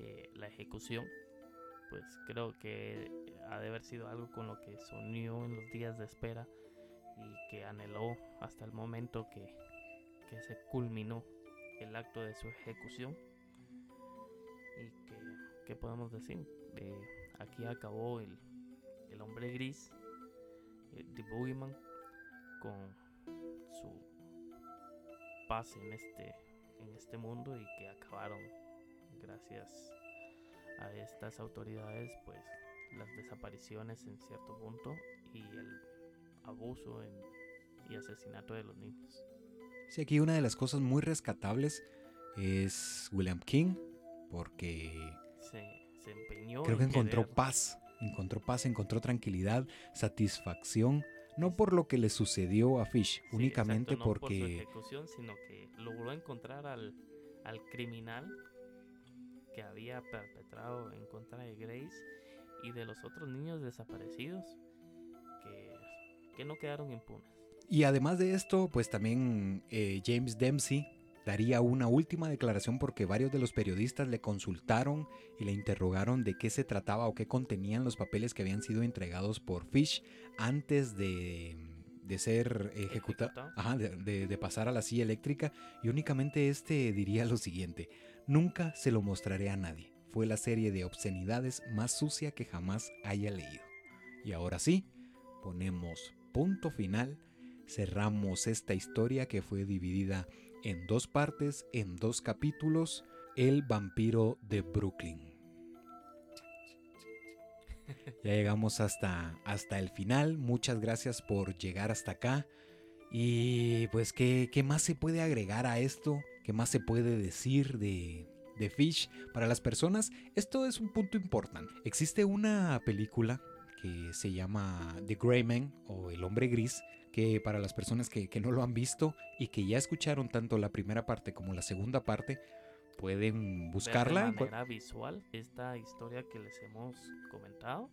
[0.00, 1.06] eh, la ejecución
[1.90, 3.10] pues creo que
[3.50, 6.48] ha de haber sido algo con lo que unió en los días de espera
[7.18, 9.54] y que anheló hasta el momento que,
[10.30, 11.22] se culminó
[11.80, 13.16] el acto de su ejecución.
[14.78, 16.46] Y que, podemos decir,
[17.38, 18.38] aquí acabó el,
[19.10, 19.92] el hombre gris,
[20.94, 21.76] el, The Boogeyman,
[22.60, 22.94] con
[23.72, 23.90] su
[25.48, 26.34] paz en este,
[26.78, 28.40] en este mundo y que acabaron
[29.20, 29.92] gracias
[30.80, 32.40] a estas autoridades pues
[32.96, 34.94] las desapariciones en cierto punto
[35.32, 35.80] y el
[36.44, 37.02] abuso
[37.88, 39.24] y asesinato de los niños.
[39.90, 41.82] Sí, aquí una de las cosas muy rescatables
[42.36, 43.74] es William King,
[44.30, 44.92] porque
[45.40, 46.62] se, empeñó.
[46.62, 51.04] Creo que encontró paz, encontró paz, encontró tranquilidad, satisfacción,
[51.36, 54.20] no por lo que le sucedió a Fish, únicamente porque.
[54.20, 56.94] Por su ejecución, sino que logró encontrar al,
[57.44, 58.28] al criminal
[59.54, 61.96] que había perpetrado en contra de Grace
[62.62, 64.44] y de los otros niños desaparecidos
[65.42, 65.72] que,
[66.36, 67.26] que no quedaron impunes.
[67.68, 73.30] Y además de esto, pues también eh, James Dempsey daría una última declaración porque varios
[73.30, 77.84] de los periodistas le consultaron y le interrogaron de qué se trataba o qué contenían
[77.84, 80.02] los papeles que habían sido entregados por Fish
[80.38, 81.56] antes de,
[82.04, 85.52] de ser ejecutado, de, de pasar a la silla eléctrica
[85.82, 87.88] y únicamente este diría lo siguiente.
[88.26, 89.92] Nunca se lo mostraré a nadie.
[90.12, 93.62] Fue la serie de obscenidades más sucia que jamás haya leído.
[94.24, 94.84] Y ahora sí,
[95.42, 97.18] ponemos punto final,
[97.66, 100.26] cerramos esta historia que fue dividida
[100.62, 103.04] en dos partes, en dos capítulos,
[103.36, 105.30] El vampiro de Brooklyn.
[108.22, 110.38] Ya llegamos hasta, hasta el final.
[110.38, 112.46] Muchas gracias por llegar hasta acá.
[113.10, 116.20] Y pues, ¿qué, ¿qué, más se puede agregar a esto?
[116.44, 118.28] ¿Qué más se puede decir de,
[118.58, 120.10] de Fish para las personas?
[120.36, 121.72] Esto es un punto importante.
[121.84, 123.40] Existe una película
[123.82, 126.82] que se llama The Grey Man o El Hombre Gris,
[127.12, 130.70] que para las personas que, no lo han visto y que ya escucharon tanto la
[130.70, 132.40] primera parte como la segunda parte,
[132.98, 134.26] pueden buscarla.
[134.26, 136.96] de manera visual esta historia que les hemos
[137.30, 137.90] comentado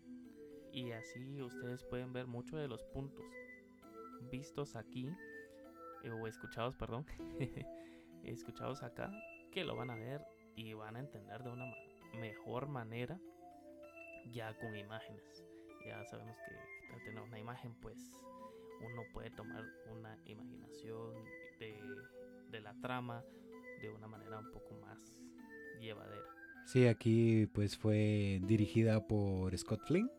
[0.72, 3.24] y así ustedes pueden ver muchos de los puntos
[4.30, 5.08] vistos aquí
[6.04, 7.06] eh, o escuchados, perdón,
[8.24, 9.10] escuchados acá,
[9.50, 10.22] que lo van a ver
[10.54, 11.72] y van a entender de una
[12.18, 13.18] mejor manera
[14.32, 15.44] ya con imágenes.
[15.86, 17.96] Ya sabemos que al tener una imagen, pues
[18.80, 21.24] uno puede tomar una imaginación
[21.58, 21.74] de,
[22.50, 23.24] de la trama
[23.80, 24.98] de una manera un poco más
[25.80, 26.24] llevadera.
[26.66, 30.10] Sí, aquí pues fue dirigida por Scott Flynn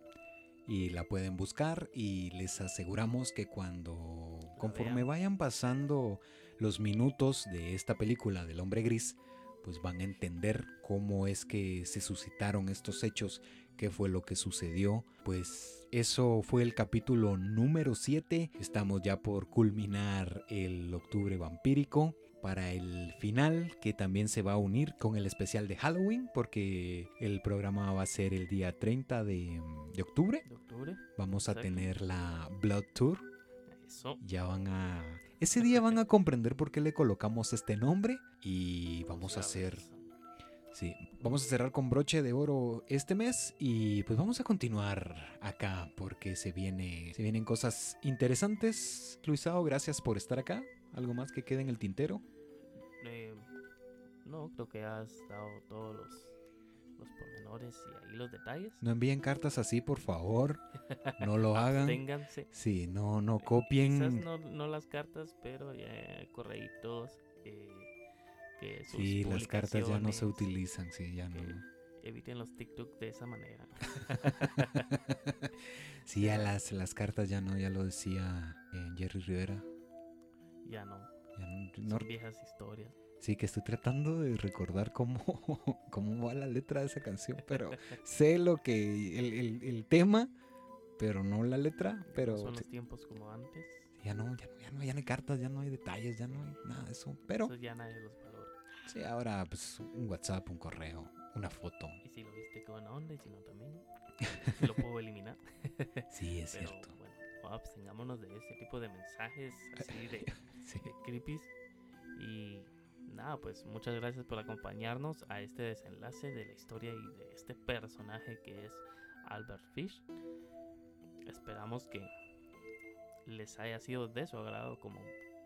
[0.68, 6.20] y la pueden buscar y les aseguramos que cuando conforme vayan pasando
[6.60, 9.16] los minutos de esta película del hombre gris,
[9.64, 13.42] pues van a entender cómo es que se suscitaron estos hechos,
[13.80, 15.06] qué fue lo que sucedió.
[15.24, 18.52] Pues eso fue el capítulo número 7.
[18.60, 24.58] Estamos ya por culminar el octubre vampírico para el final que también se va a
[24.58, 29.24] unir con el especial de Halloween porque el programa va a ser el día 30
[29.24, 29.62] de,
[30.02, 30.44] octubre.
[31.18, 33.20] Vamos a tener la Blood Tour.
[34.26, 35.06] Ya van a...
[35.40, 39.78] Ese día van a comprender por qué le colocamos este nombre y vamos a hacer...
[40.80, 45.14] Sí, vamos a cerrar con broche de oro este mes y pues vamos a continuar
[45.42, 49.20] acá porque se viene se vienen cosas interesantes.
[49.26, 50.64] Luisao, gracias por estar acá.
[50.94, 52.22] ¿Algo más que quede en el tintero?
[53.04, 53.36] Eh,
[54.26, 56.30] no, creo que has dado todos los,
[56.98, 58.72] los pormenores y ahí los detalles.
[58.80, 60.62] No envíen cartas así, por favor.
[61.20, 61.88] No lo hagan.
[61.88, 62.48] Ténganse.
[62.52, 63.98] Sí, no, no copien.
[64.00, 67.20] Quizás no, no las cartas, pero ya correitos.
[67.44, 67.79] Eh,
[68.60, 71.42] que sus sí, las cartas ya no se utilizan, sí, ya no.
[72.04, 73.68] Eviten los TikTok de esa manera.
[76.06, 79.64] sí, ya las, las cartas ya no, ya lo decía eh, Jerry Rivera.
[80.68, 80.98] Ya no.
[81.36, 82.94] Son viejas historias.
[83.20, 85.20] Sí, que estoy tratando de recordar cómo,
[85.92, 87.70] cómo va la letra de esa canción, pero
[88.04, 90.30] sé lo que, el, el, tema,
[90.98, 92.38] pero no la letra, pero...
[92.38, 93.66] son los tiempos como antes.
[94.04, 96.28] Ya no, ya no, ya no, ya no hay cartas, ya no hay detalles, ya
[96.28, 97.46] no hay nada de eso, pero...
[97.46, 98.29] Eso ya nadie los valora.
[98.92, 101.88] Sí, ahora pues un WhatsApp, un correo, una foto.
[102.04, 103.80] Y si lo viste, mala onda y si no también
[104.62, 105.38] lo puedo eliminar.
[106.10, 106.90] sí, es Pero, cierto.
[106.98, 110.20] Bueno, abstengámonos de ese tipo de mensajes así de,
[110.84, 111.42] de creepies.
[112.20, 112.64] Y
[113.14, 117.54] nada, pues muchas gracias por acompañarnos a este desenlace de la historia y de este
[117.54, 118.74] personaje que es
[119.28, 120.02] Albert Fish.
[121.28, 122.02] Esperamos que
[123.28, 125.00] les haya sido de su agrado como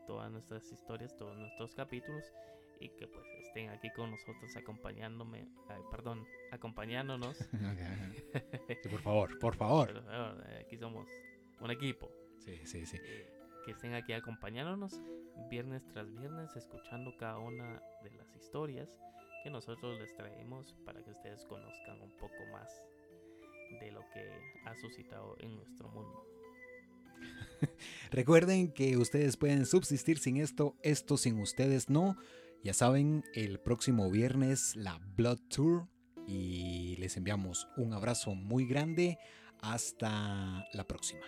[0.07, 2.23] todas nuestras historias, todos nuestros capítulos
[2.83, 5.47] y que pues estén aquí con nosotros acompañándome,
[5.89, 7.37] perdón, acompañándonos.
[8.81, 10.03] sí, por favor, por favor.
[10.09, 11.07] Eh, aquí somos
[11.61, 12.11] un equipo.
[12.39, 12.97] Sí, sí, sí.
[13.01, 13.33] Eh,
[13.65, 15.01] que estén aquí acompañándonos
[15.49, 18.89] viernes tras viernes, escuchando cada una de las historias
[19.43, 22.69] que nosotros les traemos para que ustedes conozcan un poco más
[23.79, 24.29] de lo que
[24.65, 26.25] ha suscitado en nuestro mundo.
[28.11, 32.17] Recuerden que ustedes pueden subsistir sin esto, esto sin ustedes no.
[32.63, 35.89] Ya saben, el próximo viernes la Blood Tour
[36.25, 39.17] y les enviamos un abrazo muy grande.
[39.59, 41.25] Hasta la próxima.